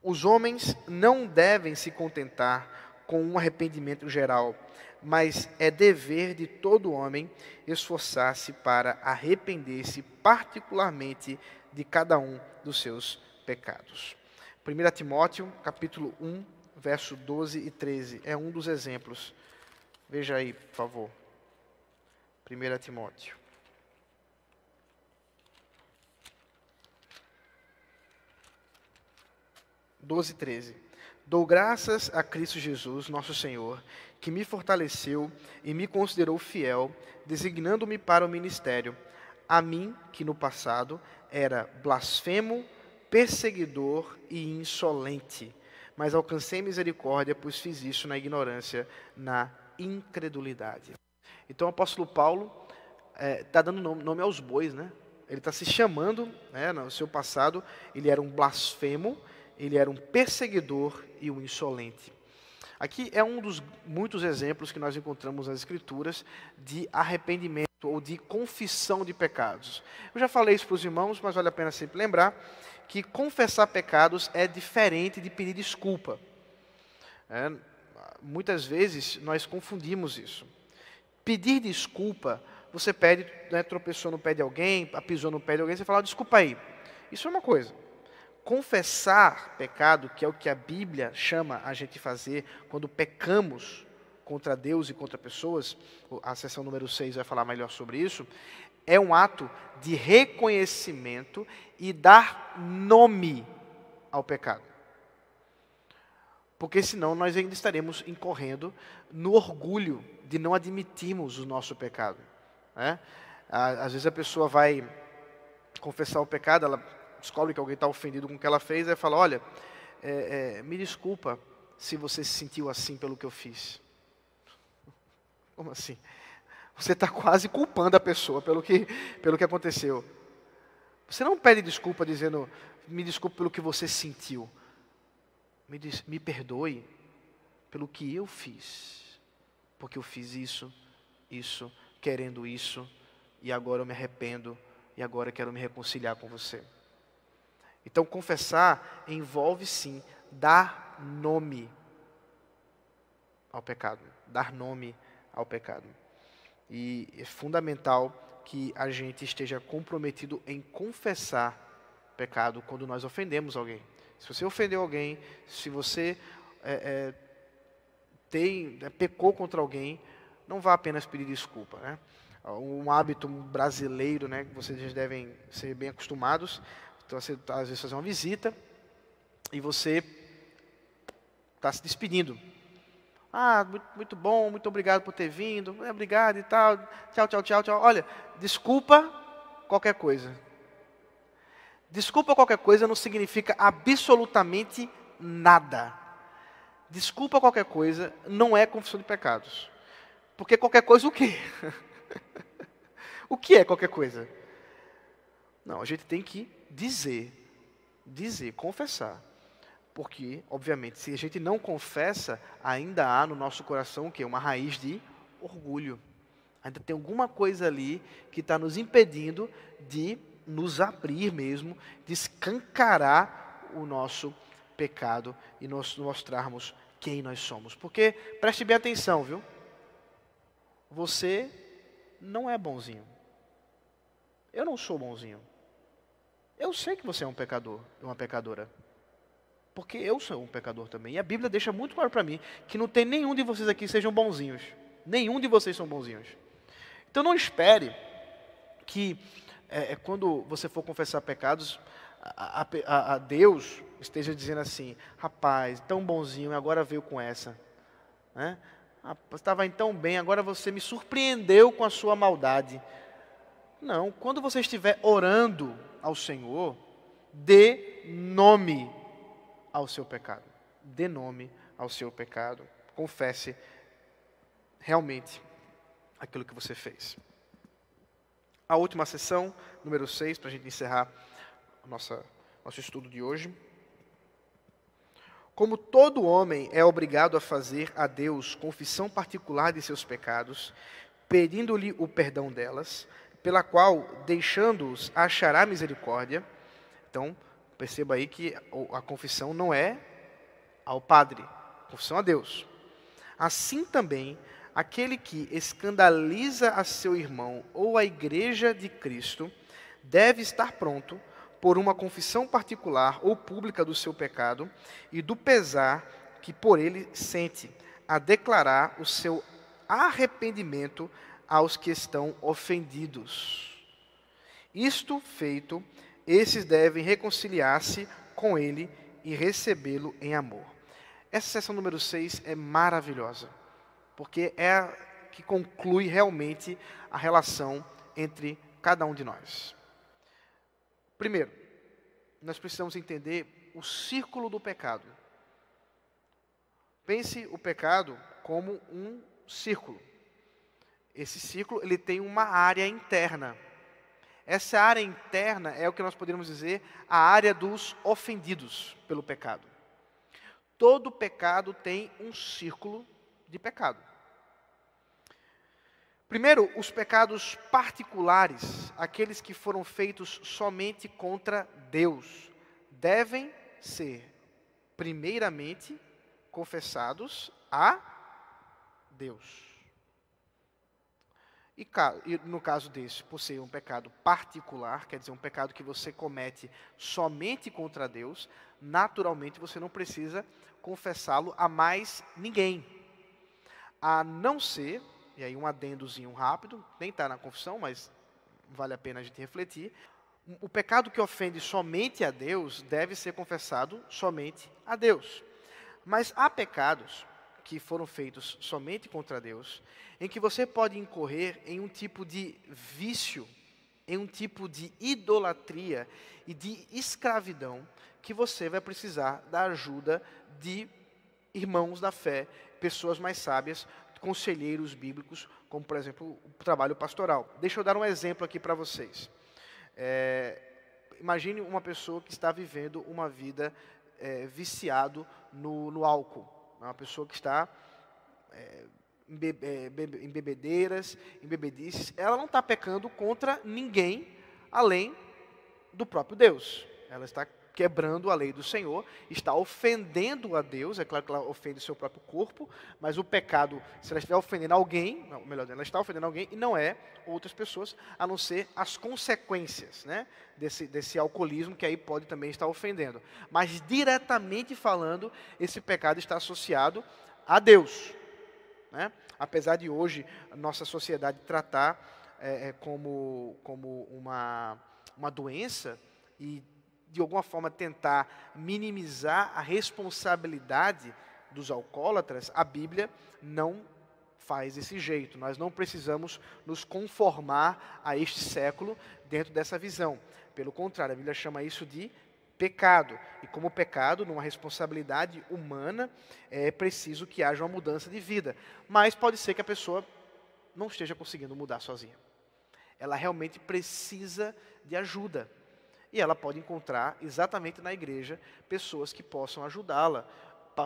Os 0.03 0.23
homens 0.23 0.78
não 0.88 1.25
devem 1.25 1.73
se 1.73 1.89
contentar 1.89 3.01
com 3.07 3.21
um 3.23 3.36
arrependimento 3.36 4.07
geral, 4.07 4.55
mas 5.01 5.49
é 5.57 5.71
dever 5.71 6.36
de 6.36 6.45
todo 6.45 6.91
homem 6.91 7.30
esforçar-se 7.65 8.53
para 8.53 8.99
arrepender-se 9.01 10.03
particularmente 10.03 11.39
de 11.73 11.84
cada 11.84 12.19
um 12.19 12.39
dos 12.63 12.80
seus 12.80 13.15
pecados. 13.43 14.15
1 14.65 14.91
Timóteo, 14.91 15.51
capítulo 15.63 16.13
1, 16.21 16.45
verso 16.75 17.15
12 17.15 17.59
e 17.59 17.71
13, 17.71 18.21
é 18.23 18.38
um 18.38 18.51
dos 18.51 18.67
exemplos. 18.67 19.34
Veja 20.07 20.36
aí, 20.36 20.53
por 20.53 20.75
favor. 20.75 21.09
1 22.49 22.78
Timóteo. 22.78 23.36
Doze 30.08 30.32
e 30.32 30.36
13. 30.36 30.74
Dou 31.26 31.45
graças 31.45 32.10
a 32.14 32.24
Cristo 32.24 32.60
Jesus, 32.60 33.10
nosso 33.10 33.34
Senhor, 33.34 33.84
que 34.22 34.32
me 34.32 34.45
fortaleceu 34.45 35.30
e 35.66 35.74
me 35.74 35.86
considerou 35.86 36.38
fiel, 36.38 36.95
designando-me 37.26 37.97
para 37.97 38.26
o 38.26 38.30
ministério, 38.30 38.95
a 39.49 39.62
mim, 39.62 39.93
que 40.14 40.24
no 40.24 40.34
passado 40.34 40.97
era 41.30 41.70
blasfemo, 41.84 42.64
perseguidor 43.10 44.18
e 44.30 44.49
insolente, 44.58 45.53
mas 45.97 46.16
alcancei 46.16 46.62
misericórdia, 46.62 47.36
pois 47.36 47.60
fiz 47.60 47.84
isso 47.84 48.08
na 48.08 48.18
ignorância, 48.18 48.88
na 49.14 49.51
incredulidade. 49.78 50.93
Então 51.49 51.68
o 51.68 51.72
apóstolo 51.72 52.08
Paulo 52.08 52.49
está 53.14 53.60
é, 53.60 53.64
dando 53.64 53.82
nome, 53.82 54.03
nome, 54.05 54.22
aos 54.22 54.39
bois, 54.39 54.74
né? 54.74 54.89
Ele 55.28 55.39
está 55.39 55.51
se 55.51 55.66
chamando, 55.66 56.34
né, 56.53 56.72
no 56.72 56.89
seu 56.89 57.10
passado, 57.10 57.62
ele 57.93 58.10
era 58.10 58.22
um 58.22 58.30
blasfemo, 58.30 59.18
ele 59.58 59.78
era 59.78 59.89
um 59.89 59.95
perseguidor 59.95 61.03
e 61.20 61.32
um 61.32 61.41
insolente. 61.41 62.14
Aqui 62.80 63.10
é 63.12 63.24
um 63.24 63.41
dos 63.41 63.62
muitos 63.86 64.24
exemplos 64.24 64.72
que 64.72 64.78
nós 64.78 64.95
encontramos 64.95 65.47
nas 65.47 65.58
Escrituras 65.58 66.24
de 66.60 66.88
arrependimento 66.93 67.68
ou 67.84 67.99
de 67.99 68.18
confissão 68.18 69.03
de 69.03 69.14
pecados. 69.14 69.82
Eu 70.14 70.20
já 70.20 70.28
falei 70.28 70.53
isso 70.53 70.68
para 70.68 70.76
os 70.76 70.86
irmãos, 70.86 71.20
mas 71.20 71.34
vale 71.34 71.47
a 71.47 71.51
pena 71.51 71.72
sempre 71.72 71.97
lembrar 71.97 72.36
que 72.88 73.01
confessar 73.01 73.68
pecados 73.68 74.30
é 74.34 74.47
diferente 74.47 75.20
de 75.20 75.30
pedir 75.30 75.53
desculpa. 75.53 76.20
É, 77.30 77.51
muitas 78.22 78.66
vezes 78.66 79.20
nós 79.24 79.45
confundimos 79.45 80.18
isso. 80.18 80.45
Pedir 81.26 81.60
desculpa, 81.60 82.41
você 82.72 82.93
pede, 82.93 83.26
né, 83.51 83.64
tropeçou 83.64 84.12
no 84.12 84.20
pé 84.20 84.36
de 84.36 84.41
alguém, 84.41 84.86
pisou 85.08 85.32
no 85.32 85.39
pé 85.39 85.55
de 85.55 85.62
alguém, 85.62 85.76
você 85.76 85.84
fala, 85.84 86.03
desculpa 86.03 86.38
aí. 86.38 86.55
Isso 87.12 87.28
é 87.28 87.32
uma 87.32 87.41
coisa 87.41 87.74
confessar 88.48 89.58
pecado, 89.58 90.10
que 90.16 90.24
é 90.24 90.28
o 90.28 90.32
que 90.32 90.48
a 90.48 90.56
Bíblia 90.56 91.12
chama 91.14 91.62
a 91.66 91.74
gente 91.74 92.00
fazer 92.00 92.45
quando 92.70 92.88
pecamos 92.88 93.86
contra 94.24 94.56
Deus 94.56 94.89
e 94.89 94.93
contra 94.93 95.18
pessoas, 95.18 95.76
a 96.24 96.34
sessão 96.34 96.64
número 96.64 96.88
6 96.88 97.16
vai 97.16 97.26
falar 97.26 97.43
melhor 97.43 97.70
sobre 97.70 97.98
isso, 97.98 98.26
é 98.86 98.98
um 98.98 99.14
ato 99.14 99.52
de 99.82 99.95
reconhecimento 99.95 101.45
e 101.78 101.91
dar 101.91 102.58
nome 102.58 103.45
ao 104.10 104.24
pecado. 104.24 104.64
Porque 106.58 106.82
senão 106.82 107.16
nós 107.16 107.36
ainda 107.36 107.54
estaremos 107.54 108.02
incorrendo 108.08 108.74
no 109.12 109.34
orgulho 109.34 110.02
de 110.24 110.39
não 110.39 110.54
admitirmos 110.54 111.38
o 111.38 111.45
nosso 111.45 111.76
pecado. 111.76 112.20
Né? 112.74 112.98
Às 113.50 113.91
vezes 113.91 114.08
a 114.08 114.12
pessoa 114.12 114.48
vai 114.48 114.89
confessar 115.82 116.22
o 116.22 116.26
pecado, 116.26 116.66
ela 116.66 116.97
descobre 117.28 117.53
que 117.53 117.59
alguém 117.59 117.73
está 117.73 117.88
ofendido 117.88 118.28
com 118.28 118.36
o 118.36 118.39
que 118.39 118.47
ela 118.47 118.59
fez, 118.59 118.88
aí 118.88 118.95
fala: 118.95 119.17
Olha, 119.17 119.41
é, 120.01 120.57
é, 120.59 120.63
me 120.63 120.78
desculpa 120.78 121.38
se 121.78 121.97
você 121.97 122.23
se 122.23 122.32
sentiu 122.32 122.69
assim 122.69 122.97
pelo 122.97 123.17
que 123.17 123.25
eu 123.25 123.30
fiz. 123.30 123.82
Como 125.55 125.69
assim? 125.71 125.97
Você 126.78 126.93
está 126.93 127.07
quase 127.07 127.49
culpando 127.49 127.97
a 127.97 127.99
pessoa 127.99 128.41
pelo 128.41 128.61
que, 128.61 128.86
pelo 129.21 129.38
que 129.38 129.43
aconteceu. 129.43 130.05
Você 131.09 131.23
não 131.23 131.38
pede 131.38 131.61
desculpa 131.61 132.05
dizendo, 132.05 132.49
me 132.88 133.03
desculpe 133.03 133.36
pelo 133.36 133.51
que 133.51 133.61
você 133.61 133.88
sentiu. 133.88 134.49
Me, 135.67 135.78
diz, 135.78 136.03
me 136.07 136.19
perdoe 136.19 136.86
pelo 137.69 137.88
que 137.88 138.15
eu 138.15 138.25
fiz. 138.25 139.19
Porque 139.78 139.97
eu 139.97 140.03
fiz 140.03 140.34
isso, 140.34 140.73
isso, 141.30 141.71
querendo 141.99 142.47
isso, 142.47 142.89
e 143.41 143.51
agora 143.51 143.82
eu 143.82 143.86
me 143.86 143.91
arrependo, 143.91 144.57
e 144.95 145.03
agora 145.03 145.32
quero 145.32 145.51
me 145.51 145.59
reconciliar 145.59 146.15
com 146.15 146.28
você. 146.28 146.63
Então, 147.88 148.03
confessar 148.03 149.05
envolve 149.07 149.65
sim 149.65 150.03
dar 150.29 150.97
nome 150.99 151.69
ao 153.49 153.61
pecado, 153.61 154.01
dar 154.27 154.51
nome 154.51 154.93
ao 155.31 155.45
pecado. 155.45 155.85
E 156.69 157.07
é 157.17 157.23
fundamental 157.23 158.41
que 158.43 158.73
a 158.75 158.89
gente 158.91 159.23
esteja 159.23 159.61
comprometido 159.61 160.43
em 160.45 160.61
confessar 160.61 161.57
pecado 162.17 162.61
quando 162.67 162.85
nós 162.85 163.05
ofendemos 163.05 163.55
alguém. 163.55 163.81
Se 164.19 164.27
você 164.27 164.43
ofendeu 164.43 164.81
alguém, 164.81 165.17
se 165.47 165.69
você 165.69 166.17
é, 166.61 166.73
é, 166.73 167.13
tem, 168.29 168.79
é, 168.81 168.89
pecou 168.89 169.31
contra 169.31 169.61
alguém, 169.61 169.97
não 170.45 170.59
vá 170.59 170.73
apenas 170.73 171.05
pedir 171.05 171.25
desculpa. 171.25 171.77
Né? 171.79 171.97
Um 172.43 172.91
hábito 172.91 173.29
brasileiro, 173.29 174.27
né, 174.27 174.43
que 174.43 174.53
vocês 174.53 174.93
devem 174.93 175.33
ser 175.49 175.73
bem 175.73 175.88
acostumados, 175.88 176.61
então 177.08 177.22
você 177.22 177.38
tá, 177.38 177.62
às 177.62 177.70
vezes 177.70 177.82
fazer 177.82 177.95
uma 177.95 178.01
visita 178.01 178.53
e 179.53 179.62
você 179.62 180.03
está 181.55 181.72
se 181.72 181.82
despedindo. 181.82 182.38
Ah, 183.32 183.64
muito, 183.64 183.86
muito, 183.95 184.16
bom, 184.16 184.51
muito 184.51 184.68
obrigado 184.68 185.03
por 185.03 185.14
ter 185.14 185.30
vindo, 185.30 185.86
é, 185.86 185.91
obrigado 185.91 186.38
e 186.38 186.43
tal. 186.43 186.78
Tchau, 187.14 187.28
tchau, 187.30 187.41
tchau, 187.41 187.64
tchau. 187.64 187.82
Olha, 187.82 188.05
desculpa 188.39 189.10
qualquer 189.70 189.93
coisa. 189.93 190.36
Desculpa 191.89 192.36
qualquer 192.36 192.58
coisa 192.58 192.86
não 192.88 192.95
significa 192.95 193.55
absolutamente 193.58 194.89
nada. 195.18 195.93
Desculpa 196.89 197.39
qualquer 197.39 197.64
coisa 197.64 198.14
não 198.28 198.55
é 198.55 198.66
confissão 198.66 198.99
de 198.99 199.05
pecados. 199.05 199.72
Porque 200.36 200.58
qualquer 200.58 200.82
coisa 200.82 201.08
o 201.08 201.12
quê? 201.12 201.39
o 203.30 203.38
que 203.38 203.55
é 203.55 203.64
qualquer 203.64 203.88
coisa? 203.88 204.28
Não, 205.66 205.82
a 205.82 205.86
gente 205.86 206.03
tem 206.03 206.22
que 206.22 206.57
dizer, 206.70 207.32
dizer, 208.05 208.53
confessar. 208.53 209.22
Porque, 209.93 210.43
obviamente, 210.49 210.99
se 210.99 211.13
a 211.13 211.18
gente 211.18 211.39
não 211.39 211.57
confessa, 211.57 212.39
ainda 212.63 213.07
há 213.07 213.26
no 213.26 213.36
nosso 213.36 213.63
coração 213.63 214.07
o 214.07 214.11
quê? 214.11 214.24
Uma 214.24 214.39
raiz 214.39 214.78
de 214.78 215.01
orgulho. 215.41 215.99
Ainda 216.63 216.80
tem 216.80 216.93
alguma 216.93 217.28
coisa 217.28 217.68
ali 217.68 218.01
que 218.32 218.41
está 218.41 218.59
nos 218.59 218.78
impedindo 218.78 219.49
de 219.88 220.18
nos 220.45 220.80
abrir 220.80 221.32
mesmo, 221.34 221.78
de 222.05 222.13
escancarar 222.13 223.65
o 223.74 223.86
nosso 223.86 224.34
pecado 224.76 225.36
e 225.59 225.68
nos 225.68 225.97
mostrarmos 225.97 226.76
quem 226.99 227.22
nós 227.22 227.39
somos. 227.39 227.74
Porque, 227.76 228.11
preste 228.39 228.63
bem 228.63 228.78
atenção, 228.78 229.24
viu? 229.24 229.41
Você 230.91 231.49
não 232.22 232.49
é 232.49 232.57
bonzinho. 232.57 233.03
Eu 234.53 234.65
não 234.65 234.78
sou 234.78 234.97
bonzinho. 234.97 235.39
Eu 236.58 236.74
sei 236.74 236.95
que 236.95 237.05
você 237.05 237.24
é 237.24 237.28
um 237.28 237.34
pecador, 237.34 237.80
uma 238.01 238.16
pecadora. 238.16 238.70
Porque 239.76 239.97
eu 239.97 240.20
sou 240.20 240.41
um 240.41 240.47
pecador 240.47 240.88
também. 240.88 241.14
E 241.14 241.20
a 241.20 241.24
Bíblia 241.24 241.49
deixa 241.49 241.72
muito 241.72 241.93
claro 241.93 242.10
para 242.10 242.24
mim 242.24 242.39
que 242.68 242.78
não 242.78 242.88
tem 242.88 243.05
nenhum 243.05 243.36
de 243.36 243.43
vocês 243.43 243.70
aqui 243.70 243.86
que 243.86 243.88
sejam 243.88 244.12
bonzinhos. 244.12 244.64
Nenhum 245.05 245.39
de 245.39 245.47
vocês 245.47 245.78
são 245.78 245.86
bonzinhos. 245.86 246.28
Então 247.12 247.22
não 247.22 247.36
espere 247.36 247.95
que 248.88 249.18
é, 249.70 249.93
é 249.93 249.95
quando 249.95 250.41
você 250.43 250.68
for 250.68 250.82
confessar 250.82 251.22
pecados, 251.22 251.80
a, 252.22 252.66
a, 252.86 253.14
a, 253.14 253.18
Deus 253.20 253.84
esteja 254.01 254.34
dizendo 254.34 254.62
assim: 254.62 254.97
rapaz, 255.18 255.80
tão 255.88 256.03
bonzinho, 256.03 256.53
agora 256.53 256.84
veio 256.84 257.01
com 257.01 257.22
essa. 257.22 257.55
Né? 258.34 258.58
Estava 259.32 259.70
tão 259.70 259.93
bem, 259.93 260.18
agora 260.18 260.41
você 260.41 260.72
me 260.72 260.82
surpreendeu 260.82 261.72
com 261.72 261.84
a 261.84 261.89
sua 261.89 262.16
maldade. 262.16 262.82
Não, 263.82 264.12
quando 264.12 264.41
você 264.41 264.60
estiver 264.60 264.97
orando 265.03 265.78
ao 266.08 266.16
Senhor, 266.16 266.74
dê 267.34 268.01
nome 268.05 268.89
ao 269.74 269.89
seu 269.89 270.05
pecado. 270.05 270.45
Dê 270.82 271.05
nome 271.05 271.51
ao 271.78 271.89
seu 271.89 272.10
pecado. 272.10 272.66
Confesse 272.95 273.53
realmente 274.80 275.41
aquilo 276.18 276.45
que 276.45 276.53
você 276.53 276.74
fez. 276.74 277.18
A 278.70 278.78
última 278.78 279.05
sessão, 279.05 279.53
número 279.84 280.08
6, 280.08 280.38
para 280.38 280.47
a 280.47 280.51
gente 280.51 280.66
encerrar 280.66 281.12
nossa, 281.86 282.24
nosso 282.64 282.80
estudo 282.80 283.10
de 283.10 283.22
hoje. 283.22 283.53
Como 285.53 285.76
todo 285.76 286.24
homem 286.24 286.70
é 286.72 286.86
obrigado 286.86 287.36
a 287.36 287.41
fazer 287.41 287.91
a 287.97 288.08
Deus 288.08 288.55
confissão 288.55 289.10
particular 289.10 289.74
de 289.74 289.82
seus 289.82 290.05
pecados, 290.05 290.74
pedindo-lhe 291.28 291.93
o 291.97 292.08
perdão 292.08 292.49
delas, 292.49 293.05
pela 293.43 293.63
qual, 293.63 294.07
deixando-os, 294.25 295.11
achará 295.15 295.65
misericórdia. 295.65 296.43
Então, 297.09 297.35
perceba 297.77 298.15
aí 298.15 298.27
que 298.27 298.55
a 298.91 299.01
confissão 299.01 299.53
não 299.53 299.73
é 299.73 299.97
ao 300.85 300.99
Padre, 300.99 301.43
a 301.43 301.91
confissão 301.91 302.17
a 302.17 302.21
Deus. 302.21 302.65
Assim 303.38 303.85
também, 303.85 304.38
aquele 304.73 305.17
que 305.17 305.47
escandaliza 305.51 306.71
a 306.71 306.83
seu 306.83 307.15
irmão 307.15 307.63
ou 307.73 307.97
a 307.97 308.05
igreja 308.05 308.73
de 308.73 308.89
Cristo, 308.89 309.51
deve 310.03 310.41
estar 310.41 310.73
pronto 310.73 311.19
por 311.61 311.77
uma 311.77 311.93
confissão 311.93 312.47
particular 312.47 313.19
ou 313.21 313.35
pública 313.35 313.83
do 313.83 313.95
seu 313.95 314.13
pecado 314.13 314.69
e 315.11 315.21
do 315.21 315.35
pesar 315.35 316.05
que 316.41 316.53
por 316.53 316.79
ele 316.79 317.09
sente, 317.13 317.69
a 318.07 318.19
declarar 318.19 318.95
o 318.99 319.05
seu 319.05 319.43
arrependimento 319.88 321.09
aos 321.48 321.78
que 321.78 321.91
estão 321.91 322.36
ofendidos. 322.41 323.76
Isto 324.74 325.20
feito, 325.20 325.84
esses 326.26 326.66
devem 326.66 327.04
reconciliar-se 327.04 328.08
com 328.36 328.58
ele 328.58 328.89
e 329.24 329.34
recebê-lo 329.34 330.16
em 330.22 330.36
amor. 330.36 330.66
Essa 331.32 331.48
sessão 331.48 331.76
número 331.76 332.00
6 332.00 332.41
é 332.45 332.56
maravilhosa, 332.56 333.50
porque 334.16 334.54
é 334.58 334.72
a 334.72 335.08
que 335.32 335.43
conclui 335.43 336.08
realmente 336.08 336.76
a 337.12 337.18
relação 337.18 337.86
entre 338.16 338.58
cada 338.82 339.06
um 339.06 339.14
de 339.14 339.24
nós. 339.24 339.76
Primeiro, 341.16 341.52
nós 342.41 342.58
precisamos 342.58 342.95
entender 342.95 343.72
o 343.76 343.84
círculo 343.84 344.50
do 344.50 344.60
pecado. 344.60 345.06
Pense 347.06 347.48
o 347.52 347.58
pecado 347.58 348.18
como 348.41 348.82
um 348.91 349.22
círculo. 349.48 350.02
Esse 351.18 351.39
ciclo 351.39 351.82
ele 351.82 351.97
tem 351.97 352.20
uma 352.20 352.43
área 352.43 352.88
interna. 352.88 353.57
Essa 354.45 354.80
área 354.80 355.01
interna 355.01 355.72
é 355.72 355.89
o 355.89 355.91
que 355.91 356.03
nós 356.03 356.13
poderíamos 356.13 356.45
dizer 356.45 356.80
a 357.09 357.18
área 357.18 357.55
dos 357.55 357.95
ofendidos 358.03 358.95
pelo 359.07 359.24
pecado. 359.24 359.68
Todo 360.78 361.11
pecado 361.11 361.74
tem 361.74 362.11
um 362.20 362.32
círculo 362.32 363.05
de 363.49 363.57
pecado. 363.57 363.97
Primeiro, 366.30 366.70
os 366.78 366.91
pecados 366.91 367.55
particulares, 367.72 368.93
aqueles 368.95 369.41
que 369.41 369.55
foram 369.55 369.84
feitos 369.84 370.39
somente 370.43 371.07
contra 371.07 371.68
Deus, 371.89 372.51
devem 372.91 373.51
ser, 373.82 374.24
primeiramente, 374.95 375.99
confessados 376.51 377.49
a 377.72 377.99
Deus. 379.11 379.66
E, 381.78 381.88
no 382.43 382.59
caso 382.59 382.89
desse, 382.89 383.23
por 383.23 383.39
ser 383.39 383.59
um 383.59 383.67
pecado 383.67 384.09
particular, 384.23 385.05
quer 385.05 385.19
dizer, 385.19 385.30
um 385.30 385.38
pecado 385.38 385.75
que 385.75 385.84
você 385.84 386.11
comete 386.11 386.71
somente 386.97 387.69
contra 387.69 388.09
Deus, 388.09 388.49
naturalmente 388.82 389.59
você 389.59 389.80
não 389.80 389.88
precisa 389.88 390.43
confessá-lo 390.82 391.53
a 391.55 391.69
mais 391.69 392.23
ninguém. 392.36 392.84
A 394.01 394.23
não 394.23 394.59
ser, 394.59 395.01
e 395.36 395.43
aí 395.43 395.55
um 395.55 395.67
adendozinho 395.67 396.34
rápido, 396.34 396.84
nem 396.99 397.11
está 397.11 397.30
na 397.30 397.38
confissão, 397.38 397.78
mas 397.78 398.11
vale 398.69 398.95
a 398.95 398.97
pena 398.97 399.19
a 399.19 399.23
gente 399.23 399.39
refletir. 399.39 399.93
O 400.59 400.67
pecado 400.67 401.11
que 401.11 401.21
ofende 401.21 401.59
somente 401.59 402.23
a 402.23 402.32
Deus 402.32 402.82
deve 402.84 403.15
ser 403.15 403.34
confessado 403.34 404.03
somente 404.09 404.71
a 404.86 404.95
Deus. 404.95 405.43
Mas 406.03 406.34
há 406.36 406.49
pecados 406.49 407.25
que 407.68 407.80
foram 407.80 408.07
feitos 408.07 408.57
somente 408.61 409.09
contra 409.09 409.41
Deus, 409.41 409.84
em 410.22 410.30
que 410.30 410.39
você 410.39 410.65
pode 410.65 410.97
incorrer 410.97 411.61
em 411.65 411.82
um 411.82 411.88
tipo 411.89 412.26
de 412.26 412.55
vício, 412.70 413.45
em 414.07 414.18
um 414.18 414.26
tipo 414.26 414.70
de 414.70 414.89
idolatria 415.01 416.07
e 416.47 416.53
de 416.53 416.88
escravidão, 416.93 417.86
que 418.22 418.34
você 418.34 418.70
vai 418.70 418.80
precisar 418.80 419.43
da 419.51 419.63
ajuda 419.63 420.24
de 420.61 420.88
irmãos 421.53 421.99
da 421.99 422.09
fé, 422.09 422.47
pessoas 422.80 423.20
mais 423.20 423.38
sábias, 423.38 423.86
conselheiros 424.22 424.93
bíblicos, 424.93 425.49
como 425.68 425.84
por 425.84 425.97
exemplo 425.97 426.39
o 426.45 426.63
trabalho 426.63 426.95
pastoral. 426.95 427.53
Deixa 427.59 427.82
eu 427.82 427.84
dar 427.84 427.97
um 427.97 428.05
exemplo 428.05 428.45
aqui 428.45 428.61
para 428.61 428.76
vocês. 428.76 429.30
É, 429.97 430.57
imagine 431.20 431.59
uma 431.59 431.82
pessoa 431.82 432.22
que 432.22 432.32
está 432.32 432.49
vivendo 432.49 433.01
uma 433.01 433.28
vida 433.28 433.74
é, 434.22 434.45
viciado 434.45 435.28
no, 435.51 435.91
no 435.91 436.05
álcool. 436.05 436.57
É 436.82 436.84
uma 436.84 436.93
pessoa 436.93 437.28
que 437.28 437.34
está 437.34 437.67
é, 438.51 438.86
em, 439.28 439.36
be, 439.36 439.57
é, 439.61 439.88
em 439.88 440.30
bebedeiras, 440.30 441.17
em 441.41 441.47
bebedices. 441.47 442.13
Ela 442.15 442.38
não 442.38 442.45
está 442.45 442.61
pecando 442.61 443.09
contra 443.09 443.59
ninguém 443.63 444.28
além 444.71 445.15
do 445.93 446.05
próprio 446.05 446.36
Deus. 446.36 446.86
Ela 447.09 447.25
está 447.25 447.47
quebrando 447.78 448.32
a 448.32 448.36
lei 448.36 448.51
do 448.51 448.63
Senhor, 448.63 449.05
está 449.30 449.53
ofendendo 449.53 450.55
a 450.55 450.63
Deus, 450.63 450.97
é 450.97 451.05
claro 451.05 451.23
que 451.23 451.32
ela 451.32 451.43
ofende 451.43 451.78
o 451.78 451.82
seu 451.82 451.95
próprio 451.95 452.19
corpo, 452.25 452.67
mas 452.99 453.19
o 453.19 453.23
pecado, 453.23 453.80
se 454.01 454.11
ela 454.11 454.17
estiver 454.17 454.36
ofendendo 454.36 454.73
alguém, 454.73 455.28
não, 455.30 455.45
melhor, 455.45 455.69
ela 455.69 455.84
está 455.84 455.99
ofendendo 455.99 456.25
alguém 456.25 456.47
e 456.51 456.55
não 456.55 456.75
é 456.75 456.97
outras 457.28 457.53
pessoas, 457.53 457.95
a 458.17 458.25
não 458.25 458.36
ser 458.36 458.67
as 458.75 458.97
consequências 458.97 460.05
né, 460.05 460.25
desse, 460.57 460.88
desse 460.88 461.19
alcoolismo 461.19 461.75
que 461.75 461.86
aí 461.86 461.95
pode 461.95 462.25
também 462.25 462.49
estar 462.49 462.65
ofendendo. 462.65 463.21
Mas 463.51 463.80
diretamente 463.88 464.75
falando, 464.75 465.32
esse 465.59 465.80
pecado 465.80 466.17
está 466.17 466.38
associado 466.38 467.03
a 467.45 467.59
Deus. 467.59 468.11
Né? 468.91 469.11
Apesar 469.38 469.75
de 469.75 469.88
hoje 469.88 470.25
nossa 470.55 470.84
sociedade 470.84 471.38
tratar 471.45 472.36
é 472.39 472.73
como, 472.80 473.55
como 473.63 474.07
uma, 474.09 474.82
uma 475.15 475.30
doença 475.30 475.99
e 476.39 476.63
de 477.10 477.22
alguma 477.22 477.43
forma 477.43 477.70
tentar 477.70 478.53
minimizar 478.55 479.51
a 479.55 479.62
responsabilidade 479.62 481.14
dos 481.51 481.72
alcoólatras, 481.72 482.51
a 482.53 482.64
Bíblia 482.64 483.10
não 483.41 483.82
faz 484.38 484.76
desse 484.76 484.99
jeito. 484.99 485.38
Nós 485.38 485.58
não 485.58 485.70
precisamos 485.70 486.39
nos 486.66 486.84
conformar 486.84 488.01
a 488.03 488.18
este 488.18 488.39
século 488.39 488.97
dentro 489.30 489.53
dessa 489.53 489.78
visão. 489.78 490.20
Pelo 490.55 490.72
contrário, 490.72 491.14
a 491.14 491.16
Bíblia 491.16 491.34
chama 491.34 491.64
isso 491.64 491.86
de 491.86 492.12
pecado. 492.58 493.20
E 493.43 493.47
como 493.47 493.70
pecado, 493.70 494.26
numa 494.26 494.41
responsabilidade 494.41 495.43
humana, 495.49 496.10
é 496.49 496.72
preciso 496.72 497.28
que 497.28 497.43
haja 497.43 497.64
uma 497.64 497.70
mudança 497.70 498.10
de 498.10 498.20
vida. 498.20 498.55
Mas 498.88 499.14
pode 499.14 499.38
ser 499.38 499.53
que 499.53 499.62
a 499.62 499.66
pessoa 499.66 500.03
não 500.76 500.88
esteja 500.88 501.14
conseguindo 501.14 501.55
mudar 501.55 501.80
sozinha. 501.80 502.16
Ela 502.99 503.16
realmente 503.16 503.60
precisa 503.60 504.55
de 504.86 504.95
ajuda. 504.95 505.49
E 506.12 506.22
ela 506.22 506.36
pode 506.36 506.60
encontrar 506.60 507.18
exatamente 507.22 507.82
na 507.82 507.93
igreja 507.93 508.39
pessoas 508.70 509.12
que 509.12 509.24
possam 509.24 509.64
ajudá-la. 509.64 510.26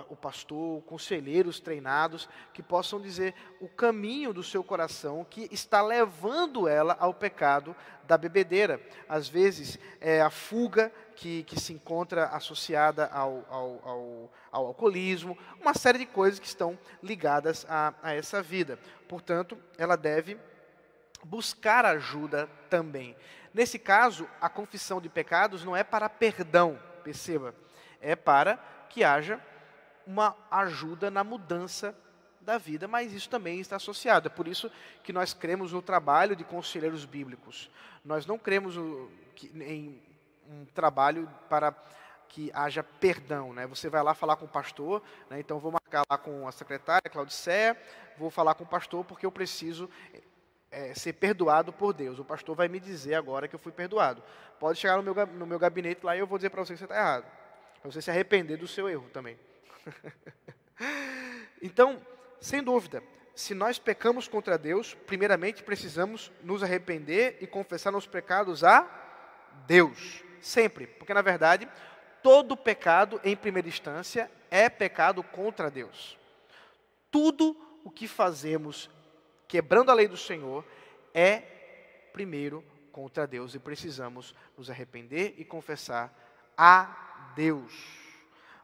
o 0.10 0.16
pastor, 0.16 0.82
conselheiros 0.84 1.60
treinados, 1.60 2.30
que 2.54 2.64
possam 2.64 3.02
dizer 3.02 3.36
o 3.60 3.68
caminho 3.68 4.34
do 4.34 4.42
seu 4.42 4.64
coração 4.64 5.26
que 5.30 5.50
está 5.52 5.82
levando 5.82 6.66
ela 6.66 6.96
ao 6.98 7.14
pecado 7.14 7.76
da 8.08 8.18
bebedeira. 8.18 8.82
Às 9.08 9.28
vezes, 9.28 9.78
é 10.00 10.22
a 10.22 10.30
fuga 10.30 10.92
que, 11.16 11.44
que 11.44 11.60
se 11.60 11.74
encontra 11.74 12.28
associada 12.28 13.08
ao, 13.08 13.46
ao, 13.50 13.82
ao, 13.84 14.32
ao, 14.52 14.68
alcoolismo, 14.68 15.38
uma 15.60 15.74
série 15.74 16.00
de 16.00 16.06
coisas 16.06 16.40
que 16.40 16.48
estão 16.48 16.80
ligadas 17.04 17.66
a, 17.70 17.94
a 18.02 18.14
essa 18.14 18.42
vida. 18.42 18.80
Portanto, 19.08 19.58
ela 19.78 19.98
deve 19.98 20.38
buscar 21.24 21.86
ajuda 21.86 22.50
também. 22.70 23.16
Nesse 23.54 23.78
caso, 23.78 24.28
a 24.40 24.50
confissão 24.50 25.02
de 25.02 25.10
pecados 25.10 25.64
não 25.64 25.76
é 25.76 25.84
para 25.84 26.10
perdão, 26.10 26.80
perceba, 27.04 27.54
é 28.00 28.16
para 28.16 28.58
que 28.90 29.04
haja 29.04 29.40
uma 30.06 30.36
ajuda 30.50 31.12
na 31.12 31.24
mudança 31.24 31.96
da 32.40 32.58
vida, 32.58 32.88
mas 32.88 33.14
isso 33.14 33.30
também 33.30 33.60
está 33.60 33.76
associado. 33.76 34.28
É 34.28 34.32
por 34.32 34.48
isso 34.48 34.72
que 35.04 35.14
nós 35.14 35.34
cremos 35.34 35.74
no 35.74 35.82
trabalho 35.82 36.36
de 36.36 36.44
conselheiros 36.44 37.06
bíblicos. 37.06 37.70
Nós 38.04 38.26
não 38.26 38.38
cremos 38.38 38.76
em 39.56 40.02
um 40.50 40.66
trabalho 40.74 41.30
para 41.50 41.74
que 42.28 42.50
haja 42.54 42.84
perdão. 42.84 43.54
Né? 43.54 43.68
Você 43.68 43.90
vai 43.90 44.02
lá 44.02 44.14
falar 44.14 44.38
com 44.38 44.46
o 44.46 44.50
pastor, 44.50 45.04
né? 45.30 45.40
então 45.40 45.60
vou 45.60 45.72
marcar 45.72 46.04
lá 46.10 46.18
com 46.18 46.48
a 46.48 46.52
secretária, 46.52 47.10
Claudicéia, 47.10 47.78
vou 48.18 48.30
falar 48.30 48.56
com 48.56 48.64
o 48.64 48.68
pastor 48.68 49.04
porque 49.06 49.26
eu 49.26 49.32
preciso 49.32 49.90
é, 50.72 50.94
ser 50.94 51.14
perdoado 51.14 51.74
por 51.74 51.94
Deus. 51.94 52.18
O 52.18 52.26
pastor 52.26 52.56
vai 52.56 52.68
me 52.68 52.80
dizer 52.80 53.16
agora 53.16 53.48
que 53.48 53.56
eu 53.56 53.60
fui 53.60 53.72
perdoado. 53.72 54.24
Pode 54.60 54.80
chegar 54.80 54.98
no 54.98 55.04
meu, 55.04 55.28
no 55.28 55.46
meu 55.46 55.60
gabinete 55.60 56.06
lá 56.06 56.16
e 56.16 56.20
eu 56.20 56.28
vou 56.28 56.38
dizer 56.38 56.50
para 56.50 56.64
você 56.64 56.74
que 56.74 56.80
você 56.80 56.86
está 56.86 56.98
errado. 56.98 57.26
Para 57.82 57.92
você 57.92 58.02
se 58.02 58.10
arrepender 58.10 58.58
do 58.58 58.68
seu 58.68 58.88
erro 58.88 59.10
também. 59.12 59.38
então, 61.62 62.02
sem 62.40 62.64
dúvida, 62.64 63.04
se 63.36 63.54
nós 63.54 63.78
pecamos 63.78 64.28
contra 64.28 64.58
Deus, 64.58 64.94
primeiramente 64.94 65.64
precisamos 65.64 66.32
nos 66.44 66.64
arrepender 66.64 67.38
e 67.42 67.48
confessar 67.48 67.92
nossos 67.92 68.10
pecados 68.10 68.64
a 68.64 68.88
Deus. 69.68 70.24
Sempre. 70.40 70.88
Porque, 70.88 71.14
na 71.14 71.22
verdade, 71.22 71.68
todo 72.24 72.56
pecado, 72.56 73.20
em 73.24 73.36
primeira 73.36 73.68
instância, 73.68 74.32
é 74.50 74.70
pecado 74.70 75.24
contra 75.24 75.72
Deus. 75.72 76.18
Tudo 77.10 77.58
o 77.84 77.90
que 77.90 78.08
fazemos 78.08 78.90
quebrando 79.52 79.92
a 79.92 79.94
lei 79.94 80.08
do 80.08 80.16
Senhor 80.16 80.66
é, 81.14 81.40
primeiro, 82.14 82.64
contra 82.92 83.28
Deus. 83.28 83.54
E 83.54 83.60
precisamos 83.60 84.34
nos 84.58 84.70
arrepender 84.70 85.36
e 85.38 85.44
confessar 85.44 86.12
a 86.58 87.34
Deus 87.36 88.02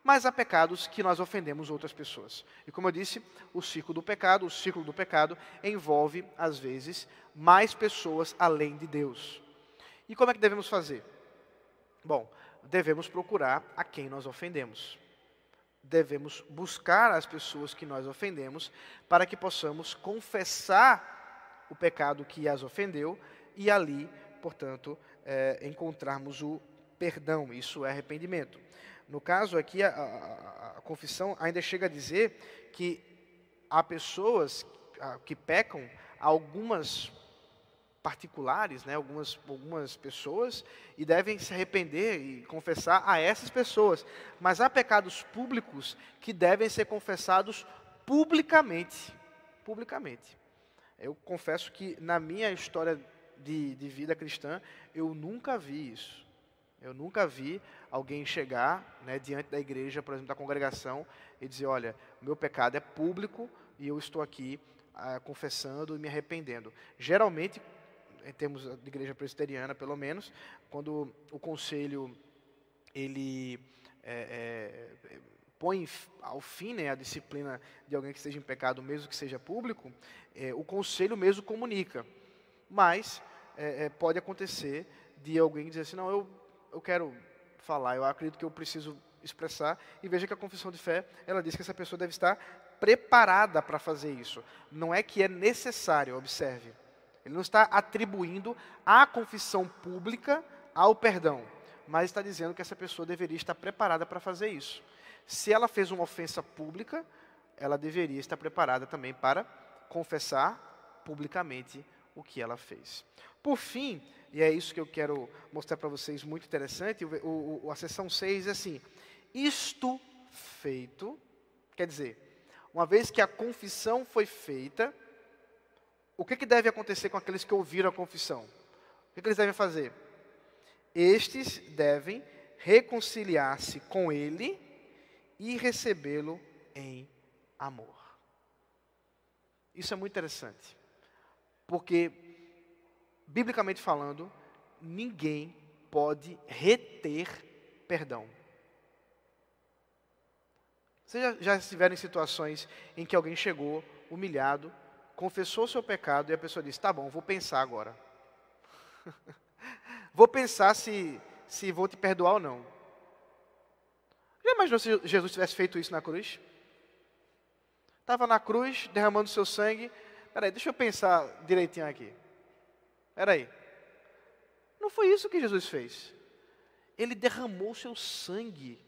mas 0.08 0.26
há 0.26 0.32
pecados 0.32 0.88
que 0.88 1.04
nós 1.04 1.20
ofendemos 1.20 1.70
outras 1.70 1.92
pessoas. 1.92 2.46
E 2.66 2.72
como 2.72 2.88
eu 2.88 2.94
disse, 2.94 3.22
o 3.54 3.62
ciclo 3.62 3.94
do 3.94 4.02
pecado, 4.02 4.46
o 4.46 4.50
ciclo 4.50 4.82
do 4.82 4.94
pecado 4.94 5.38
envolve, 5.62 6.24
às 6.38 6.58
vezes, 6.58 7.06
mais 7.36 7.74
pessoas 7.74 8.34
além 8.40 8.78
de 8.78 8.88
Deus. 8.88 9.42
E 10.08 10.16
como 10.16 10.32
é 10.32 10.34
que 10.34 10.40
devemos 10.40 10.70
fazer? 10.70 11.04
Bom, 12.06 12.26
devemos 12.64 13.10
procurar 13.10 13.62
a 13.76 13.84
quem 13.84 14.08
nós 14.08 14.26
ofendemos. 14.26 14.98
Devemos 15.90 16.44
buscar 16.50 17.12
as 17.12 17.26
pessoas 17.26 17.74
que 17.74 17.86
nós 17.86 18.06
ofendemos 18.06 18.72
para 19.08 19.26
que 19.26 19.38
possamos 19.38 19.94
confessar 19.94 21.66
o 21.70 21.76
pecado 21.76 22.26
que 22.26 22.48
as 22.48 22.62
ofendeu 22.62 23.18
e 23.56 23.72
ali, 23.72 24.10
portanto, 24.42 24.98
é, 25.26 25.60
encontrarmos 25.62 26.42
o 26.42 26.62
perdão. 27.00 27.54
Isso 27.54 27.86
é 27.86 27.92
arrependimento. 27.92 28.60
No 29.08 29.22
caso 29.22 29.58
aqui, 29.58 29.82
a, 29.82 29.90
a, 29.90 30.78
a 30.78 30.82
confissão 30.82 31.38
ainda 31.40 31.62
chega 31.62 31.86
a 31.86 31.90
dizer 31.90 32.70
que 32.74 33.02
há 33.70 33.82
pessoas 33.82 34.66
que 35.26 35.36
pecam, 35.36 35.88
algumas 36.20 37.12
particulares, 38.08 38.86
né, 38.86 38.96
algumas, 38.96 39.38
algumas 39.50 39.98
pessoas, 39.98 40.64
e 40.98 41.04
devem 41.04 41.38
se 41.38 41.54
arrepender 41.54 42.22
e 42.22 42.42
confessar 42.44 43.04
a 43.06 43.20
essas 43.20 43.50
pessoas. 43.50 44.06
Mas 44.40 44.62
há 44.62 44.70
pecados 44.70 45.24
públicos 45.34 45.98
que 46.22 46.32
devem 46.32 46.70
ser 46.70 46.86
confessados 46.86 47.68
publicamente. 48.06 49.14
Publicamente. 49.66 50.38
Eu 50.98 51.16
confesso 51.26 51.70
que 51.70 51.98
na 52.00 52.18
minha 52.18 52.50
história 52.50 52.98
de, 53.40 53.76
de 53.76 53.90
vida 53.90 54.16
cristã, 54.16 54.62
eu 54.96 55.14
nunca 55.14 55.58
vi 55.58 55.92
isso. 55.92 56.26
Eu 56.82 56.94
nunca 56.94 57.28
vi 57.28 57.62
alguém 57.92 58.26
chegar 58.26 59.02
né, 59.06 59.20
diante 59.20 59.50
da 59.50 59.60
igreja, 59.60 60.02
por 60.02 60.14
exemplo, 60.14 60.30
da 60.30 60.36
congregação, 60.36 61.06
e 61.42 61.48
dizer: 61.50 61.66
olha, 61.66 61.94
meu 62.22 62.38
pecado 62.38 62.78
é 62.78 62.80
público 62.80 63.50
e 63.78 63.90
eu 63.90 64.00
estou 64.00 64.22
aqui 64.22 64.58
ah, 64.96 65.20
confessando 65.20 65.94
e 65.94 66.00
me 66.00 66.08
arrependendo. 66.08 66.72
Geralmente, 66.98 67.62
em 68.28 68.34
termos 68.34 68.64
de 68.64 68.88
igreja 68.88 69.16
presbiteriana, 69.16 69.74
pelo 69.74 69.96
menos, 69.96 70.32
quando 70.70 71.14
o 71.32 71.40
conselho 71.40 72.16
ele 72.94 73.60
é, 74.04 74.90
é, 75.12 75.20
põe 75.60 75.88
ao 76.22 76.42
fim 76.42 76.74
né, 76.74 76.90
a 76.90 76.96
disciplina 76.96 77.62
de 77.88 77.96
alguém 77.96 78.12
que 78.12 78.18
esteja 78.18 78.38
em 78.38 78.42
pecado, 78.42 78.82
mesmo 78.82 79.08
que 79.08 79.16
seja 79.16 79.40
público, 79.40 79.92
é, 80.36 80.54
o 80.54 80.64
conselho 80.64 81.16
mesmo 81.16 81.44
comunica. 81.44 82.06
Mas 82.70 83.22
é, 83.56 83.86
é, 83.86 83.90
pode 83.90 84.20
acontecer 84.20 84.86
de 85.24 85.38
alguém 85.40 85.70
dizer 85.70 85.82
assim: 85.82 85.96
não, 85.96 86.10
eu 86.10 86.28
eu 86.72 86.82
quero 86.82 87.14
falar, 87.58 87.96
eu 87.96 88.04
acredito 88.04 88.38
que 88.38 88.46
eu 88.46 88.52
preciso 88.52 88.98
expressar, 89.24 89.80
e 90.02 90.08
veja 90.08 90.28
que 90.28 90.34
a 90.34 90.38
confissão 90.38 90.72
de 90.72 90.78
fé, 90.78 91.06
ela 91.26 91.42
diz 91.42 91.56
que 91.56 91.62
essa 91.62 91.74
pessoa 91.74 91.98
deve 91.98 92.12
estar 92.12 92.36
preparada 92.80 93.62
para 93.62 93.80
fazer 93.80 94.12
isso. 94.12 94.44
Não 94.72 94.94
é 94.94 95.02
que 95.02 95.24
é 95.24 95.28
necessário, 95.28 96.16
observe. 96.16 96.72
Ele 97.28 97.34
não 97.34 97.42
está 97.42 97.64
atribuindo 97.64 98.56
a 98.86 99.06
confissão 99.06 99.68
pública 99.68 100.42
ao 100.74 100.96
perdão, 100.96 101.44
mas 101.86 102.06
está 102.06 102.22
dizendo 102.22 102.54
que 102.54 102.62
essa 102.62 102.76
pessoa 102.76 103.06
deveria 103.06 103.36
estar 103.36 103.54
preparada 103.54 104.06
para 104.06 104.22
fazer 104.22 104.48
isso. 104.48 104.82
Se 105.26 105.52
ela 105.52 105.68
fez 105.68 105.92
uma 105.92 106.04
ofensa 106.04 106.42
pública, 106.42 107.06
ela 107.58 107.78
deveria 107.78 108.18
estar 108.18 108.38
preparada 108.38 108.88
também 108.88 109.14
para 109.14 109.44
confessar 109.90 111.02
publicamente 111.04 111.86
o 112.16 112.24
que 112.24 112.42
ela 112.42 112.56
fez. 112.56 113.04
Por 113.44 113.58
fim, 113.58 114.02
e 114.32 114.42
é 114.42 114.50
isso 114.50 114.74
que 114.74 114.80
eu 114.80 114.88
quero 114.88 115.30
mostrar 115.52 115.76
para 115.76 115.90
vocês, 115.90 116.24
muito 116.24 116.46
interessante. 116.46 117.04
O, 117.04 117.62
o, 117.66 117.70
a 117.70 117.76
seção 117.76 118.10
6 118.10 118.48
é 118.48 118.52
assim: 118.52 118.82
isto 119.34 120.00
feito, 120.62 121.20
quer 121.76 121.88
dizer, 121.88 122.18
uma 122.74 122.86
vez 122.86 123.12
que 123.12 123.20
a 123.20 123.28
confissão 123.28 124.06
foi 124.06 124.26
feita, 124.26 124.94
o 126.18 126.26
que, 126.26 126.36
que 126.36 126.46
deve 126.46 126.68
acontecer 126.68 127.10
com 127.10 127.18
aqueles 127.18 127.44
que 127.44 127.54
ouviram 127.54 127.90
a 127.90 127.94
confissão? 127.94 128.42
O 128.42 129.14
que, 129.14 129.22
que 129.22 129.28
eles 129.28 129.38
devem 129.38 129.54
fazer? 129.54 129.94
Estes 130.94 131.60
devem 131.76 132.24
reconciliar-se 132.58 133.80
com 133.82 134.12
ele 134.12 134.60
e 135.40 135.56
recebê-lo 135.56 136.42
em 136.76 137.08
amor. 137.60 137.96
Isso 139.76 139.94
é 139.94 139.98
muito 139.98 140.14
interessante, 140.14 140.76
porque 141.68 142.12
biblicamente 143.28 143.80
falando, 143.80 144.32
ninguém 144.82 145.56
pode 145.92 146.38
reter 146.48 147.28
perdão. 147.88 148.28
Vocês 151.06 151.24
já, 151.24 151.38
já 151.40 151.56
estiveram 151.58 151.94
em 151.94 151.98
situações 151.98 152.68
em 152.98 153.06
que 153.06 153.16
alguém 153.16 153.36
chegou 153.36 153.84
humilhado, 154.10 154.74
confessou 155.18 155.68
seu 155.68 155.82
pecado 155.82 156.30
e 156.30 156.34
a 156.34 156.38
pessoa 156.38 156.64
disse: 156.64 156.80
Tá 156.80 156.94
bom, 156.94 157.10
vou 157.10 157.22
pensar 157.22 157.60
agora. 157.60 157.94
vou 160.14 160.28
pensar 160.28 160.74
se, 160.76 161.20
se 161.48 161.72
vou 161.72 161.88
te 161.88 161.98
perdoar 161.98 162.34
ou 162.34 162.40
não. 162.40 162.66
Já 164.46 164.54
imaginou 164.54 164.80
se 164.80 165.02
Jesus 165.06 165.34
tivesse 165.34 165.56
feito 165.56 165.78
isso 165.78 165.92
na 165.92 166.02
cruz? 166.02 166.40
Estava 168.00 168.26
na 168.28 168.40
cruz, 168.40 168.88
derramando 168.94 169.28
seu 169.28 169.46
sangue. 169.46 169.92
Peraí, 170.34 170.52
deixa 170.52 170.70
eu 170.70 170.74
pensar 170.74 171.28
direitinho 171.46 171.88
aqui. 171.88 172.14
Espera 173.10 173.32
aí. 173.32 173.50
Não 174.80 174.90
foi 174.90 175.08
isso 175.08 175.28
que 175.28 175.42
Jesus 175.42 175.68
fez. 175.68 176.14
Ele 176.96 177.16
derramou 177.16 177.74
seu 177.74 177.96
sangue. 177.96 178.80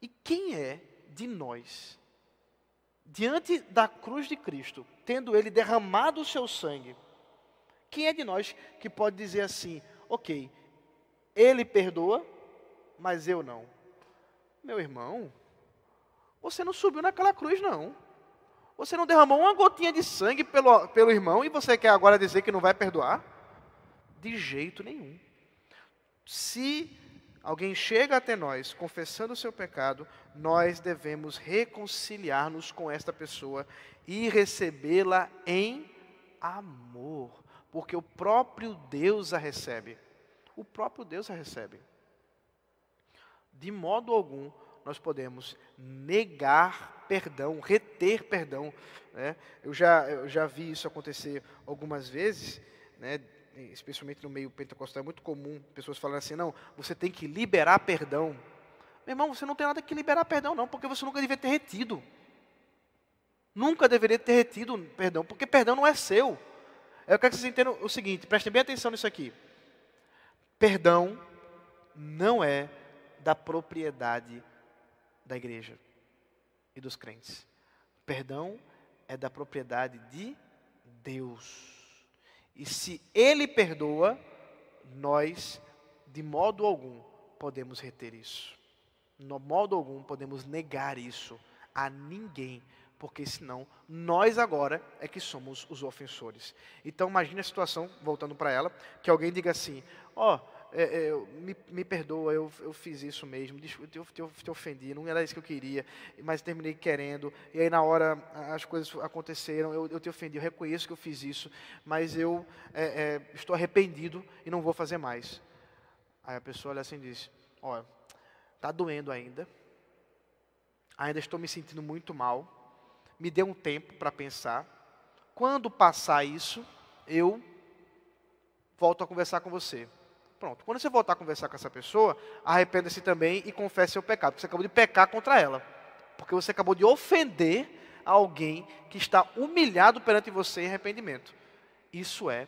E 0.00 0.08
quem 0.08 0.54
é 0.54 0.80
de 1.08 1.26
nós, 1.26 1.98
diante 3.06 3.60
da 3.60 3.88
cruz 3.88 4.28
de 4.28 4.36
Cristo, 4.36 4.86
tendo 5.04 5.36
ele 5.36 5.50
derramado 5.50 6.20
o 6.20 6.24
seu 6.24 6.46
sangue, 6.46 6.96
quem 7.90 8.06
é 8.06 8.12
de 8.12 8.24
nós 8.24 8.54
que 8.80 8.90
pode 8.90 9.16
dizer 9.16 9.42
assim: 9.42 9.80
ok, 10.08 10.50
ele 11.34 11.64
perdoa, 11.64 12.24
mas 12.98 13.28
eu 13.28 13.42
não? 13.42 13.64
Meu 14.62 14.80
irmão, 14.80 15.32
você 16.42 16.64
não 16.64 16.72
subiu 16.72 17.02
naquela 17.02 17.32
cruz, 17.32 17.60
não. 17.60 17.94
Você 18.76 18.96
não 18.96 19.06
derramou 19.06 19.40
uma 19.40 19.54
gotinha 19.54 19.92
de 19.92 20.02
sangue 20.02 20.44
pelo, 20.44 20.86
pelo 20.88 21.10
irmão 21.10 21.44
e 21.44 21.48
você 21.48 21.78
quer 21.78 21.88
agora 21.88 22.18
dizer 22.18 22.42
que 22.42 22.52
não 22.52 22.60
vai 22.60 22.74
perdoar? 22.74 23.24
De 24.20 24.36
jeito 24.36 24.82
nenhum. 24.82 25.18
Se 26.26 26.90
alguém 27.46 27.76
chega 27.76 28.16
até 28.16 28.34
nós 28.34 28.74
confessando 28.74 29.32
o 29.32 29.36
seu 29.36 29.52
pecado, 29.52 30.06
nós 30.34 30.80
devemos 30.80 31.36
reconciliar-nos 31.36 32.72
com 32.72 32.90
esta 32.90 33.12
pessoa 33.12 33.64
e 34.04 34.28
recebê-la 34.28 35.30
em 35.46 35.88
amor, 36.40 37.44
porque 37.70 37.94
o 37.94 38.02
próprio 38.02 38.74
Deus 38.90 39.32
a 39.32 39.38
recebe. 39.38 39.96
O 40.56 40.64
próprio 40.64 41.04
Deus 41.04 41.30
a 41.30 41.34
recebe. 41.34 41.78
De 43.52 43.70
modo 43.70 44.12
algum 44.12 44.50
nós 44.84 44.98
podemos 44.98 45.56
negar 45.78 47.04
perdão, 47.06 47.60
reter 47.60 48.24
perdão. 48.24 48.74
Né? 49.12 49.36
Eu, 49.62 49.72
já, 49.72 50.10
eu 50.10 50.28
já 50.28 50.46
vi 50.46 50.72
isso 50.72 50.88
acontecer 50.88 51.44
algumas 51.64 52.08
vezes, 52.08 52.60
né? 52.98 53.20
Especialmente 53.56 54.22
no 54.22 54.30
meio 54.30 54.50
pentecostal, 54.50 55.00
é 55.00 55.04
muito 55.04 55.22
comum 55.22 55.60
pessoas 55.74 55.98
falarem 55.98 56.18
assim: 56.18 56.36
não, 56.36 56.54
você 56.76 56.94
tem 56.94 57.10
que 57.10 57.26
liberar 57.26 57.78
perdão. 57.80 58.36
Meu 59.06 59.12
irmão, 59.12 59.34
você 59.34 59.46
não 59.46 59.54
tem 59.54 59.66
nada 59.66 59.80
que 59.80 59.94
liberar 59.94 60.24
perdão, 60.24 60.54
não, 60.54 60.66
porque 60.66 60.86
você 60.86 61.04
nunca 61.04 61.20
devia 61.20 61.36
ter 61.36 61.48
retido. 61.48 62.02
Nunca 63.54 63.88
deveria 63.88 64.18
ter 64.18 64.34
retido 64.34 64.76
perdão, 64.96 65.24
porque 65.24 65.46
perdão 65.46 65.74
não 65.74 65.86
é 65.86 65.94
seu. 65.94 66.38
Eu 67.06 67.18
quero 67.18 67.30
que 67.30 67.38
vocês 67.38 67.50
entendam 67.50 67.78
o 67.80 67.88
seguinte, 67.88 68.26
prestem 68.26 68.52
bem 68.52 68.62
atenção 68.62 68.90
nisso 68.90 69.06
aqui. 69.06 69.32
Perdão 70.58 71.18
não 71.94 72.42
é 72.42 72.68
da 73.20 73.34
propriedade 73.34 74.42
da 75.24 75.36
igreja 75.36 75.78
e 76.74 76.80
dos 76.80 76.96
crentes. 76.96 77.46
Perdão 78.04 78.58
é 79.08 79.16
da 79.16 79.30
propriedade 79.30 79.98
de 80.10 80.36
Deus. 81.02 81.75
E 82.56 82.64
se 82.64 83.00
Ele 83.14 83.46
perdoa, 83.46 84.18
nós, 84.94 85.60
de 86.06 86.22
modo 86.22 86.64
algum, 86.64 87.00
podemos 87.38 87.80
reter 87.80 88.14
isso. 88.14 88.56
De 89.18 89.26
modo 89.26 89.76
algum, 89.76 90.02
podemos 90.02 90.44
negar 90.44 90.98
isso 90.98 91.38
a 91.74 91.90
ninguém, 91.90 92.62
porque 92.98 93.26
senão 93.26 93.66
nós 93.88 94.38
agora 94.38 94.82
é 95.00 95.06
que 95.06 95.20
somos 95.20 95.66
os 95.68 95.82
ofensores. 95.82 96.54
Então 96.84 97.08
imagine 97.08 97.40
a 97.40 97.44
situação, 97.44 97.90
voltando 98.02 98.34
para 98.34 98.50
ela, 98.50 98.70
que 99.02 99.10
alguém 99.10 99.32
diga 99.32 99.50
assim: 99.50 99.82
ó. 100.14 100.36
Oh, 100.36 100.55
é, 100.78 101.08
é, 101.08 101.16
me, 101.40 101.56
me, 101.70 101.84
perdoa, 101.86 102.34
eu, 102.34 102.52
eu 102.60 102.70
fiz 102.70 103.02
isso 103.02 103.26
mesmo, 103.26 103.58
eu 103.58 103.86
te, 103.86 103.98
te, 104.12 104.22
te, 104.44 104.50
ofendi, 104.50 104.92
não 104.92 105.08
era 105.08 105.24
isso 105.24 105.32
que 105.32 105.38
eu 105.38 105.42
queria, 105.42 105.86
mas 106.22 106.42
terminei 106.42 106.74
querendo, 106.74 107.32
e 107.54 107.60
aí 107.62 107.70
na 107.70 107.82
hora 107.82 108.22
as 108.52 108.66
coisas 108.66 108.94
aconteceram, 109.02 109.72
eu, 109.72 109.86
eu 109.86 109.98
te 109.98 110.10
ofendi, 110.10 110.36
eu 110.36 110.42
reconheço 110.42 110.86
que 110.86 110.92
eu 110.92 110.96
fiz 110.96 111.22
isso, 111.22 111.50
mas 111.82 112.14
eu 112.14 112.44
é, 112.74 112.84
é, 112.84 113.30
estou 113.32 113.54
arrependido 113.54 114.22
e 114.44 114.50
não 114.50 114.60
vou 114.60 114.74
fazer 114.74 114.98
mais. 114.98 115.40
Aí 116.22 116.36
a 116.36 116.40
pessoa 116.42 116.72
olha 116.72 116.82
assim 116.82 116.96
e 116.96 117.00
diz, 117.00 117.30
olha, 117.62 117.86
está 118.56 118.70
doendo 118.70 119.10
ainda, 119.10 119.48
ainda 120.98 121.18
estou 121.18 121.40
me 121.40 121.48
sentindo 121.48 121.82
muito 121.82 122.12
mal, 122.12 123.00
me 123.18 123.30
dê 123.30 123.42
um 123.42 123.54
tempo 123.54 123.94
para 123.94 124.12
pensar, 124.12 124.66
quando 125.34 125.70
passar 125.70 126.22
isso, 126.22 126.62
eu 127.06 127.42
volto 128.76 129.02
a 129.02 129.06
conversar 129.06 129.40
com 129.40 129.48
você. 129.48 129.88
Pronto. 130.38 130.64
Quando 130.64 130.78
você 130.78 130.88
voltar 130.88 131.14
a 131.14 131.16
conversar 131.16 131.48
com 131.48 131.56
essa 131.56 131.70
pessoa, 131.70 132.16
arrependa-se 132.44 133.00
também 133.00 133.42
e 133.46 133.52
confesse 133.52 133.94
seu 133.94 134.02
pecado, 134.02 134.32
porque 134.32 134.42
você 134.42 134.46
acabou 134.46 134.62
de 134.62 134.68
pecar 134.68 135.08
contra 135.08 135.40
ela. 135.40 135.60
Porque 136.18 136.34
você 136.34 136.50
acabou 136.50 136.74
de 136.74 136.84
ofender 136.84 137.68
alguém 138.04 138.66
que 138.90 138.98
está 138.98 139.28
humilhado 139.36 140.00
perante 140.00 140.30
você 140.30 140.62
em 140.62 140.66
arrependimento. 140.66 141.34
Isso 141.92 142.30
é 142.30 142.46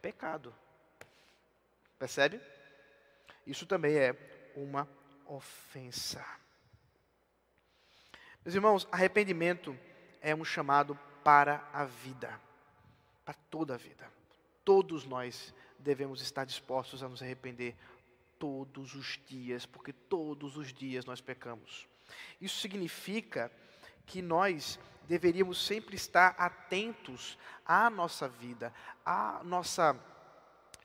pecado. 0.00 0.54
Percebe? 1.98 2.40
Isso 3.46 3.66
também 3.66 3.96
é 3.96 4.14
uma 4.56 4.88
ofensa. 5.26 6.24
Meus 8.44 8.54
irmãos, 8.54 8.88
arrependimento 8.90 9.76
é 10.20 10.34
um 10.34 10.44
chamado 10.44 10.98
para 11.22 11.68
a 11.72 11.84
vida, 11.84 12.40
para 13.24 13.34
toda 13.50 13.74
a 13.74 13.76
vida. 13.76 14.10
Todos 14.64 15.04
nós 15.04 15.54
devemos 15.78 16.20
estar 16.20 16.44
dispostos 16.44 17.02
a 17.02 17.08
nos 17.08 17.22
arrepender 17.22 17.74
todos 18.38 18.94
os 18.94 19.18
dias, 19.26 19.66
porque 19.66 19.92
todos 19.92 20.56
os 20.56 20.72
dias 20.72 21.04
nós 21.04 21.20
pecamos. 21.20 21.86
Isso 22.40 22.60
significa 22.60 23.50
que 24.06 24.22
nós 24.22 24.78
deveríamos 25.08 25.64
sempre 25.64 25.96
estar 25.96 26.34
atentos 26.38 27.38
à 27.64 27.88
nossa 27.88 28.28
vida, 28.28 28.72
à 29.04 29.40
nossa 29.44 29.98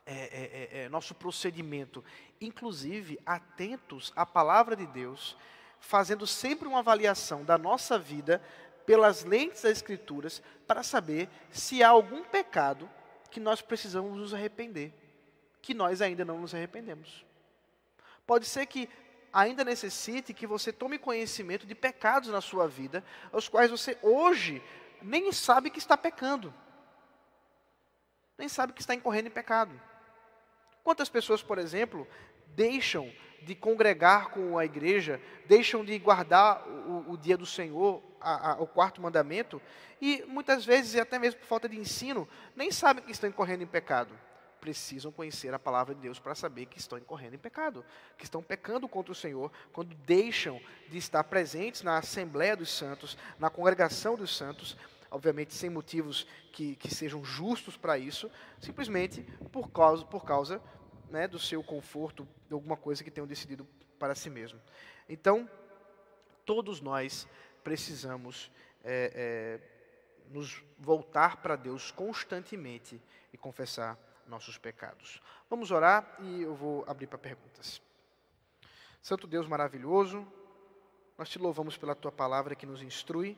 é, 0.04 0.14
é, 0.14 0.80
é, 0.80 0.84
é 0.84 0.88
nosso 0.88 1.14
procedimento, 1.14 2.04
inclusive 2.40 3.18
atentos 3.24 4.12
à 4.16 4.26
palavra 4.26 4.74
de 4.74 4.86
Deus, 4.86 5.36
fazendo 5.78 6.26
sempre 6.26 6.66
uma 6.66 6.80
avaliação 6.80 7.44
da 7.44 7.58
nossa 7.58 7.98
vida 7.98 8.42
pelas 8.84 9.24
lentes 9.24 9.62
das 9.62 9.72
Escrituras, 9.72 10.42
para 10.66 10.82
saber 10.82 11.28
se 11.50 11.82
há 11.82 11.88
algum 11.88 12.24
pecado 12.24 12.90
que 13.32 13.40
nós 13.40 13.62
precisamos 13.62 14.16
nos 14.16 14.34
arrepender, 14.34 14.92
que 15.62 15.72
nós 15.72 16.02
ainda 16.02 16.24
não 16.24 16.38
nos 16.38 16.54
arrependemos. 16.54 17.24
Pode 18.26 18.44
ser 18.44 18.66
que 18.66 18.88
ainda 19.32 19.64
necessite 19.64 20.34
que 20.34 20.46
você 20.46 20.70
tome 20.70 20.98
conhecimento 20.98 21.66
de 21.66 21.74
pecados 21.74 22.28
na 22.28 22.42
sua 22.42 22.68
vida, 22.68 23.02
os 23.32 23.48
quais 23.48 23.70
você 23.70 23.98
hoje 24.02 24.62
nem 25.00 25.32
sabe 25.32 25.70
que 25.70 25.78
está 25.78 25.96
pecando, 25.96 26.52
nem 28.36 28.48
sabe 28.48 28.74
que 28.74 28.82
está 28.82 28.94
incorrendo 28.94 29.28
em 29.28 29.32
pecado. 29.32 29.80
Quantas 30.84 31.08
pessoas, 31.08 31.42
por 31.42 31.58
exemplo, 31.58 32.06
deixam 32.48 33.10
de 33.44 33.54
congregar 33.54 34.30
com 34.30 34.58
a 34.58 34.64
igreja, 34.64 35.20
deixam 35.46 35.84
de 35.84 35.98
guardar 35.98 36.66
o, 36.66 37.12
o 37.12 37.16
dia 37.16 37.36
do 37.36 37.46
Senhor, 37.46 38.02
a, 38.20 38.52
a, 38.52 38.62
o 38.62 38.66
quarto 38.66 39.00
mandamento, 39.00 39.60
e 40.00 40.24
muitas 40.26 40.64
vezes, 40.64 40.94
e 40.94 41.00
até 41.00 41.18
mesmo 41.18 41.40
por 41.40 41.46
falta 41.46 41.68
de 41.68 41.78
ensino, 41.78 42.28
nem 42.56 42.70
sabem 42.70 43.04
que 43.04 43.12
estão 43.12 43.28
incorrendo 43.28 43.62
em 43.62 43.66
pecado. 43.66 44.12
Precisam 44.60 45.10
conhecer 45.10 45.52
a 45.52 45.58
palavra 45.58 45.94
de 45.94 46.00
Deus 46.00 46.20
para 46.20 46.34
saber 46.34 46.66
que 46.66 46.78
estão 46.78 46.96
incorrendo 46.96 47.34
em 47.34 47.38
pecado, 47.38 47.84
que 48.16 48.24
estão 48.24 48.42
pecando 48.42 48.88
contra 48.88 49.12
o 49.12 49.14
Senhor, 49.14 49.50
quando 49.72 49.94
deixam 50.06 50.60
de 50.88 50.98
estar 50.98 51.24
presentes 51.24 51.82
na 51.82 51.98
Assembleia 51.98 52.56
dos 52.56 52.70
Santos, 52.70 53.18
na 53.38 53.50
congregação 53.50 54.16
dos 54.16 54.36
santos, 54.36 54.76
obviamente 55.10 55.52
sem 55.52 55.68
motivos 55.68 56.26
que, 56.52 56.76
que 56.76 56.92
sejam 56.92 57.24
justos 57.24 57.76
para 57.76 57.98
isso, 57.98 58.30
simplesmente 58.60 59.22
por 59.50 59.70
causa, 59.70 60.04
por 60.04 60.24
causa 60.24 60.60
né, 61.12 61.28
do 61.28 61.38
seu 61.38 61.62
conforto, 61.62 62.26
de 62.48 62.54
alguma 62.54 62.76
coisa 62.76 63.04
que 63.04 63.10
tenham 63.10 63.26
decidido 63.26 63.66
para 63.98 64.14
si 64.14 64.30
mesmo. 64.30 64.60
Então, 65.08 65.48
todos 66.44 66.80
nós 66.80 67.28
precisamos 67.62 68.50
é, 68.82 69.12
é, 69.14 70.30
nos 70.30 70.64
voltar 70.78 71.36
para 71.36 71.54
Deus 71.54 71.90
constantemente 71.90 73.00
e 73.32 73.36
confessar 73.36 73.98
nossos 74.26 74.56
pecados. 74.56 75.20
Vamos 75.48 75.70
orar 75.70 76.16
e 76.20 76.42
eu 76.42 76.54
vou 76.54 76.84
abrir 76.88 77.06
para 77.06 77.18
perguntas. 77.18 77.80
Santo 79.02 79.26
Deus 79.26 79.46
maravilhoso, 79.46 80.26
nós 81.18 81.28
te 81.28 81.38
louvamos 81.38 81.76
pela 81.76 81.94
tua 81.94 82.10
palavra 82.10 82.54
que 82.54 82.64
nos 82.64 82.82
instrui, 82.82 83.36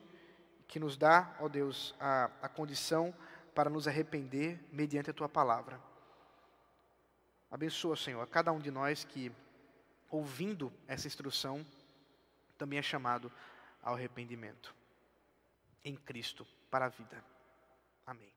que 0.67 0.79
nos 0.79 0.95
dá, 0.95 1.35
ó 1.39 1.49
Deus, 1.49 1.93
a, 1.99 2.31
a 2.41 2.49
condição 2.49 3.13
para 3.53 3.69
nos 3.69 3.87
arrepender 3.87 4.59
mediante 4.71 5.09
a 5.09 5.13
tua 5.13 5.27
palavra. 5.27 5.79
Abençoa, 7.55 7.95
Senhor, 7.95 8.21
a 8.21 8.27
cada 8.27 8.51
um 8.51 8.59
de 8.59 8.69
nós 8.69 9.05
que, 9.05 9.31
ouvindo 10.09 10.73
essa 10.89 11.07
instrução, 11.07 11.65
também 12.57 12.77
é 12.77 12.81
chamado 12.81 13.31
ao 13.81 13.93
arrependimento 13.93 14.75
em 15.81 15.95
Cristo 15.95 16.45
para 16.69 16.87
a 16.87 16.89
vida. 16.89 17.23
Amém. 18.05 18.34